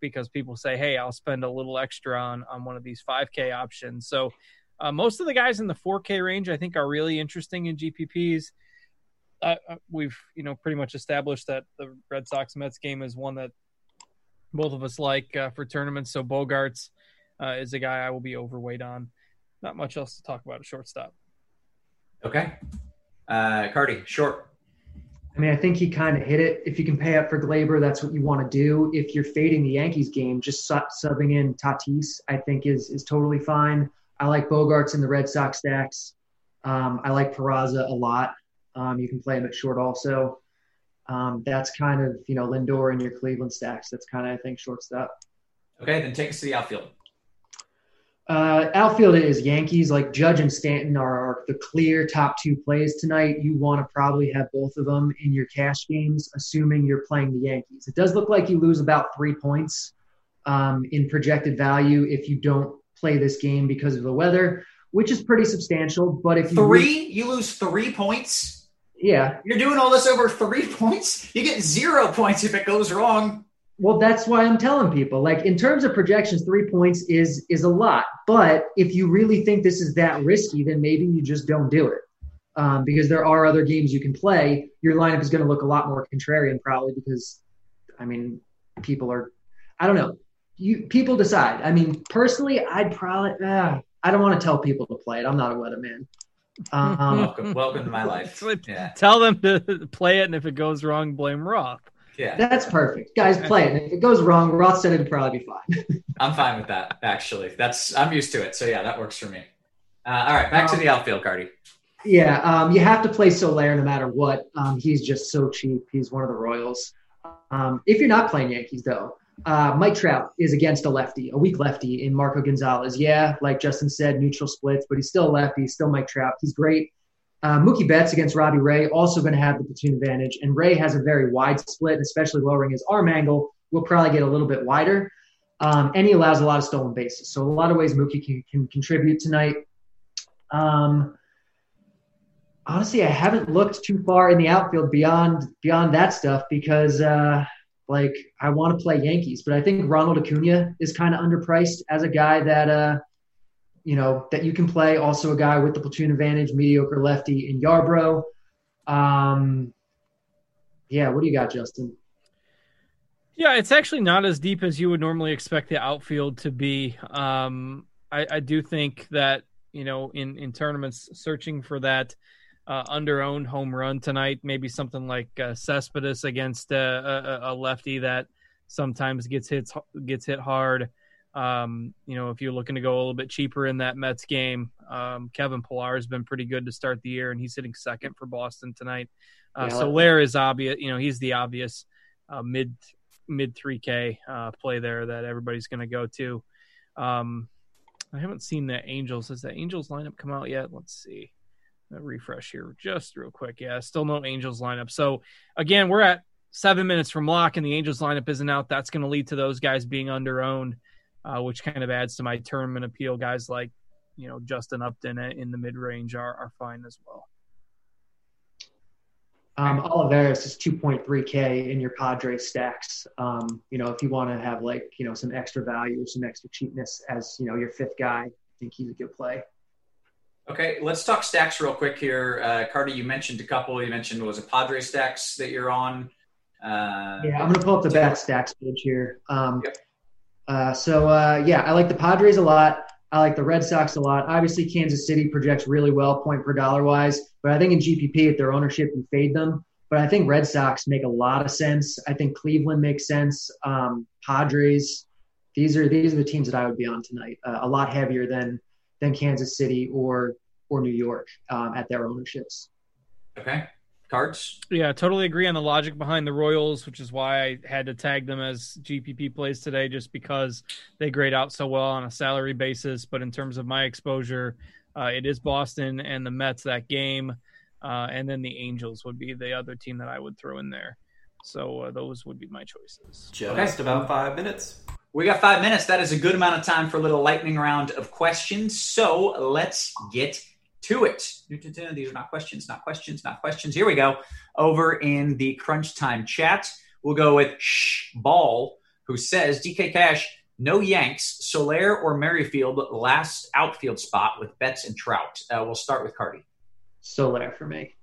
[0.00, 3.52] because people say, "Hey, I'll spend a little extra on on one of these 5K
[3.52, 4.32] options." So
[4.80, 7.76] uh, most of the guys in the 4K range, I think, are really interesting in
[7.76, 8.46] GPPs.
[9.42, 13.16] Uh, uh, we've you know pretty much established that the Red Sox Mets game is
[13.16, 13.50] one that
[14.52, 16.12] both of us like uh, for tournaments.
[16.12, 16.88] So Bogaerts
[17.42, 19.10] uh, is a guy I will be overweight on.
[19.62, 21.14] Not much else to talk about a shortstop.
[22.24, 22.54] Okay,
[23.28, 24.49] uh, Carty, short
[25.36, 26.62] I mean, I think he kind of hit it.
[26.66, 28.90] If you can pay up for Gleyber, that's what you want to do.
[28.92, 33.38] If you're fading the Yankees game, just subbing in Tatis, I think is is totally
[33.38, 33.88] fine.
[34.18, 36.14] I like Bogaerts in the Red Sox stacks.
[36.64, 38.34] Um, I like Peraza a lot.
[38.74, 40.40] Um, you can play him at short also.
[41.08, 43.88] Um, that's kind of you know Lindor in your Cleveland stacks.
[43.90, 45.10] That's kind of I think shortstop.
[45.80, 46.88] Okay, then take us to the outfield.
[48.30, 49.90] Uh, outfield is Yankees.
[49.90, 53.42] Like Judge and Stanton are, are the clear top two plays tonight.
[53.42, 57.32] You want to probably have both of them in your cash games, assuming you're playing
[57.32, 57.88] the Yankees.
[57.88, 59.94] It does look like you lose about three points
[60.46, 65.10] um, in projected value if you don't play this game because of the weather, which
[65.10, 66.12] is pretty substantial.
[66.12, 68.68] But if you three, you lose three points.
[68.96, 71.34] Yeah, you're doing all this over three points.
[71.34, 73.44] You get zero points if it goes wrong.
[73.80, 75.22] Well, that's why I'm telling people.
[75.22, 78.04] Like in terms of projections, three points is is a lot.
[78.26, 81.86] But if you really think this is that risky, then maybe you just don't do
[81.88, 82.00] it.
[82.56, 84.68] Um, because there are other games you can play.
[84.82, 87.40] Your lineup is going to look a lot more contrarian, probably because,
[87.98, 88.40] I mean,
[88.82, 89.32] people are.
[89.78, 90.18] I don't know.
[90.56, 91.62] You people decide.
[91.62, 93.32] I mean, personally, I'd probably.
[93.42, 95.26] Uh, I don't want to tell people to play it.
[95.26, 96.06] I'm not a weatherman.
[96.72, 98.42] Um, welcome, welcome to my life.
[98.68, 98.90] Yeah.
[98.94, 101.80] Tell them to play it, and if it goes wrong, blame Roth.
[102.18, 102.36] Yeah.
[102.36, 103.16] That's perfect.
[103.16, 103.82] Guys, play it.
[103.84, 106.02] If it goes wrong, Roth said it'd probably be fine.
[106.20, 107.54] I'm fine with that, actually.
[107.56, 108.54] That's I'm used to it.
[108.54, 109.42] So yeah, that works for me.
[110.04, 111.48] Uh, all right, back um, to the outfield, Carty.
[112.04, 114.50] Yeah, um, you have to play Soler no matter what.
[114.56, 115.86] Um, he's just so cheap.
[115.92, 116.94] He's one of the Royals.
[117.50, 119.16] Um, if you're not playing Yankees, though,
[119.46, 122.98] uh, Mike Trout is against a lefty, a weak lefty in Marco Gonzalez.
[122.98, 125.62] Yeah, like Justin said, neutral splits, but he's still a lefty.
[125.62, 126.34] He's still Mike Trout.
[126.40, 126.92] He's great.
[127.42, 130.74] Uh, Mookie Betts against Robbie Ray also going to have the platoon advantage, and Ray
[130.74, 134.46] has a very wide split, especially lowering his arm angle will probably get a little
[134.46, 135.10] bit wider.
[135.60, 137.32] Um, and he allows a lot of stolen bases.
[137.32, 139.56] So a lot of ways Mookie can, can contribute tonight.
[140.50, 141.16] Um,
[142.66, 147.44] honestly, I haven't looked too far in the outfield beyond beyond that stuff because uh,
[147.88, 151.82] like I want to play Yankees, but I think Ronald Acuna is kind of underpriced
[151.90, 152.98] as a guy that uh,
[153.84, 154.96] you know, that you can play.
[154.96, 158.22] Also, a guy with the platoon advantage, mediocre lefty in Yarbrough.
[158.86, 159.72] Um,
[160.88, 161.96] yeah, what do you got, Justin?
[163.36, 166.98] Yeah, it's actually not as deep as you would normally expect the outfield to be.
[167.08, 172.14] Um, I, I do think that you know, in in tournaments, searching for that
[172.66, 177.54] uh, under owned home run tonight, maybe something like uh, Cespedes against uh, a, a
[177.54, 178.26] lefty that
[178.66, 179.72] sometimes gets hits
[180.06, 180.90] gets hit hard.
[181.32, 184.24] Um, you know, if you're looking to go a little bit cheaper in that Mets
[184.24, 187.74] game, um, Kevin Pillar has been pretty good to start the year, and he's sitting
[187.74, 189.08] second for Boston tonight.
[189.54, 190.76] Uh, yeah, Soler is obvious.
[190.78, 191.84] You know, he's the obvious
[192.28, 192.74] uh, mid
[193.28, 196.42] mid three K uh, play there that everybody's going to go to.
[196.96, 197.48] Um,
[198.12, 199.28] I haven't seen the Angels.
[199.28, 200.72] Has the Angels lineup come out yet?
[200.72, 201.32] Let's see.
[201.90, 203.60] refresh here just real quick.
[203.60, 204.90] Yeah, still no Angels lineup.
[204.90, 205.22] So
[205.56, 208.68] again, we're at seven minutes from lock, and the Angels lineup isn't out.
[208.68, 210.76] That's going to lead to those guys being under owned
[211.24, 213.16] uh, which kind of adds to my tournament appeal.
[213.16, 213.70] Guys like,
[214.16, 217.28] you know, Justin Upton in the mid range are, are fine as well.
[219.56, 223.06] Um, Olivares is 2.3K in your Padres stacks.
[223.18, 226.24] Um, you know, if you want to have like, you know, some extra value some
[226.24, 229.42] extra cheapness as, you know, your fifth guy, I think he's a good play.
[230.50, 232.40] Okay, let's talk stacks real quick here.
[232.42, 233.82] Uh, Carty, you mentioned a couple.
[233.82, 236.10] You mentioned was it Padre stacks that you're on?
[236.64, 239.20] Uh, yeah, I'm going to pull up the bat stacks page here.
[239.28, 239.76] Um, yep.
[240.50, 242.88] Uh, so uh, yeah, I like the Padres a lot.
[243.12, 244.26] I like the Red Sox a lot.
[244.26, 248.28] Obviously, Kansas City projects really well point per dollar wise, but I think in GPP
[248.32, 249.64] at their ownership, you fade them.
[249.90, 252.00] But I think Red Sox make a lot of sense.
[252.08, 253.48] I think Cleveland makes sense.
[253.64, 255.06] Um, Padres,
[255.54, 257.38] these are these are the teams that I would be on tonight.
[257.44, 258.58] Uh, a lot heavier than
[259.00, 260.34] than Kansas City or
[260.68, 262.70] or New York um, at their ownerships.
[263.38, 263.68] Okay
[264.10, 264.60] cards.
[264.70, 267.94] Yeah, totally agree on the logic behind the Royals, which is why I had to
[267.94, 270.62] tag them as GPP plays today, just because
[270.98, 273.04] they grade out so well on a salary basis.
[273.04, 274.56] But in terms of my exposure,
[274.96, 277.34] uh, it is Boston and the Mets that game,
[277.82, 280.70] uh, and then the Angels would be the other team that I would throw in
[280.70, 280.98] there.
[281.44, 283.30] So uh, those would be my choices.
[283.32, 283.82] Just okay.
[283.82, 284.82] about five minutes.
[285.12, 285.86] We got five minutes.
[285.86, 288.80] That is a good amount of time for a little lightning round of questions.
[288.80, 290.44] So let's get
[290.82, 291.32] to it.
[291.48, 293.74] These are not questions, not questions, not questions.
[293.74, 294.16] Here we go.
[294.56, 296.70] Over in the crunch time chat,
[297.02, 300.26] we'll go with Shh Ball, who says DK Cash,
[300.58, 305.40] no Yanks, Soler or Merrifield, last outfield spot with Betts and Trout.
[305.50, 306.44] Uh, we'll start with Carty.
[307.00, 307.94] Soler for me.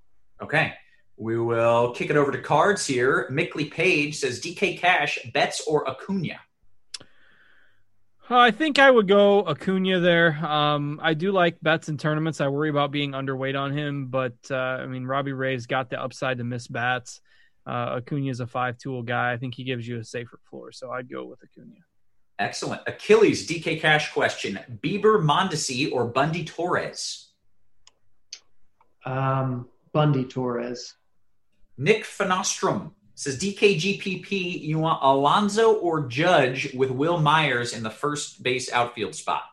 [0.42, 0.74] Okay.
[1.18, 3.28] We will kick it over to cards here.
[3.32, 6.40] Mickley Page says DK Cash, Betts or Acuna.
[8.30, 10.34] Uh, I think I would go Acuna there.
[10.46, 12.42] Um, I do like bets in tournaments.
[12.42, 16.02] I worry about being underweight on him, but uh, I mean Robbie Ray's got the
[16.02, 17.22] upside to miss bats.
[17.66, 19.32] Uh, Acuna is a five tool guy.
[19.32, 21.76] I think he gives you a safer floor, so I'd go with Acuna.
[22.38, 22.82] Excellent.
[22.86, 27.30] Achilles DK Cash question: Bieber, Mondesi, or Bundy Torres?
[29.06, 30.96] Um, Bundy Torres.
[31.78, 34.62] Nick Finostrom says DKGPP.
[34.62, 39.44] You want Alonso or Judge with Wil Myers in the first base outfield spot?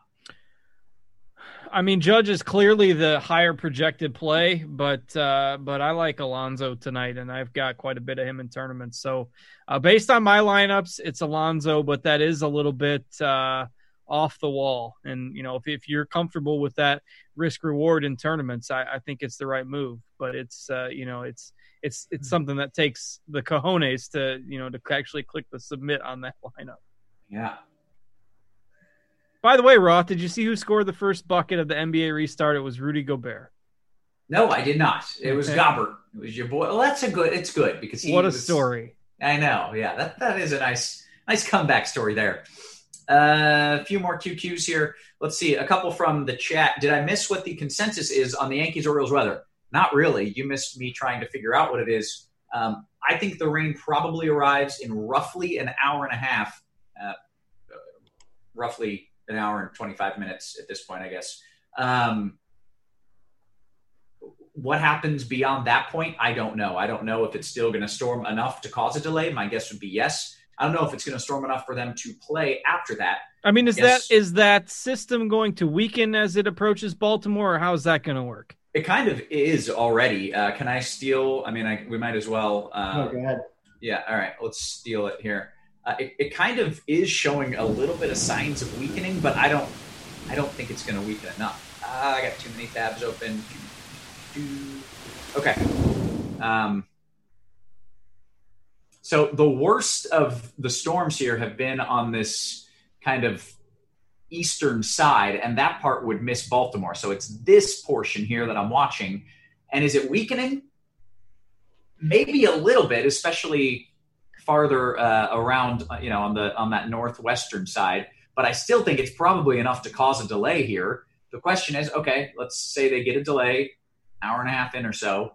[1.71, 6.75] I mean, Judge is clearly the higher projected play, but uh, but I like Alonso
[6.75, 8.99] tonight, and I've got quite a bit of him in tournaments.
[9.01, 9.29] So,
[9.67, 13.65] uh, based on my lineups, it's Alonso, but that is a little bit uh,
[14.07, 14.95] off the wall.
[15.03, 17.01] And you know, if if you're comfortable with that
[17.35, 19.99] risk reward in tournaments, I, I think it's the right move.
[20.17, 21.51] But it's uh, you know, it's
[21.85, 26.01] it's it's something that takes the cojones to you know to actually click the submit
[26.01, 26.81] on that lineup.
[27.29, 27.55] Yeah,
[29.45, 32.11] by the way, Roth, did you see who scored the first bucket of the NBA
[32.15, 32.55] restart?
[32.55, 33.51] It was Rudy Gobert.
[34.27, 35.05] No, I did not.
[35.21, 35.97] It was Gobert.
[36.15, 36.61] It was your boy.
[36.61, 37.31] Well, that's a good.
[37.31, 38.11] It's good because he.
[38.11, 38.95] What a was, story!
[39.21, 39.73] I know.
[39.75, 42.45] Yeah, that that is a nice nice comeback story there.
[43.07, 44.95] Uh, a few more QQs here.
[45.21, 45.53] Let's see.
[45.53, 46.81] A couple from the chat.
[46.81, 49.43] Did I miss what the consensus is on the Yankees Orioles weather?
[49.71, 50.29] Not really.
[50.35, 52.27] You missed me trying to figure out what it is.
[52.53, 56.61] Um, I think the rain probably arrives in roughly an hour and a half.
[57.01, 57.13] Uh,
[58.53, 61.41] roughly an hour and 25 minutes at this point, I guess.
[61.77, 62.37] Um,
[64.53, 66.77] what happens beyond that point, I don't know.
[66.77, 69.31] I don't know if it's still going to storm enough to cause a delay.
[69.33, 70.37] My guess would be yes.
[70.57, 73.17] I don't know if it's going to storm enough for them to play after that.
[73.43, 74.07] I mean, is Yes.
[74.07, 78.15] that is that system going to weaken as it approaches Baltimore, or how's that going
[78.15, 78.55] to work?
[78.75, 80.33] It kind of is already.
[80.33, 81.43] Uh, can I steal?
[81.47, 82.69] I mean, I, we might as well.
[82.73, 83.39] Uh, oh, go ahead.
[83.79, 85.53] Yeah, all right, let's steal it here.
[85.85, 89.37] Uh, it, it kind of is showing a little bit of signs of weakening, but
[89.37, 89.69] I don't,
[90.27, 91.81] I don't think it's going to weaken enough.
[91.81, 93.41] Uh, I got too many tabs open.
[95.37, 95.55] Okay.
[96.41, 96.83] Um,
[99.01, 102.67] so the worst of the storms here have been on this
[103.01, 103.49] kind of
[104.29, 106.95] eastern side, and that part would miss Baltimore.
[106.95, 109.25] So it's this portion here that I'm watching.
[109.71, 110.63] And is it weakening?
[112.01, 113.89] Maybe a little bit, especially
[114.45, 118.07] farther uh, around, uh, you know, on the on that northwestern side.
[118.35, 121.03] But I still think it's probably enough to cause a delay here.
[121.31, 123.71] The question is, okay, let's say they get a delay,
[124.21, 125.33] hour and a half in or so.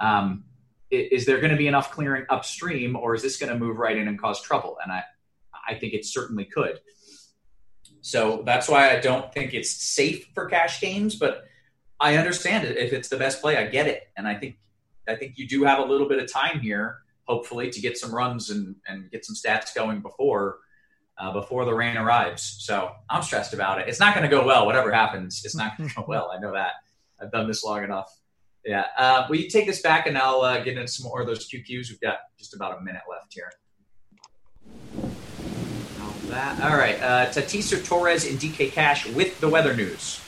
[0.00, 0.44] Um,
[0.90, 3.96] is there going to be enough clearing upstream, or is this going to move right
[3.96, 4.76] in and cause trouble?
[4.82, 5.02] And I,
[5.66, 6.80] I think it certainly could.
[8.02, 11.44] So that's why I don't think it's safe for cash games, but
[12.00, 12.76] I understand it.
[12.76, 14.58] If it's the best play, I get it, and I think
[15.08, 18.14] I think you do have a little bit of time here, hopefully, to get some
[18.14, 20.58] runs and, and get some stats going before
[21.18, 22.56] uh, before the rain arrives.
[22.58, 23.88] So I'm stressed about it.
[23.88, 24.66] It's not going to go well.
[24.66, 26.32] Whatever happens, it's not going to go well.
[26.32, 26.72] I know that.
[27.20, 28.12] I've done this long enough.
[28.64, 28.86] Yeah.
[28.98, 31.48] Uh, will you take this back, and I'll uh, get into some more of those
[31.48, 31.88] QQs.
[31.90, 33.52] We've got just about a minute left here.
[36.32, 36.62] All that.
[36.62, 37.00] All right.
[37.00, 40.20] Uh, Tatis or Torres in DK Cash with the weather news.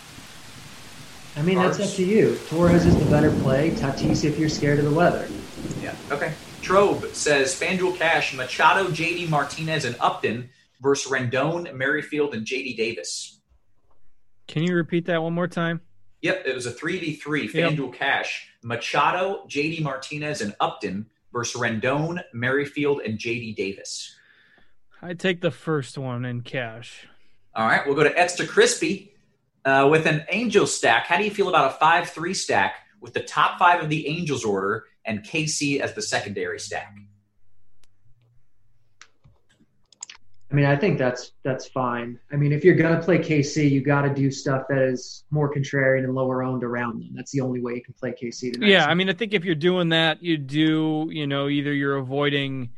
[1.37, 2.39] I mean, that's up to you.
[2.49, 3.71] Torres is the better play.
[3.71, 5.29] Tatis, if you're scared of the weather.
[5.83, 5.95] Yeah.
[6.11, 6.33] Okay.
[6.63, 10.49] Trobe says FanDuel Cash, Machado, JD Martinez, and Upton
[10.81, 13.41] versus Rendon, Merrifield, and JD Davis.
[14.47, 15.81] Can you repeat that one more time?
[16.23, 17.73] Yep, it was a 3v3 Yep.
[17.73, 18.49] FanDuel Cash.
[18.63, 24.17] Machado, JD Martinez, and Upton versus Rendon, Merrifield, and JD Davis.
[25.05, 27.07] I take the first one in cash.
[27.55, 29.13] All right, we'll go to Extra Crispy
[29.67, 31.05] uh, with an Angel stack.
[31.05, 34.09] How do you feel about a 5 3 stack with the top five of the
[34.09, 36.97] Angels order and KC as the secondary stack?
[40.51, 42.19] I mean, I think that's that's fine.
[42.33, 45.53] I mean, if you're gonna play KC, you got to do stuff that is more
[45.53, 47.11] contrarian and lower owned around them.
[47.13, 48.71] That's the only way you can play KC tonight.
[48.71, 51.97] Yeah, I mean, I think if you're doing that, you do, you know, either you're
[51.97, 52.71] avoiding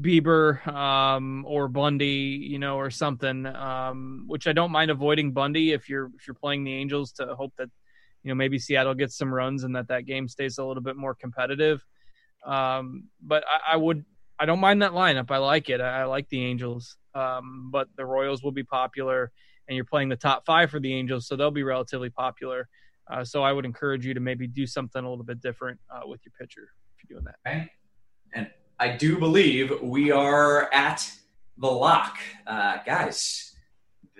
[0.00, 3.46] Bieber um, or Bundy, you know, or something.
[3.46, 7.34] Um, which I don't mind avoiding Bundy if you're if you're playing the Angels to
[7.34, 7.70] hope that
[8.22, 10.96] you know maybe Seattle gets some runs and that that game stays a little bit
[10.96, 11.84] more competitive.
[12.44, 14.04] Um, but I, I would
[14.38, 15.30] I don't mind that lineup.
[15.30, 15.80] I like it.
[15.80, 19.32] I, I like the Angels, um, but the Royals will be popular,
[19.66, 22.68] and you're playing the top five for the Angels, so they'll be relatively popular.
[23.10, 26.06] Uh, so I would encourage you to maybe do something a little bit different uh,
[26.06, 27.50] with your pitcher if you're doing that.
[27.50, 27.70] Okay.
[28.34, 28.50] And
[28.80, 31.10] I do believe we are at
[31.56, 32.18] the lock.
[32.46, 33.54] Uh, guys,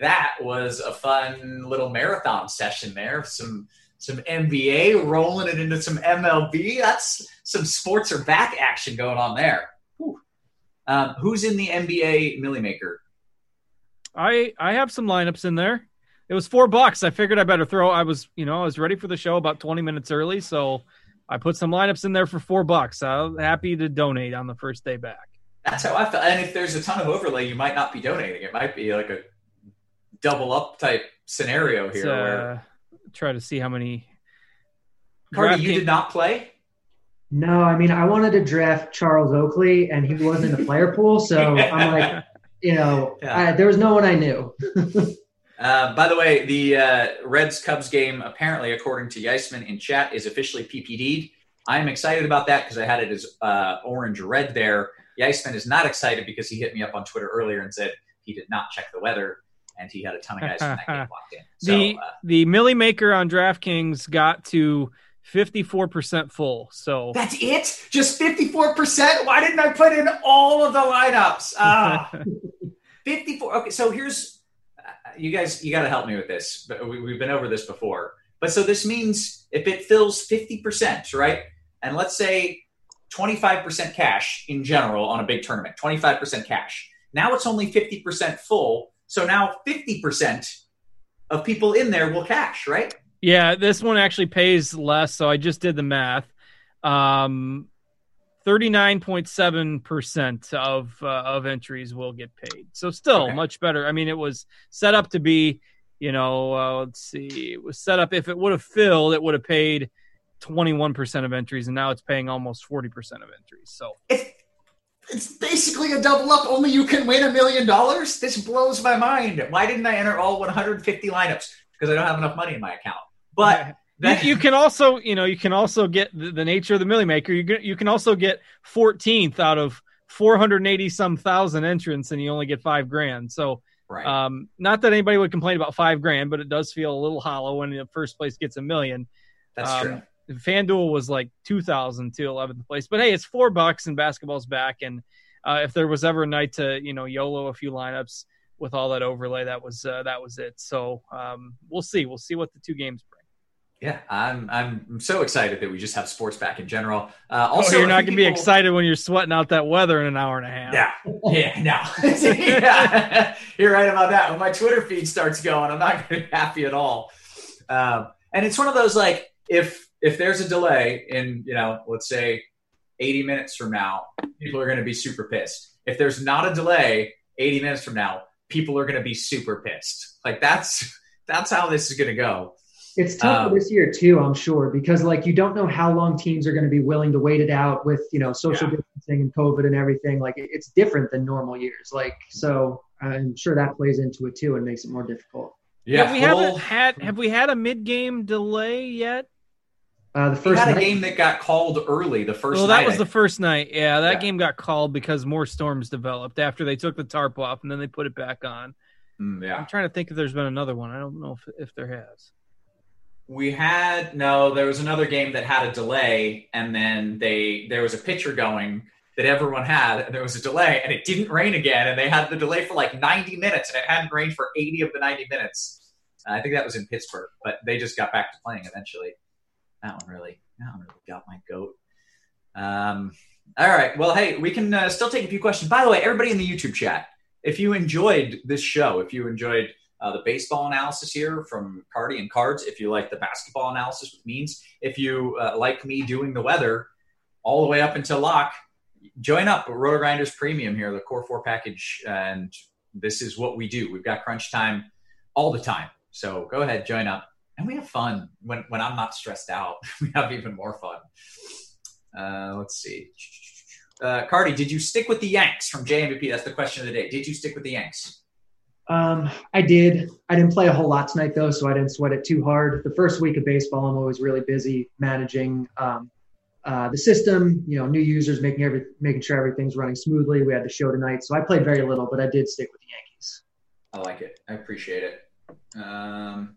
[0.01, 3.25] that was a fun little marathon session there.
[3.25, 3.69] Some
[3.99, 6.79] some NBA rolling it into some MLB.
[6.79, 9.71] That's some sports or back action going on there.
[10.87, 13.01] Um, who's in the NBA Millie Maker?
[14.15, 15.87] I I have some lineups in there.
[16.29, 17.03] It was four bucks.
[17.03, 17.91] I figured I better throw.
[17.91, 20.83] I was you know I was ready for the show about twenty minutes early, so
[21.29, 23.03] I put some lineups in there for four bucks.
[23.03, 25.29] I'm happy to donate on the first day back.
[25.65, 26.25] That's how I felt.
[26.25, 28.43] And if there's a ton of overlay, you might not be donating.
[28.43, 29.21] It might be like a
[30.23, 32.07] double up type scenario here.
[32.07, 32.67] Let's, uh, where
[33.13, 34.07] try to see how many.
[35.35, 36.53] Carty, you did not play.
[37.31, 40.95] No, I mean I wanted to draft Charles Oakley, and he wasn't in the player
[40.95, 42.25] pool, so I'm like,
[42.63, 43.39] you know, Yeah.
[43.39, 44.55] I, there was no one I knew.
[45.59, 50.13] Uh, by the way, the uh, Reds Cubs game, apparently, according to Yeisman in chat,
[50.13, 51.31] is officially PPD'd.
[51.67, 54.91] I'm excited about that because I had it as uh, orange red there.
[55.21, 58.33] Yeisman is not excited because he hit me up on Twitter earlier and said he
[58.33, 59.39] did not check the weather
[59.79, 61.41] and he had a ton of guys from that game locked in.
[61.59, 64.91] So, the uh, the Millie Maker on DraftKings got to
[65.23, 66.69] fifty four percent full.
[66.73, 67.87] So that's it?
[67.91, 69.25] Just 54%?
[69.25, 71.55] Why didn't I put in all of the lineups?
[71.59, 72.11] Ah.
[73.05, 74.38] 54 okay so here's
[75.17, 77.67] you guys you got to help me with this but we, we've been over this
[77.67, 81.41] before but so this means if it fills 50% right
[81.83, 82.63] and let's say
[83.15, 88.93] 25% cash in general on a big tournament 25% cash now it's only 50% full
[89.07, 90.63] so now 50%
[91.31, 95.15] of people in there will cash right Yeah, this one actually pays less.
[95.15, 96.27] So I just did the math.
[96.83, 97.69] Um,
[98.49, 102.67] thirty nine point seven percent of uh, of entries will get paid.
[102.73, 103.35] So still Okay.
[103.35, 103.87] much better.
[103.87, 105.61] I mean, it was set up to be,
[106.01, 108.15] you know, uh, let's see, it was set up.
[108.15, 109.91] If it would have filled, it would have paid
[110.41, 113.69] twenty one percent of entries, and now it's paying almost forty percent of entries.
[113.69, 114.33] So it's
[115.11, 118.95] it's basically a double up only you can win a million dollars this blows my
[118.95, 122.61] mind why didn't i enter all 150 lineups because i don't have enough money in
[122.61, 122.99] my account
[123.35, 126.75] but you, that, you can also, you know, you can also get the, the nature
[126.75, 127.33] of the Millie Maker.
[127.33, 128.41] You can, you can also get
[128.75, 133.31] 14th out of 480 some thousand entrants, and you only get five grand.
[133.31, 136.93] So, right um, not that anybody would complain about five grand, but it does feel
[136.93, 139.07] a little hollow when the first place gets a million.
[139.55, 140.03] that's um, true
[140.35, 144.79] FanDuel was like 2000 to 11th place, but hey, it's four bucks and basketball's back.
[144.83, 145.03] And
[145.45, 148.25] uh, if there was ever a night to, you know, YOLO a few lineups
[148.59, 150.55] with all that overlay, that was, uh, that was it.
[150.57, 152.07] So, um, we'll see.
[152.07, 153.08] We'll see what the two games bring.
[153.81, 157.11] Yeah i'm i'm so excited that we just have sports back in general.
[157.31, 159.67] Uh Also, also Oh, you're not going to be excited when you're sweating out that
[159.67, 160.73] weather in an hour and a half.
[160.73, 160.93] yeah
[161.31, 162.11] yeah no.
[162.33, 163.37] Yeah.
[163.57, 164.31] you're right about that.
[164.31, 167.11] When my twitter feed starts going i'm not going to be happy at all.
[167.69, 171.81] Um, and it's one of those like if if there's a delay in you know
[171.87, 172.43] let's say
[173.01, 174.07] 80 minutes from now
[174.41, 175.77] people are going to be super pissed.
[175.87, 179.63] If there's not a delay 80 minutes from now people are going to be super
[179.65, 180.19] pissed.
[180.25, 180.99] Like that's
[181.29, 182.55] that's how this is going to go
[182.99, 185.93] It's tough Um, for this year too, I'm sure, because like you don't know how
[185.95, 188.69] long teams are going to be willing to wait it out with you know social
[188.69, 188.77] Yeah.
[188.77, 190.19] distancing and COVID and everything.
[190.19, 191.91] Like it's different than normal years.
[191.93, 195.55] Like so, I'm sure that plays into it too and makes it more difficult.
[195.85, 196.99] Yeah, we full- haven't had.
[197.03, 199.27] Have we had a mid-game delay yet?
[200.15, 202.81] Uh, the we first had a game that got called early the first well, night
[202.81, 203.69] that was the first night.
[203.73, 204.21] Yeah, that Yeah.
[204.21, 207.79] game got called because more storms developed after they took the tarp off and then
[207.79, 208.75] they put it back on.
[209.21, 210.91] Mm, yeah I'm trying to think if there's been another one.
[210.91, 212.33] I don't know if if there has.
[213.29, 214.55] We had no.
[214.55, 218.33] There was another game that had a delay, and then they there was a pitcher
[218.33, 218.85] going
[219.19, 222.09] that everyone had, and there was a delay, and it didn't rain again, and they
[222.09, 225.01] had the delay for like 90 minutes, and it hadn't rained for 80 of the
[225.01, 225.93] 90 minutes.
[226.27, 229.15] Uh, I think that was in Pittsburgh, but they just got back to playing eventually.
[229.83, 231.75] That one really, that one really got my goat.
[232.55, 233.11] Um,
[233.59, 235.69] all right, well, hey, we can uh, still take a few questions.
[235.69, 237.09] By the way, everybody in the YouTube chat,
[237.43, 242.19] if you enjoyed this show, if you enjoyed uh, the baseball analysis here from Carty
[242.19, 242.65] and Cards.
[242.65, 246.43] If you like the basketball analysis with means, if you uh, like me doing the
[246.43, 246.87] weather
[247.43, 248.53] all the way up until lock,
[249.21, 252.03] join up RotoGrinders Premium here, the Core 4 package.
[252.07, 252.53] And
[252.95, 253.93] this is what we do.
[253.93, 254.85] We've got crunch time
[255.35, 255.89] all the time.
[256.11, 257.29] So go ahead, join up.
[257.57, 259.77] And we have fun when, when I'm not stressed out.
[260.01, 260.99] we have even more fun.
[262.17, 263.11] Uh, let's see.
[264.01, 266.31] Uh, Carty, did you stick with the Yanks from JMVP?
[266.31, 267.09] That's the question of the day.
[267.09, 268.18] Did you stick with the Yanks?
[268.89, 270.11] Um, I did.
[270.29, 272.83] I didn't play a whole lot tonight though, so I didn't sweat it too hard.
[272.85, 276.11] The first week of baseball, I'm always really busy managing um,
[276.65, 277.65] uh, the system.
[277.67, 280.43] You know, new users, making every making sure everything's running smoothly.
[280.43, 282.81] We had the show tonight, so I played very little, but I did stick with
[282.81, 283.43] the Yankees.
[283.93, 284.41] I like it.
[284.49, 285.21] I appreciate it.
[285.77, 286.57] Um,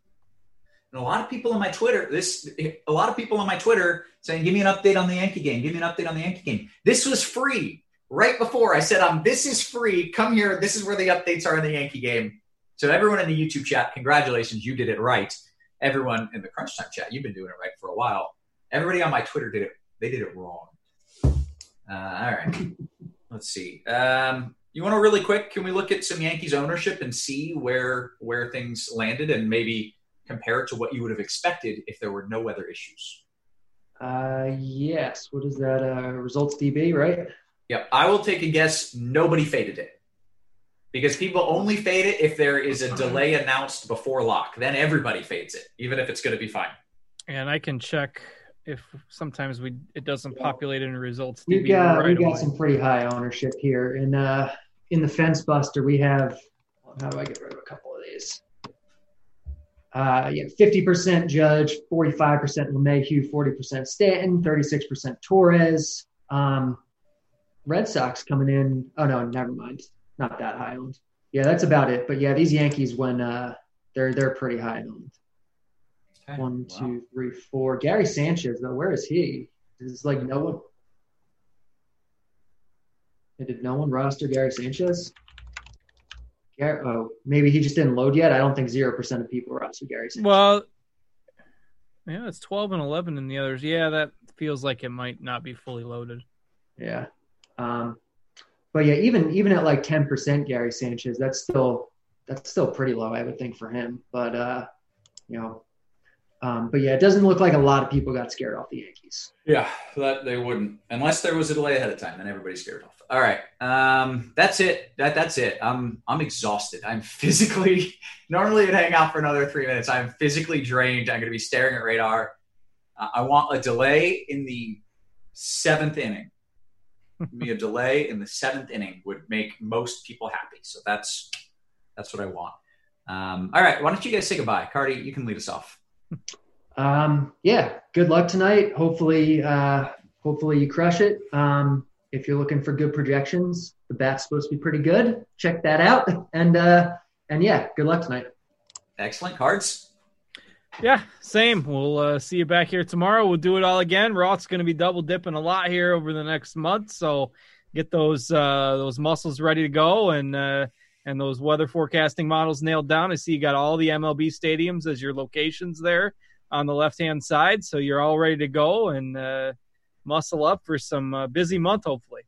[0.94, 2.50] and a lot of people on my Twitter, this
[2.88, 5.42] a lot of people on my Twitter saying, "Give me an update on the Yankee
[5.42, 5.62] game.
[5.62, 7.81] Give me an update on the Yankee game." This was free
[8.12, 10.12] right before I said, "Um, this is free.
[10.12, 10.60] Come here.
[10.60, 12.42] This is where the updates are in the Yankee game."
[12.76, 15.36] So everyone in the YouTube chat, congratulations, you did it right.
[15.82, 18.36] Everyone in the Crunch Time chat, you've been doing it right for a while.
[18.72, 19.72] Everybody on my Twitter did it.
[20.00, 20.68] They did it wrong.
[21.24, 21.30] Uh,
[21.90, 22.72] all right.
[23.30, 23.84] Let's see.
[23.86, 25.52] Um, you want to really quick?
[25.52, 29.96] Can we look at some Yankees ownership and see where where things landed, and maybe
[30.28, 33.24] compare it to what you would have expected if there were no weather issues?
[34.00, 35.28] Uh, yes.
[35.32, 35.84] What is that?
[35.84, 37.28] Uh, results DB, right?
[37.72, 37.88] Yep.
[37.94, 38.94] I will take a guess.
[38.94, 40.02] Nobody faded it
[40.92, 44.58] because people only fade it if there is a delay announced before lock.
[44.58, 46.68] Then everybody fades it, even if it's going to be fine.
[47.30, 48.22] And I can check
[48.66, 51.46] if sometimes we it doesn't populate in results.
[51.48, 53.96] We've got right we've got some pretty high ownership here.
[53.96, 54.54] In uh
[54.90, 56.38] in the fence buster, we have
[57.00, 58.42] how do I get rid of a couple of these?
[59.94, 65.18] Uh yeah, fifty percent Judge, forty five percent LeMahieu, forty percent Stanton, thirty six percent
[65.22, 66.06] Torres.
[66.30, 66.78] Um,
[67.66, 68.86] Red Sox coming in.
[68.98, 69.82] Oh no, never mind.
[70.18, 70.98] Not that high owned.
[71.32, 72.08] Yeah, that's about it.
[72.08, 73.56] But yeah, these Yankees when uh
[73.96, 75.12] they're they're pretty high owned.
[76.30, 76.40] Okay.
[76.40, 76.78] One, Wow.
[76.80, 77.78] two, three, four.
[77.78, 79.48] Gary Sanchez though, where is he?
[79.80, 80.60] Is like no one.
[83.46, 85.14] Did no one roster Gary Sanchez?
[86.60, 88.32] Gary, oh, maybe he just didn't load yet.
[88.32, 90.26] I don't think zero percent of people roster Gary Sanchez.
[90.26, 90.64] Well,
[92.08, 93.64] yeah, it's twelve and eleven in the others.
[93.64, 96.22] Yeah, that feels like it might not be fully loaded.
[96.78, 97.08] Yeah.
[97.58, 97.98] Um,
[98.74, 101.92] but yeah, even even at like ten percent Gary Sanchez, that's still
[102.28, 104.02] that's still pretty low, I would think, for him.
[104.12, 104.66] But uh,
[105.28, 105.64] you know,
[106.42, 108.78] um, but yeah, it doesn't look like a lot of people got scared off the
[108.78, 109.34] Yankees.
[109.46, 112.18] Yeah, that they wouldn't unless there was a delay ahead of time.
[112.18, 113.02] Then everybody's scared off.
[113.10, 114.94] All right, um, that's it.
[114.98, 115.60] That that's it.
[115.62, 116.82] I'm I'm exhausted.
[116.86, 117.96] I'm physically.
[118.30, 119.90] Normally, I'd hang out for another three minutes.
[119.90, 121.10] I'm physically drained.
[121.10, 122.32] I'm going to be staring at radar.
[122.98, 124.80] I want a delay in the
[125.34, 126.31] seventh inning.
[127.32, 130.58] Me a delay in the seventh inning would make most people happy.
[130.62, 131.30] So that's
[131.96, 132.54] that's what I want.
[133.08, 134.96] Um, all right, why don't you guys say goodbye, Carty?
[134.96, 135.80] You can lead us off.
[136.78, 138.74] Um, yeah, good luck tonight.
[138.74, 139.90] Hopefully, uh,
[140.22, 141.20] hopefully you crush it.
[141.34, 145.26] Um, if you're looking for good projections, the bat's supposed to be pretty good.
[145.38, 146.10] Check that out.
[146.34, 146.94] And uh,
[147.30, 148.28] and yeah, good luck tonight.
[148.98, 149.91] Excellent cards.
[150.82, 151.64] Yeah, same.
[151.64, 153.28] We'll uh, see you back here tomorrow.
[153.28, 154.14] We'll do it all again.
[154.14, 157.32] Roth's going to be double dipping a lot here over the next month, so
[157.76, 160.68] get those uh, those muscles ready to go and uh,
[161.06, 163.12] and those weather forecasting models nailed down.
[163.12, 166.14] I see you got all the MLB stadiums as your locations there
[166.52, 169.54] on the left hand side, so you're all ready to go and uh,
[170.06, 172.22] muscle up for some uh, busy month, hopefully.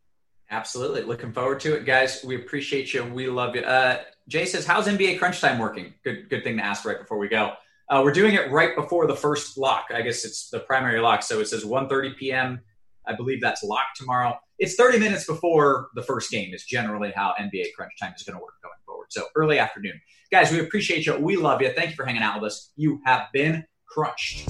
[0.50, 1.02] Absolutely.
[1.02, 2.24] Looking forward to it, guys.
[2.24, 3.04] We appreciate you.
[3.04, 3.62] We love you.
[3.62, 7.18] Uh, Jay says, "How's NBA Crunch Time working?" Good, good thing to ask right before
[7.18, 7.54] we go.
[7.90, 9.88] Uh, we're doing it right before the first lock.
[9.94, 12.62] I guess it's the primary lock, so it says 1:30 p.m.
[13.06, 14.38] I believe that's lock tomorrow.
[14.60, 16.54] It's 30 minutes before the first game.
[16.54, 19.08] Is generally how NBA Crunch Time is going to work going forward.
[19.10, 20.00] So early afternoon,
[20.32, 20.52] guys.
[20.52, 21.18] We appreciate you.
[21.18, 21.72] We love you.
[21.74, 22.72] Thank you for hanging out with us.
[22.76, 24.50] You have been crunched.